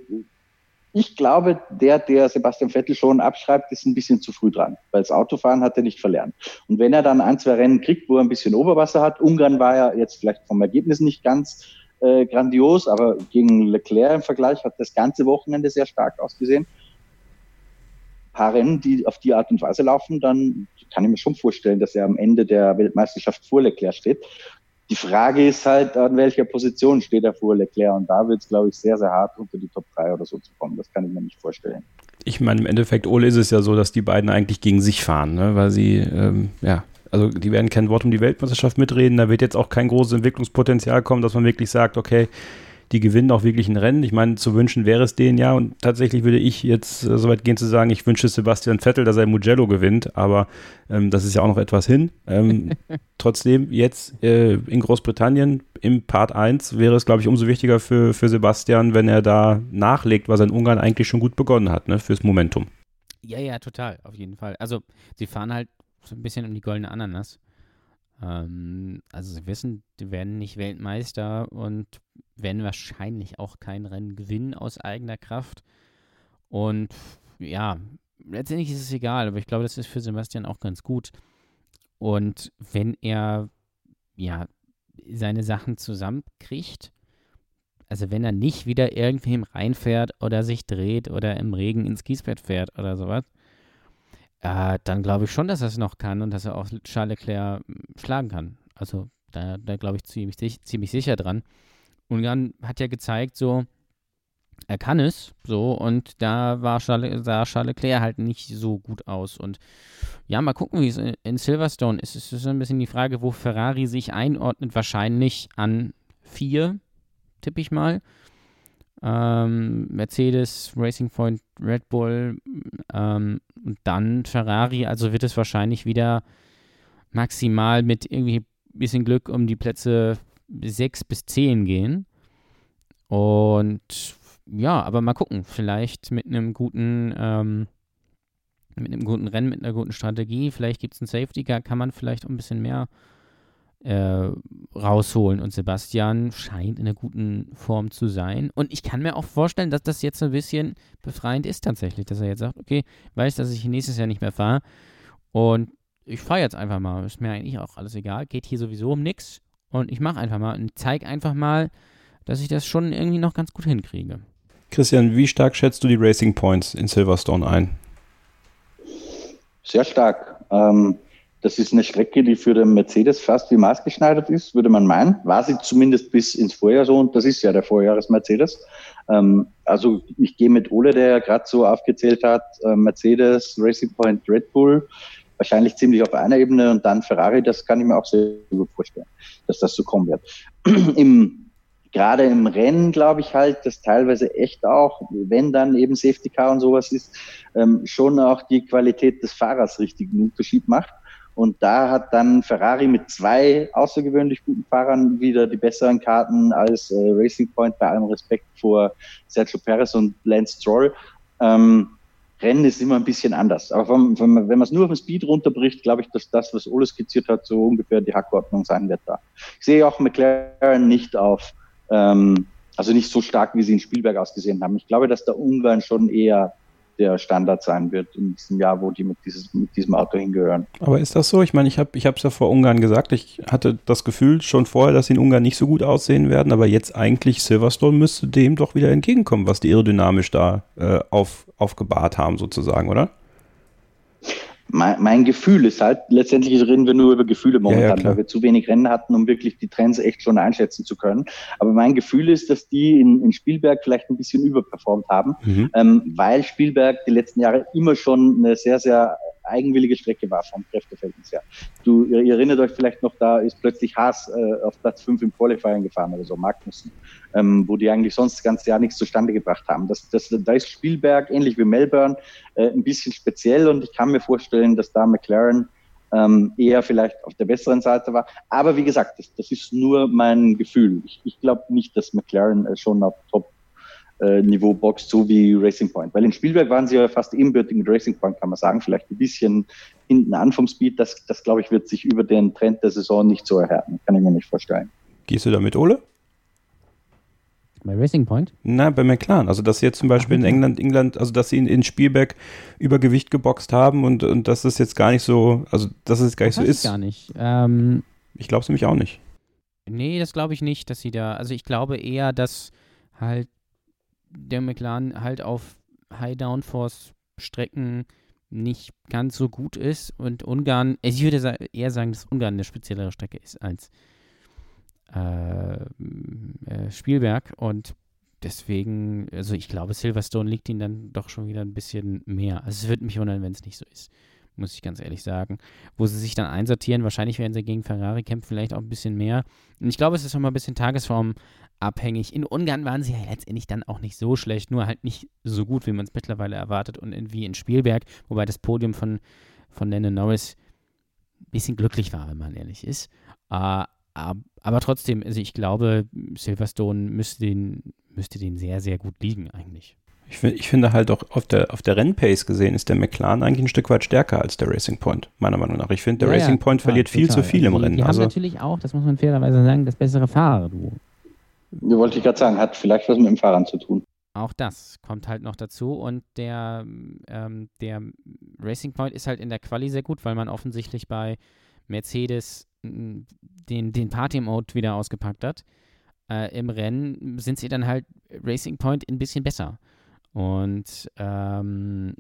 [0.97, 5.03] ich glaube, der, der Sebastian Vettel schon abschreibt, ist ein bisschen zu früh dran, weil
[5.03, 6.37] das Autofahren hat er nicht verlernt.
[6.69, 9.59] Und wenn er dann ein, zwei Rennen kriegt, wo er ein bisschen Oberwasser hat, Ungarn
[9.59, 11.67] war ja jetzt vielleicht vom Ergebnis nicht ganz
[12.01, 16.65] äh, grandios, aber gegen Leclerc im Vergleich hat das ganze Wochenende sehr stark ausgesehen.
[16.65, 21.35] Ein paar Rennen, die auf die Art und Weise laufen, dann kann ich mir schon
[21.35, 24.25] vorstellen, dass er am Ende der Weltmeisterschaft vor Leclerc steht.
[24.91, 28.49] Die Frage ist halt, an welcher Position steht er vor Leclerc und da wird es,
[28.49, 30.77] glaube ich, sehr, sehr hart unter die Top 3 oder so zu kommen.
[30.77, 31.83] Das kann ich mir nicht vorstellen.
[32.25, 35.03] Ich meine, im Endeffekt, Ole, ist es ja so, dass die beiden eigentlich gegen sich
[35.03, 35.55] fahren, ne?
[35.55, 39.17] weil sie, ähm, ja, also die werden kein Wort um die Weltmeisterschaft mitreden.
[39.17, 42.29] Da wird jetzt auch kein großes Entwicklungspotenzial kommen, dass man wirklich sagt, okay,
[42.93, 44.03] die gewinnen auch wirklich ein Rennen.
[44.03, 45.53] Ich meine, zu wünschen wäre es denen ja.
[45.53, 49.05] Und tatsächlich würde ich jetzt äh, so weit gehen zu sagen, ich wünsche Sebastian Vettel,
[49.05, 50.17] dass er Mugello gewinnt.
[50.17, 50.49] Aber
[50.91, 52.11] ähm, das ist ja auch noch etwas hin.
[52.27, 52.71] Ähm,
[53.19, 58.15] trotzdem, jetzt äh, in Großbritannien im Part 1 wäre es, glaube ich, umso wichtiger für,
[58.15, 61.89] für Sebastian, wenn er da nachlegt, was er in Ungarn eigentlich schon gut begonnen hat,
[61.89, 62.69] ne, fürs Momentum.
[63.23, 64.55] Ja, ja, total, auf jeden Fall.
[64.59, 64.81] Also,
[65.17, 65.69] sie fahren halt
[66.05, 67.39] so ein bisschen um die goldene Ananas.
[68.23, 71.87] Ähm, also sie wissen, die werden nicht Weltmeister und
[72.37, 75.63] werden wahrscheinlich auch kein Rennen gewinnen aus eigener Kraft.
[76.49, 76.95] Und
[77.39, 77.79] ja,
[78.19, 81.11] letztendlich ist es egal, aber ich glaube, das ist für Sebastian auch ganz gut.
[81.99, 83.49] Und wenn er
[84.17, 84.47] ja
[85.11, 86.93] seine Sachen zusammenkriegt,
[87.89, 92.41] also wenn er nicht wieder irgendwem reinfährt oder sich dreht oder im Regen ins Kiesbett
[92.41, 93.25] fährt oder sowas,
[94.45, 97.19] äh, dann glaube ich schon, dass er es noch kann und dass er auch Charles
[97.19, 98.59] Leclerc hm, schlagen kann.
[98.75, 101.43] Also da, da glaube ich ziemlich, ziemlich sicher dran.
[102.09, 103.65] Ungarn hat ja gezeigt, so,
[104.69, 109.09] er kann es, so, und da war Charles, sah Charles Leclerc halt nicht so gut
[109.09, 109.39] aus.
[109.39, 109.59] Und
[110.27, 112.15] ja, mal gucken, wie es in Silverstone ist.
[112.15, 114.75] Es ist ein bisschen die Frage, wo Ferrari sich einordnet.
[114.75, 116.79] Wahrscheinlich an vier,
[117.41, 118.03] tippe ich mal
[119.05, 122.39] ähm, Mercedes, Racing Point, Red Bull
[122.93, 124.87] ähm, und dann Ferrari.
[124.87, 126.23] Also wird es wahrscheinlich wieder
[127.13, 130.19] maximal mit irgendwie ein bisschen Glück um die Plätze
[130.49, 132.07] 6 bis 10 gehen.
[133.09, 134.17] Und
[134.47, 137.69] ja, aber mal gucken, vielleicht mit einem guten, ähm,
[138.75, 141.79] mit einem guten Rennen, mit einer guten Strategie, vielleicht gibt es einen Safety Car, kann
[141.79, 142.89] man vielleicht ein bisschen mehr
[143.85, 144.31] äh,
[144.75, 145.41] rausholen.
[145.41, 148.51] Und Sebastian scheint in einer guten Form zu sein.
[148.55, 152.21] Und ich kann mir auch vorstellen, dass das jetzt ein bisschen befreiend ist tatsächlich, dass
[152.21, 152.83] er jetzt sagt, okay,
[153.15, 154.61] weiß, dass ich nächstes Jahr nicht mehr fahre.
[155.33, 155.71] Und
[156.07, 157.05] ich fahre jetzt einfach mal.
[157.05, 158.27] Ist mir eigentlich auch alles egal.
[158.27, 159.41] Geht hier sowieso um nichts.
[159.71, 161.71] Und ich mache einfach mal und zeige einfach mal,
[162.25, 164.21] dass ich das schon irgendwie noch ganz gut hinkriege.
[164.71, 167.77] Christian, wie stark schätzt du die Racing Points in Silverstone ein?
[169.63, 170.45] Sehr stark.
[170.51, 170.97] Ähm,
[171.45, 175.17] das ist eine Strecke, die für den Mercedes fast wie maßgeschneidert ist, würde man meinen.
[175.25, 178.65] War sie zumindest bis ins Vorjahr so und das ist ja der Vorjahres-Mercedes.
[179.11, 183.93] Ähm, also ich gehe mit Ole, der ja gerade so aufgezählt hat, äh, Mercedes, Racing
[183.93, 184.89] Point, Red Bull,
[185.37, 188.71] wahrscheinlich ziemlich auf einer Ebene und dann Ferrari, das kann ich mir auch sehr gut
[188.75, 189.07] vorstellen,
[189.47, 190.23] dass das so kommen wird.
[190.97, 191.45] Im
[191.93, 196.51] gerade im Rennen glaube ich halt, dass teilweise echt auch, wenn dann eben Safety Car
[196.51, 197.17] und sowas ist,
[197.55, 200.93] ähm, schon auch die Qualität des Fahrers richtig einen Unterschied macht.
[201.35, 206.91] Und da hat dann Ferrari mit zwei außergewöhnlich guten Fahrern wieder die besseren Karten als
[206.91, 208.93] äh, Racing Point, bei allem Respekt vor
[209.27, 210.95] Sergio Perez und Lance Stroll.
[211.41, 211.89] Ähm,
[212.41, 213.73] Rennen ist immer ein bisschen anders.
[213.73, 216.67] Aber wenn, wenn man es nur auf den Speed runterbricht, glaube ich, dass das, was
[216.67, 219.19] Ole skizziert hat, so ungefähr die Hackordnung sein wird da.
[219.59, 221.53] Ich sehe auch McLaren nicht auf,
[221.91, 222.47] ähm,
[222.77, 224.77] also nicht so stark, wie sie in Spielberg ausgesehen haben.
[224.77, 226.53] Ich glaube, dass der Ungarn schon eher
[226.99, 230.67] der Standard sein wird in diesem Jahr, wo die mit, dieses, mit diesem Auto hingehören.
[230.81, 231.43] Aber ist das so?
[231.43, 234.95] Ich meine, ich habe es ja vor Ungarn gesagt, ich hatte das Gefühl schon vorher,
[234.95, 238.57] dass sie in Ungarn nicht so gut aussehen werden, aber jetzt eigentlich Silverstone müsste dem
[238.57, 243.11] doch wieder entgegenkommen, was die aerodynamisch da äh, auf, aufgebahrt haben, sozusagen, oder?
[244.69, 248.17] Mein, mein Gefühl ist halt, letztendlich reden wir nur über Gefühle momentan, ja, ja, weil
[248.19, 251.25] wir zu wenig Rennen hatten, um wirklich die Trends echt schon einschätzen zu können.
[251.59, 255.71] Aber mein Gefühl ist, dass die in, in Spielberg vielleicht ein bisschen überperformt haben, mhm.
[255.75, 260.65] ähm, weil Spielberg die letzten Jahre immer schon eine sehr, sehr eigenwillige Strecke war vom
[260.71, 261.43] Kräfteverhältnis her.
[261.85, 265.23] Du, ihr, ihr, erinnert euch vielleicht noch, da ist plötzlich Haas äh, auf Platz 5
[265.23, 266.91] im Qualifying gefahren oder so, Magnussen,
[267.35, 269.89] ähm, wo die eigentlich sonst das ganze Jahr nichts zustande gebracht haben.
[269.89, 272.17] Das, das, da ist Spielberg, ähnlich wie Melbourne,
[272.55, 275.69] äh, ein bisschen speziell und ich kann mir vorstellen, dass da McLaren
[276.13, 278.27] ähm, eher vielleicht auf der besseren Seite war.
[278.49, 281.03] Aber wie gesagt, das, das ist nur mein Gefühl.
[281.05, 283.54] Ich, ich glaube nicht, dass McLaren äh, schon auf Top
[284.25, 286.15] äh, Niveau boxt, so wie Racing Point.
[286.15, 289.11] Weil in Spielberg waren sie ja fast ebenbürtig mit Racing Point, kann man sagen, vielleicht
[289.11, 289.67] ein bisschen
[290.09, 290.99] hinten an vom Speed.
[290.99, 294.01] Das, das glaube ich, wird sich über den Trend der Saison nicht so erhärten.
[294.07, 294.91] Kann ich mir nicht vorstellen.
[295.27, 296.01] Gehst du damit, Ole?
[297.85, 298.55] Bei Racing Point?
[298.63, 299.49] Nein, bei McLaren.
[299.49, 301.83] Also, dass sie jetzt zum Beispiel Ach, in England, England, also dass sie in, in
[301.83, 302.35] Spielberg
[302.79, 306.47] Übergewicht geboxt haben und, und dass das jetzt gar nicht so, also dass es gar
[306.47, 306.83] nicht das so ist.
[306.83, 307.31] gar nicht.
[307.37, 308.03] Ähm,
[308.35, 309.21] ich glaube es nämlich auch nicht.
[309.87, 312.73] Nee, das glaube ich nicht, dass sie da, also ich glaube eher, dass
[313.21, 313.49] halt
[314.37, 315.77] der McLaren halt auf
[316.13, 318.07] High Downforce Strecken
[318.51, 322.65] nicht ganz so gut ist und Ungarn, also ich würde eher sagen, dass Ungarn eine
[322.65, 323.91] speziellere Strecke ist als
[325.13, 327.95] äh, äh, Spielberg und
[328.43, 332.65] deswegen, also ich glaube, Silverstone liegt ihnen dann doch schon wieder ein bisschen mehr.
[332.65, 334.11] Also es würde mich wundern, wenn es nicht so ist,
[334.57, 335.59] muss ich ganz ehrlich sagen.
[335.97, 339.17] Wo sie sich dann einsortieren, wahrscheinlich werden sie gegen Ferrari kämpfen, vielleicht auch ein bisschen
[339.17, 339.45] mehr.
[339.81, 341.35] Und ich glaube, es ist auch mal ein bisschen Tagesform
[341.81, 342.35] abhängig.
[342.35, 345.67] In Ungarn waren sie ja letztendlich dann auch nicht so schlecht, nur halt nicht so
[345.67, 349.21] gut, wie man es mittlerweile erwartet und in, wie in Spielberg, wobei das Podium von,
[349.71, 350.57] von Lennon Norris
[351.41, 353.11] ein bisschen glücklich war, wenn man ehrlich ist.
[353.53, 359.51] Uh, aber trotzdem, also ich glaube, Silverstone müsste den, müsste den sehr, sehr gut liegen
[359.51, 359.97] eigentlich.
[360.29, 363.65] Ich, ich, finde halt auch auf der, auf der Rennpace gesehen ist der McLaren eigentlich
[363.65, 365.91] ein Stück weit stärker als der Racing Point, meiner Meinung nach.
[365.91, 367.21] Ich finde, der ja, Racing Point ja, verliert total.
[367.21, 367.97] viel zu viel im die, Rennen.
[367.97, 370.93] Die also, haben natürlich auch, das muss man fairerweise sagen, das bessere Fahrer, du.
[371.83, 374.03] Ja, wollte ich gerade sagen, hat vielleicht was mit dem Fahrrad zu tun.
[374.35, 376.85] Auch das kommt halt noch dazu und der,
[377.29, 378.03] ähm, der
[378.61, 381.37] Racing Point ist halt in der Quali sehr gut, weil man offensichtlich bei
[381.87, 383.27] Mercedes den,
[383.93, 385.65] den Party-Mode wieder ausgepackt hat.
[386.31, 388.07] Äh, Im Rennen sind sie dann halt
[388.43, 389.79] Racing Point ein bisschen besser.
[390.35, 392.13] Und ähm,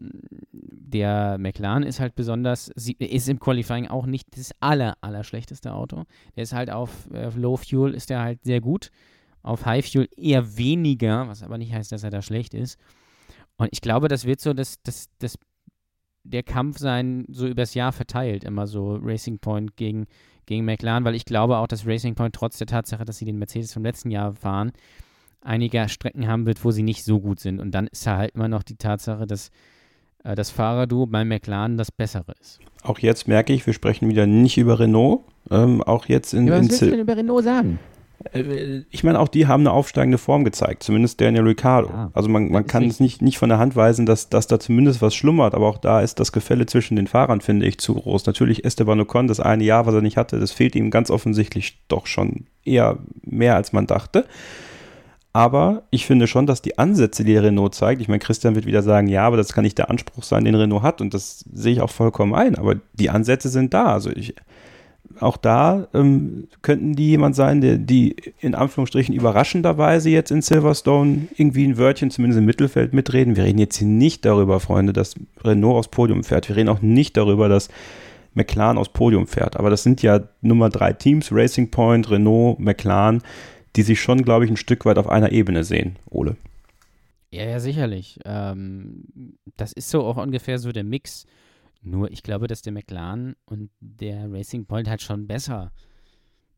[0.52, 6.04] der McLaren ist halt besonders, ist im Qualifying auch nicht das aller, aller schlechteste Auto.
[6.36, 8.90] Der ist halt auf, auf Low Fuel ist der halt sehr gut
[9.44, 12.78] auf High Fuel eher weniger, was aber nicht heißt, dass er da schlecht ist.
[13.56, 15.38] Und ich glaube, das wird so das, das, das,
[16.24, 20.06] der Kampf sein, so übers Jahr verteilt, immer so Racing Point gegen,
[20.46, 23.38] gegen McLaren, weil ich glaube auch, dass Racing Point trotz der Tatsache, dass sie den
[23.38, 24.72] Mercedes vom letzten Jahr fahren,
[25.44, 27.60] einige Strecken haben wird, wo sie nicht so gut sind.
[27.60, 29.50] Und dann ist da halt immer noch die Tatsache, dass
[30.24, 32.58] äh, das Fahrerduo bei McLaren das bessere ist.
[32.82, 35.20] Auch jetzt merke ich, wir sprechen wieder nicht über Renault.
[35.50, 36.46] Ähm, auch jetzt in.
[36.46, 37.78] Ja, was in willst du denn über Renault sagen?
[38.32, 41.88] Äh, ich meine, auch die haben eine aufsteigende Form gezeigt, zumindest Daniel Ricciardo.
[41.88, 44.58] Ja, also man, man kann es nicht, nicht von der Hand weisen, dass, dass da
[44.58, 47.94] zumindest was schlummert, aber auch da ist das Gefälle zwischen den Fahrern, finde ich, zu
[47.94, 48.26] groß.
[48.26, 51.80] Natürlich Esteban Ocon, das eine Jahr, was er nicht hatte, das fehlt ihm ganz offensichtlich
[51.88, 54.26] doch schon eher mehr, als man dachte.
[55.36, 58.82] Aber ich finde schon, dass die Ansätze, die Renault zeigt, ich meine, Christian wird wieder
[58.82, 61.00] sagen, ja, aber das kann nicht der Anspruch sein, den Renault hat.
[61.00, 62.54] Und das sehe ich auch vollkommen ein.
[62.54, 63.86] Aber die Ansätze sind da.
[63.86, 64.36] Also ich,
[65.18, 71.26] auch da ähm, könnten die jemand sein, der, die in Anführungsstrichen überraschenderweise jetzt in Silverstone
[71.34, 73.34] irgendwie ein Wörtchen zumindest im Mittelfeld mitreden.
[73.34, 76.48] Wir reden jetzt hier nicht darüber, Freunde, dass Renault aufs Podium fährt.
[76.48, 77.70] Wir reden auch nicht darüber, dass
[78.34, 79.56] McLaren aufs Podium fährt.
[79.56, 83.20] Aber das sind ja Nummer drei Teams, Racing Point, Renault, McLaren
[83.76, 86.36] die sich schon, glaube ich, ein Stück weit auf einer Ebene sehen, Ole.
[87.30, 88.20] Ja, ja, sicherlich.
[88.24, 91.26] Ähm, das ist so auch ungefähr so der Mix.
[91.82, 95.72] Nur ich glaube, dass der McLaren und der Racing Point halt schon besser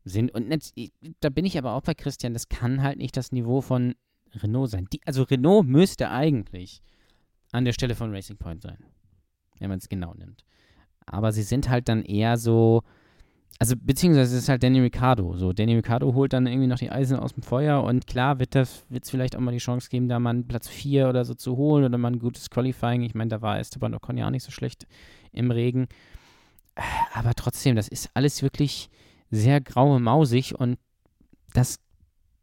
[0.05, 0.33] sind.
[0.33, 0.73] Und nicht,
[1.19, 3.95] da bin ich aber auch bei Christian, das kann halt nicht das Niveau von
[4.35, 4.87] Renault sein.
[4.93, 6.81] Die, also Renault müsste eigentlich
[7.51, 8.77] an der Stelle von Racing Point sein,
[9.59, 10.45] wenn man es genau nimmt.
[11.05, 12.83] Aber sie sind halt dann eher so,
[13.59, 15.35] also beziehungsweise es ist halt Danny Ricciardo.
[15.35, 18.55] So, Danny Ricciardo holt dann irgendwie noch die Eisen aus dem Feuer und klar wird
[18.55, 21.57] es vielleicht auch mal die Chance geben, da mal einen Platz 4 oder so zu
[21.57, 23.01] holen oder mal ein gutes Qualifying.
[23.01, 24.85] Ich meine, da war Esteban Ocon ja auch nicht so schlecht
[25.31, 25.87] im Regen.
[27.13, 28.89] Aber trotzdem, das ist alles wirklich
[29.31, 30.77] sehr graue mausig und
[31.53, 31.79] das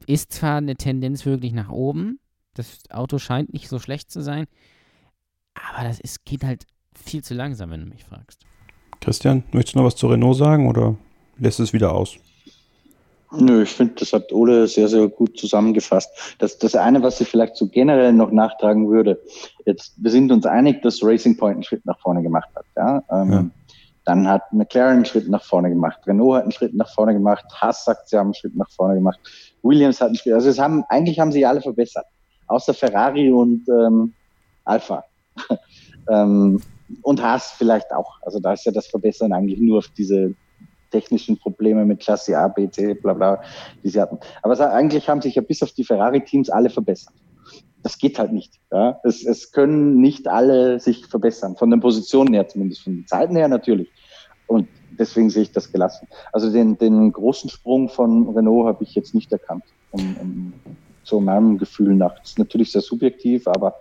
[0.07, 2.19] ist zwar eine Tendenz wirklich nach oben,
[2.55, 4.47] das Auto scheint nicht so schlecht zu sein,
[5.55, 8.45] aber das ist, geht halt viel zu langsam, wenn du mich fragst.
[9.05, 10.97] Christian, möchtest du noch was zu Renault sagen oder
[11.39, 12.17] lässt es wieder aus?
[13.37, 16.37] Nö, ich finde, das hat Ole sehr, sehr gut zusammengefasst.
[16.39, 19.21] Das, das eine, was ich vielleicht so generell noch nachtragen würde,
[19.67, 22.65] jetzt, wir sind uns einig, dass Racing Point einen Schritt nach vorne gemacht hat.
[22.77, 23.03] Ja?
[23.11, 23.47] Ähm, ja.
[24.07, 27.45] Dann hat McLaren einen Schritt nach vorne gemacht, Renault hat einen Schritt nach vorne gemacht,
[27.61, 29.19] Haas sagt, sie haben einen Schritt nach vorne gemacht,
[29.63, 32.05] Williams hat einen Schritt, also es haben, eigentlich haben sie alle verbessert,
[32.47, 34.13] außer Ferrari und ähm,
[34.65, 35.05] Alpha.
[36.11, 36.61] ähm,
[37.03, 38.21] und Haas vielleicht auch.
[38.23, 40.35] Also da ist ja das Verbessern eigentlich nur auf diese
[40.91, 43.43] technischen Probleme mit Klasse A, B, C, bla bla,
[43.83, 44.19] die sie hatten.
[44.43, 47.15] Aber eigentlich haben sich ja bis auf die Ferrari-Teams alle verbessert.
[47.83, 48.61] Das geht halt nicht.
[48.71, 49.01] Ja?
[49.03, 53.37] Es, es können nicht alle sich verbessern, von den Positionen her zumindest, von den Zeiten
[53.37, 53.91] her natürlich.
[54.47, 56.07] Und deswegen sehe ich das gelassen.
[56.33, 60.53] Also den, den großen Sprung von Renault habe ich jetzt nicht erkannt, um, um
[61.03, 62.19] so meinem Gefühl nach.
[62.19, 63.75] Das ist natürlich sehr subjektiv, aber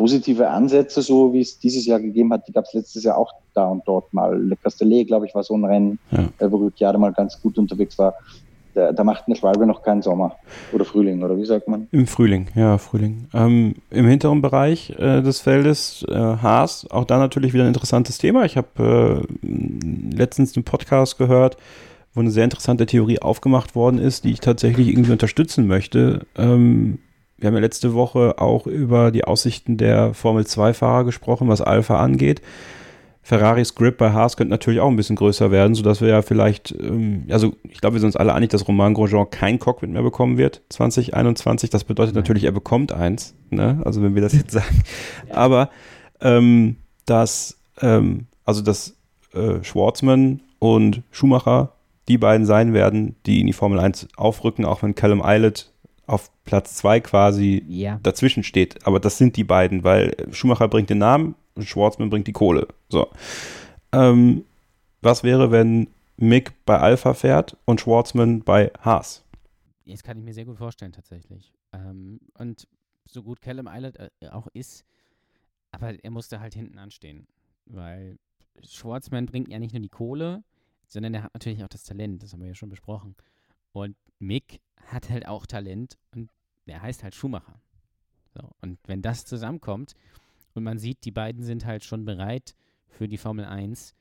[0.00, 3.34] positive Ansätze, so wie es dieses Jahr gegeben hat, die gab es letztes Jahr auch
[3.52, 4.34] da und dort mal.
[4.34, 6.28] Le Castellet, glaube ich, war so ein Rennen, ja.
[6.38, 8.14] Äh, wo Ricciardo mal ganz gut unterwegs war.
[8.72, 10.36] Da, da macht eine Schwalbe noch keinen Sommer
[10.72, 11.86] oder Frühling, oder wie sagt man?
[11.90, 13.26] Im Frühling, ja, Frühling.
[13.34, 18.16] Ähm, Im hinteren Bereich äh, des Feldes äh, Haas, auch da natürlich wieder ein interessantes
[18.16, 18.46] Thema.
[18.46, 21.58] Ich habe äh, letztens einen Podcast gehört,
[22.14, 26.24] wo eine sehr interessante Theorie aufgemacht worden ist, die ich tatsächlich irgendwie unterstützen möchte.
[26.38, 27.00] Ähm,
[27.40, 32.42] wir haben ja letzte Woche auch über die Aussichten der Formel-2-Fahrer gesprochen, was Alpha angeht.
[33.22, 36.72] Ferraris Grip bei Haas könnte natürlich auch ein bisschen größer werden, sodass wir ja vielleicht,
[36.72, 40.02] ähm, also ich glaube, wir sind uns alle einig, dass Romain Grosjean kein Cockpit mehr
[40.02, 41.70] bekommen wird 2021.
[41.70, 43.80] Das bedeutet natürlich, er bekommt eins, ne?
[43.84, 44.82] also wenn wir das jetzt sagen.
[45.30, 45.70] Aber
[46.20, 46.76] ähm,
[47.06, 48.96] dass, ähm, also dass
[49.32, 51.74] äh, Schwarzman und Schumacher
[52.08, 55.70] die beiden sein werden, die in die Formel 1 aufrücken, auch wenn Callum Eilert
[56.10, 58.00] auf Platz zwei quasi ja.
[58.02, 58.86] dazwischen steht.
[58.86, 62.68] Aber das sind die beiden, weil Schumacher bringt den Namen und Schwarzman bringt die Kohle.
[62.88, 63.08] So.
[63.92, 64.44] Ähm,
[65.00, 69.24] was wäre, wenn Mick bei Alpha fährt und Schwarzman bei Haas?
[69.86, 71.52] Das kann ich mir sehr gut vorstellen, tatsächlich.
[71.72, 72.66] Ähm, und
[73.06, 74.84] so gut Callum Eilert äh, auch ist,
[75.70, 77.26] aber er musste halt hinten anstehen,
[77.66, 78.18] weil
[78.62, 80.42] Schwarzman bringt ja nicht nur die Kohle,
[80.86, 83.14] sondern er hat natürlich auch das Talent, das haben wir ja schon besprochen.
[83.72, 84.60] Und Mick
[84.92, 86.30] hat halt auch Talent und
[86.66, 87.60] der heißt halt Schumacher.
[88.34, 89.94] So, und wenn das zusammenkommt
[90.54, 92.54] und man sieht, die beiden sind halt schon bereit
[92.88, 93.94] für die Formel 1,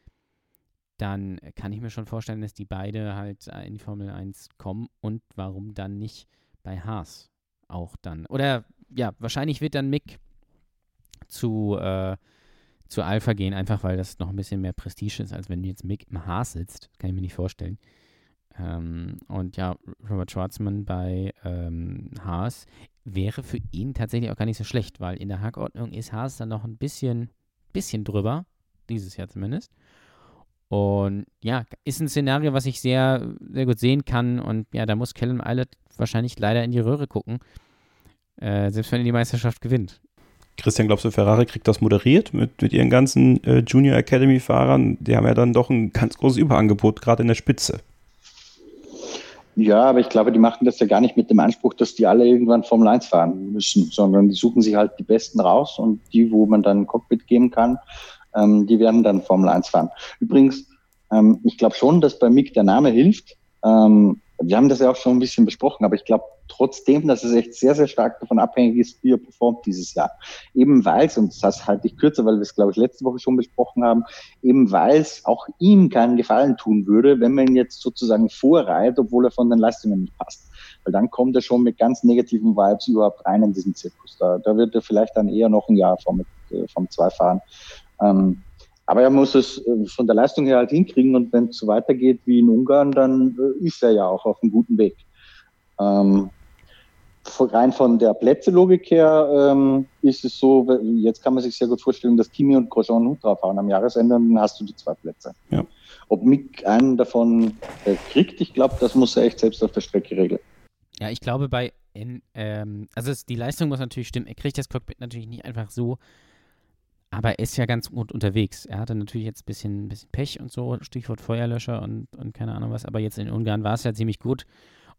[0.98, 4.88] dann kann ich mir schon vorstellen, dass die beide halt in die Formel 1 kommen
[5.00, 6.28] und warum dann nicht
[6.62, 7.30] bei Haas
[7.68, 8.26] auch dann.
[8.26, 10.20] Oder ja, wahrscheinlich wird dann Mick
[11.28, 12.18] zu, äh,
[12.88, 15.84] zu Alpha gehen, einfach weil das noch ein bisschen mehr Prestige ist, als wenn jetzt
[15.84, 16.90] Mick im Haas sitzt.
[16.98, 17.78] Kann ich mir nicht vorstellen.
[18.60, 19.76] Ähm, und ja,
[20.10, 22.66] Robert Schwarzman bei ähm, Haas
[23.06, 26.38] wäre für ihn tatsächlich auch gar nicht so schlecht, weil in der Hackordnung ist Haas
[26.38, 27.30] dann noch ein bisschen,
[27.74, 28.46] bisschen drüber,
[28.90, 29.72] dieses Jahr zumindest.
[30.68, 34.40] Und ja, ist ein Szenario, was ich sehr, sehr gut sehen kann.
[34.40, 37.40] Und ja, da muss Callum Eilert wahrscheinlich leider in die Röhre gucken,
[38.38, 40.00] äh, selbst wenn er die Meisterschaft gewinnt.
[40.58, 44.98] Christian, glaubst du, Ferrari kriegt das moderiert mit, mit ihren ganzen äh, Junior Academy-Fahrern?
[45.00, 47.80] Die haben ja dann doch ein ganz großes Überangebot, gerade in der Spitze.
[49.60, 52.08] Ja, aber ich glaube, die machen das ja gar nicht mit dem Anspruch, dass die
[52.08, 56.00] alle irgendwann Formel 1 fahren müssen, sondern die suchen sich halt die Besten raus und
[56.14, 57.78] die, wo man dann ein Cockpit geben kann,
[58.34, 59.90] ähm, die werden dann Formel 1 fahren.
[60.22, 60.66] Übrigens,
[61.12, 63.36] ähm, ich glaube schon, dass bei Mick der Name hilft.
[63.62, 67.24] Ähm, Wir haben das ja auch schon ein bisschen besprochen, aber ich glaube trotzdem, dass
[67.24, 70.12] es echt sehr, sehr stark davon abhängig ist, wie er performt dieses Jahr.
[70.54, 73.20] Eben weil es, und das halte ich kürzer, weil wir es, glaube ich, letzte Woche
[73.20, 74.04] schon besprochen haben,
[74.42, 78.98] eben weil es auch ihm keinen Gefallen tun würde, wenn man ihn jetzt sozusagen vorreiht,
[78.98, 80.50] obwohl er von den Leistungen nicht passt.
[80.84, 84.18] Weil dann kommt er schon mit ganz negativen Vibes überhaupt rein in diesen Zirkus.
[84.20, 86.22] Da, da wird er vielleicht dann eher noch ein Jahr vom,
[86.52, 87.42] äh, vom zwei fahren.
[88.02, 88.42] Ähm,
[88.90, 91.68] aber er muss es äh, von der Leistung her halt hinkriegen und wenn es so
[91.68, 94.98] weitergeht wie in Ungarn, dann äh, ist er ja auch auf einem guten Weg.
[95.80, 96.32] Ähm,
[97.40, 101.80] rein von der Plätzelogik her ähm, ist es so, jetzt kann man sich sehr gut
[101.80, 104.76] vorstellen, dass Kimi und Grosjean Hut drauf fahren am Jahresende und dann hast du die
[104.76, 105.34] zwei Plätze.
[105.52, 105.64] Ja.
[106.08, 109.82] Ob Mick einen davon äh, kriegt, ich glaube, das muss er echt selbst auf der
[109.82, 110.42] Strecke regeln.
[111.00, 114.26] Ja, ich glaube bei, in, ähm, also es, die Leistung muss natürlich stimmen.
[114.26, 116.00] Er kriegt das Cockpit natürlich nicht einfach so
[117.12, 118.66] aber er ist ja ganz gut unterwegs.
[118.66, 122.54] Er hatte natürlich jetzt ein bisschen, bisschen Pech und so, Stichwort Feuerlöscher und, und keine
[122.54, 124.46] Ahnung was, aber jetzt in Ungarn war es ja ziemlich gut.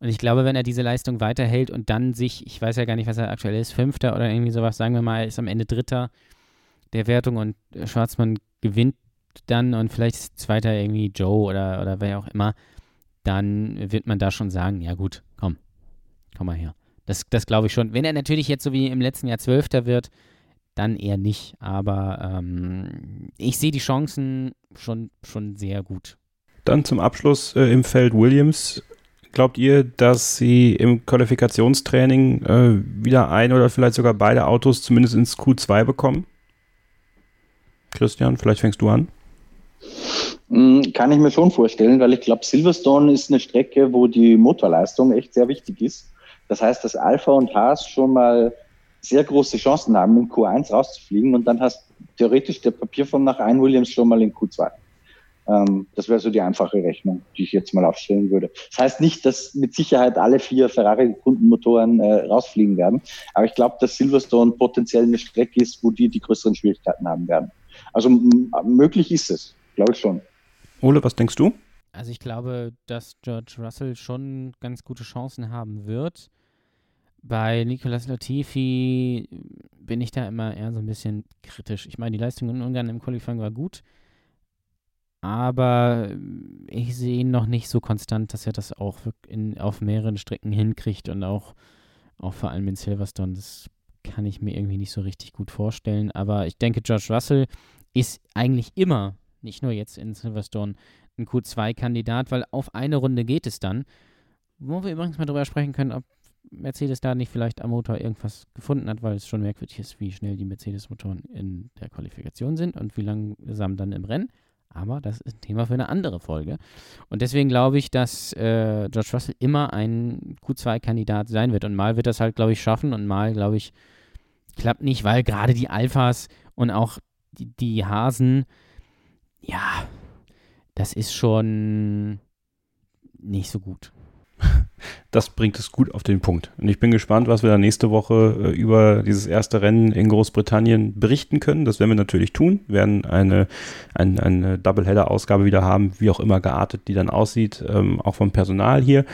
[0.01, 2.97] Und ich glaube, wenn er diese Leistung weiterhält und dann sich, ich weiß ja gar
[2.97, 5.67] nicht, was er aktuell ist, Fünfter oder irgendwie sowas, sagen wir mal, ist am Ende
[5.67, 6.11] Dritter
[6.93, 8.97] der Wertung und Schwarzmann gewinnt
[9.47, 12.55] dann und vielleicht ist Zweiter irgendwie Joe oder, oder wer auch immer,
[13.23, 15.59] dann wird man da schon sagen, ja gut, komm,
[16.37, 16.75] komm mal her.
[17.07, 17.93] Das, das glaube ich schon.
[17.93, 20.11] Wenn er natürlich jetzt so wie im letzten Jahr Zwölfter wird,
[20.75, 21.55] dann eher nicht.
[21.59, 26.17] Aber ähm, ich sehe die Chancen schon, schon sehr gut.
[26.65, 28.83] Dann zum Abschluss äh, im Feld Williams.
[29.33, 35.15] Glaubt ihr, dass sie im Qualifikationstraining äh, wieder ein oder vielleicht sogar beide Autos zumindest
[35.15, 36.27] ins Q2 bekommen?
[37.91, 39.09] Christian, vielleicht fängst du an.
[40.49, 44.37] Mm, kann ich mir schon vorstellen, weil ich glaube, Silverstone ist eine Strecke, wo die
[44.37, 46.13] Motorleistung echt sehr wichtig ist.
[46.49, 48.53] Das heißt, dass Alpha und Haas schon mal
[49.01, 51.85] sehr große Chancen haben, in Q1 rauszufliegen und dann hast
[52.17, 54.71] theoretisch der Papierform nach ein Williams schon mal in Q2.
[55.49, 58.51] Ähm, das wäre so die einfache Rechnung, die ich jetzt mal aufstellen würde.
[58.71, 63.03] Das heißt nicht, dass mit Sicherheit alle vier Ferrari-Kundenmotoren äh, rausfliegen werden,
[63.35, 67.27] aber ich glaube, dass Silverstone potenziell eine Strecke ist, wo die die größeren Schwierigkeiten haben
[67.27, 67.51] werden.
[67.93, 68.11] Also
[68.65, 70.21] möglich ist es, glaube ich schon.
[70.83, 71.53] Ole, was denkst du?
[71.93, 76.29] Also ich glaube, dass George Russell schon ganz gute Chancen haben wird.
[77.23, 79.29] Bei Nicolas Latifi
[79.79, 81.87] bin ich da immer eher so ein bisschen kritisch.
[81.87, 83.83] Ich meine, die Leistung in Ungarn im Qualifying war gut,
[85.21, 86.11] aber
[86.67, 90.53] ich sehe ihn noch nicht so konstant, dass er das auch in, auf mehreren Strecken
[90.53, 91.55] hinkriegt und auch,
[92.17, 93.35] auch vor allem in Silverstone.
[93.35, 93.69] Das
[94.03, 96.11] kann ich mir irgendwie nicht so richtig gut vorstellen.
[96.11, 97.47] Aber ich denke, George Russell
[97.93, 100.75] ist eigentlich immer, nicht nur jetzt in Silverstone,
[101.19, 103.85] ein Q2-Kandidat, weil auf eine Runde geht es dann.
[104.59, 106.05] Wo wir übrigens mal drüber sprechen können, ob
[106.51, 110.13] Mercedes da nicht vielleicht am Motor irgendwas gefunden hat, weil es schon merkwürdig ist, wie
[110.13, 114.31] schnell die Mercedes-Motoren in der Qualifikation sind und wie langsam dann im Rennen.
[114.73, 116.57] Aber das ist ein Thema für eine andere Folge.
[117.09, 121.65] Und deswegen glaube ich, dass äh, George Russell immer ein Q2-Kandidat sein wird.
[121.65, 123.73] Und mal wird das halt, glaube ich, schaffen und mal, glaube ich,
[124.57, 126.99] klappt nicht, weil gerade die Alphas und auch
[127.33, 128.45] die, die Hasen,
[129.41, 129.89] ja,
[130.77, 132.21] das ist schon
[133.19, 133.93] nicht so gut
[135.11, 136.51] das bringt es gut auf den Punkt.
[136.59, 140.09] Und ich bin gespannt, was wir da nächste Woche äh, über dieses erste Rennen in
[140.09, 141.65] Großbritannien berichten können.
[141.65, 142.61] Das werden wir natürlich tun.
[142.67, 143.47] Wir werden eine,
[143.95, 148.31] eine, eine Doubleheader-Ausgabe wieder haben, wie auch immer geartet die dann aussieht, ähm, auch vom
[148.31, 149.05] Personal hier.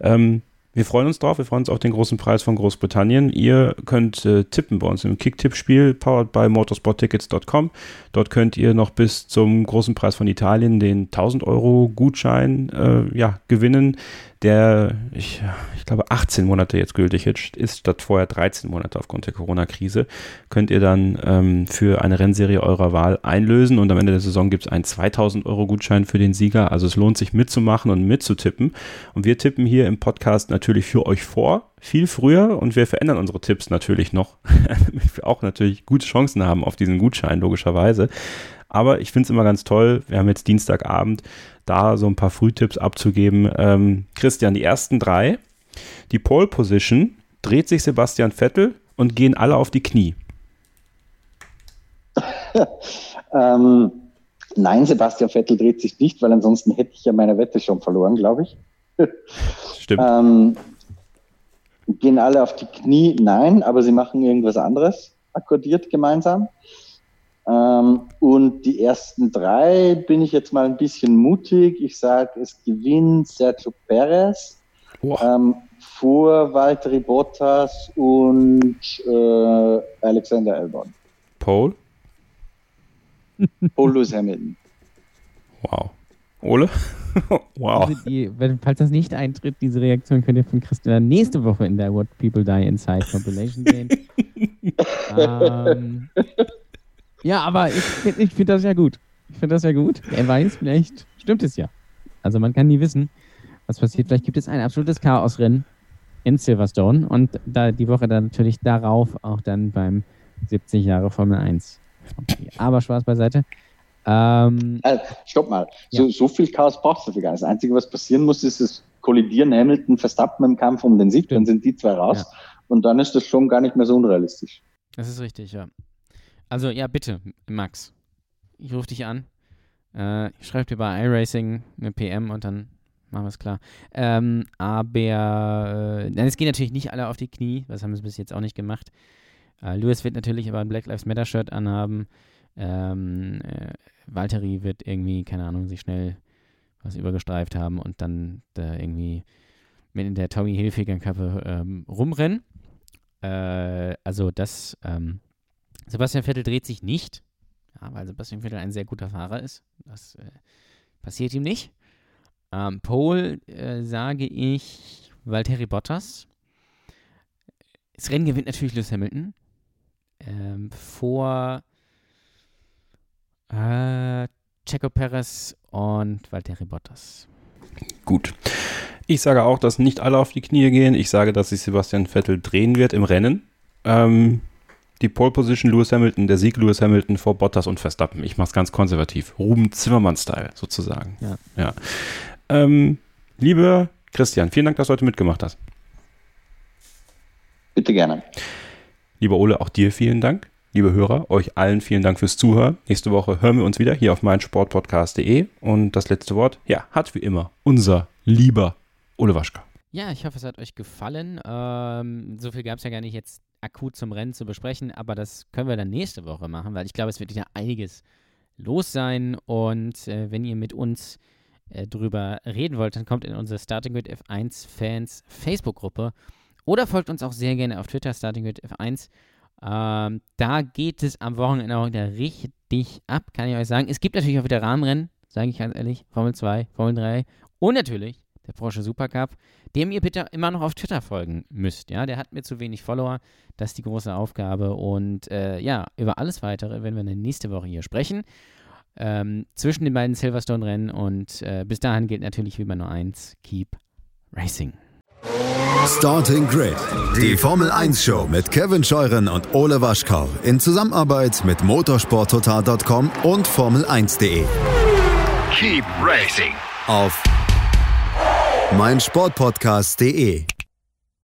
[0.00, 0.42] Ähm,
[0.74, 3.28] wir freuen uns drauf, wir freuen uns auf den großen Preis von Großbritannien.
[3.28, 7.70] Ihr könnt äh, tippen bei uns im Kick-Tipp-Spiel, powered by motorsporttickets.com.
[8.12, 13.18] Dort könnt ihr noch bis zum großen Preis von Italien den 1000 Euro Gutschein äh,
[13.18, 13.98] ja, gewinnen
[14.42, 15.42] der, ich,
[15.76, 20.06] ich glaube, 18 Monate jetzt gültig ist, statt vorher 13 Monate aufgrund der Corona-Krise,
[20.50, 24.50] könnt ihr dann ähm, für eine Rennserie eurer Wahl einlösen und am Ende der Saison
[24.50, 26.72] gibt es einen 2000 Euro Gutschein für den Sieger.
[26.72, 28.74] Also es lohnt sich mitzumachen und mitzutippen.
[29.14, 33.18] Und wir tippen hier im Podcast natürlich für euch vor, viel früher und wir verändern
[33.18, 34.36] unsere Tipps natürlich noch,
[34.68, 38.08] damit wir auch natürlich gute Chancen haben auf diesen Gutschein, logischerweise.
[38.74, 40.02] Aber ich finde es immer ganz toll.
[40.08, 41.22] Wir haben jetzt Dienstagabend,
[41.66, 43.50] da so ein paar Frühtipps abzugeben.
[43.56, 45.38] Ähm, Christian, die ersten drei.
[46.10, 50.14] Die Pole Position dreht sich Sebastian Vettel und gehen alle auf die Knie.
[53.32, 53.92] ähm,
[54.56, 58.16] nein, Sebastian Vettel dreht sich nicht, weil ansonsten hätte ich ja meine Wette schon verloren,
[58.16, 58.56] glaube ich.
[59.78, 60.02] Stimmt.
[60.04, 60.56] ähm,
[61.88, 63.16] gehen alle auf die Knie?
[63.20, 66.48] Nein, aber sie machen irgendwas anderes, akkordiert gemeinsam.
[67.46, 71.82] Ähm, und die ersten drei bin ich jetzt mal ein bisschen mutig.
[71.82, 74.58] Ich sage, es gewinnt Sergio Perez
[75.02, 80.94] ähm, vor Valtteri Bottas und äh, Alexander Albon.
[81.38, 81.74] Paul?
[83.74, 84.56] Paul Lewis Hamilton.
[85.62, 85.90] Wow.
[86.42, 86.68] Ole?
[87.58, 87.88] Wow.
[87.88, 91.66] Diese, die, wenn, falls das nicht eintritt, diese Reaktion könnt ihr von Christian nächste Woche
[91.66, 93.88] in der What People Die Inside Compilation sehen.
[95.18, 96.08] ähm,
[97.22, 98.98] ja, aber ich, find- ich finde das ja gut.
[99.28, 100.02] Ich finde das ja gut.
[100.10, 101.68] Wer weiß, vielleicht stimmt es ja.
[102.22, 103.08] Also man kann nie wissen,
[103.66, 104.08] was passiert.
[104.08, 105.64] Vielleicht gibt es ein absolutes Chaosrennen
[106.24, 110.04] in Silverstone und da die Woche dann natürlich darauf auch dann beim
[110.46, 111.80] 70 Jahre Formel 1.
[112.58, 113.44] Aber Spaß beiseite.
[114.04, 115.66] Ähm, Äh, stopp mal.
[115.90, 117.42] So, so viel Chaos brauchst du dafür gar nicht.
[117.42, 121.28] Das Einzige, was passieren muss, ist das Kollidieren Hamilton, Verstappen im Kampf um den Sieg.
[121.28, 122.18] Dann sind die zwei raus.
[122.68, 124.62] Und dann ist das schon gar nicht mehr so unrealistisch.
[124.96, 125.66] Das ist richtig, ja.
[126.52, 127.94] Also, ja, bitte, Max.
[128.58, 129.24] Ich rufe dich an.
[129.94, 132.68] Äh, ich schreibe dir bei iRacing eine PM und dann
[133.10, 133.58] machen wir es klar.
[133.94, 137.64] Ähm, aber äh, nein, es gehen natürlich nicht alle auf die Knie.
[137.68, 138.92] Das haben sie bis jetzt auch nicht gemacht.
[139.62, 142.06] Äh, Lewis wird natürlich aber ein Black Lives Matter Shirt anhaben.
[142.54, 143.72] Ähm, äh,
[144.06, 146.18] Valtteri wird irgendwie, keine Ahnung, sich schnell
[146.82, 149.24] was übergestreift haben und dann da irgendwie
[149.94, 152.42] mit der Tommy Hilfiger Kappe ähm, rumrennen.
[153.22, 155.20] Äh, also das, ähm,
[155.86, 157.22] Sebastian Vettel dreht sich nicht,
[157.80, 159.62] ja, weil Sebastian Vettel ein sehr guter Fahrer ist.
[159.84, 160.30] Das äh,
[161.02, 161.72] passiert ihm nicht.
[162.52, 166.26] Ähm, Pole äh, sage ich Valtteri Bottas.
[167.94, 169.34] Das Rennen gewinnt natürlich Lewis Hamilton.
[170.20, 171.62] Ähm, vor
[173.48, 174.28] äh,
[174.66, 177.26] Checo Perez und Valtteri Bottas.
[178.04, 178.34] Gut.
[179.06, 180.94] Ich sage auch, dass nicht alle auf die Knie gehen.
[180.94, 183.48] Ich sage, dass sich Sebastian Vettel drehen wird im Rennen.
[183.84, 184.40] Ähm,
[185.02, 188.22] die Pole Position Lewis Hamilton, der Sieg Lewis Hamilton vor Bottas und Verstappen.
[188.24, 189.38] Ich mache es ganz konservativ.
[189.38, 191.16] Ruben Zimmermann-Style sozusagen.
[191.20, 191.36] Ja.
[191.56, 191.74] ja.
[192.48, 192.98] Ähm,
[193.38, 195.58] lieber Christian, vielen Dank, dass du heute mitgemacht hast.
[197.74, 198.22] Bitte gerne.
[199.18, 200.48] Lieber Ole, auch dir vielen Dank.
[200.74, 202.78] Liebe Hörer, euch allen vielen Dank fürs Zuhören.
[202.88, 205.46] Nächste Woche hören wir uns wieder hier auf meinsportpodcast.de.
[205.60, 208.76] Und das letzte Wort, ja, hat wie immer unser lieber
[209.16, 209.62] Ole Waschka.
[209.90, 211.40] Ja, ich hoffe, es hat euch gefallen.
[211.44, 215.14] Ähm, so viel gab es ja gar nicht jetzt akut zum Rennen zu besprechen, aber
[215.14, 218.02] das können wir dann nächste Woche machen, weil ich glaube, es wird wieder einiges
[218.56, 219.36] los sein.
[219.46, 221.18] Und äh, wenn ihr mit uns
[221.70, 226.12] äh, drüber reden wollt, dann kommt in unsere Starting with F1 Fans Facebook-Gruppe
[226.64, 229.08] oder folgt uns auch sehr gerne auf Twitter, Starting with F1.
[229.62, 233.88] Ähm, da geht es am Wochenende auch wieder richtig ab, kann ich euch sagen.
[233.88, 236.04] Es gibt natürlich auch wieder Rahmenrennen, sage ich ganz ehrlich.
[236.10, 237.24] Formel 2, Formel 3
[237.58, 239.30] und natürlich der Porsche Supercup,
[239.74, 241.90] dem ihr bitte immer noch auf Twitter folgen müsst.
[241.90, 243.18] Ja, der hat mir zu wenig Follower.
[243.56, 244.74] Das ist die große Aufgabe.
[244.74, 248.22] Und äh, ja, über alles weitere werden wir dann nächste Woche hier sprechen.
[248.96, 250.90] Ähm, zwischen den beiden Silverstone-Rennen.
[250.90, 253.76] Und äh, bis dahin gilt natürlich wie immer nur eins: Keep
[254.32, 254.72] Racing.
[255.86, 256.76] Starting Grid,
[257.16, 263.48] die Formel 1 Show mit Kevin Scheuren und Ole Waschkau in Zusammenarbeit mit motorsporttotal.com und
[263.48, 264.44] Formel1.de.
[265.52, 266.52] Keep racing.
[266.86, 267.22] Auf
[268.76, 270.44] meinsportpodcast.de.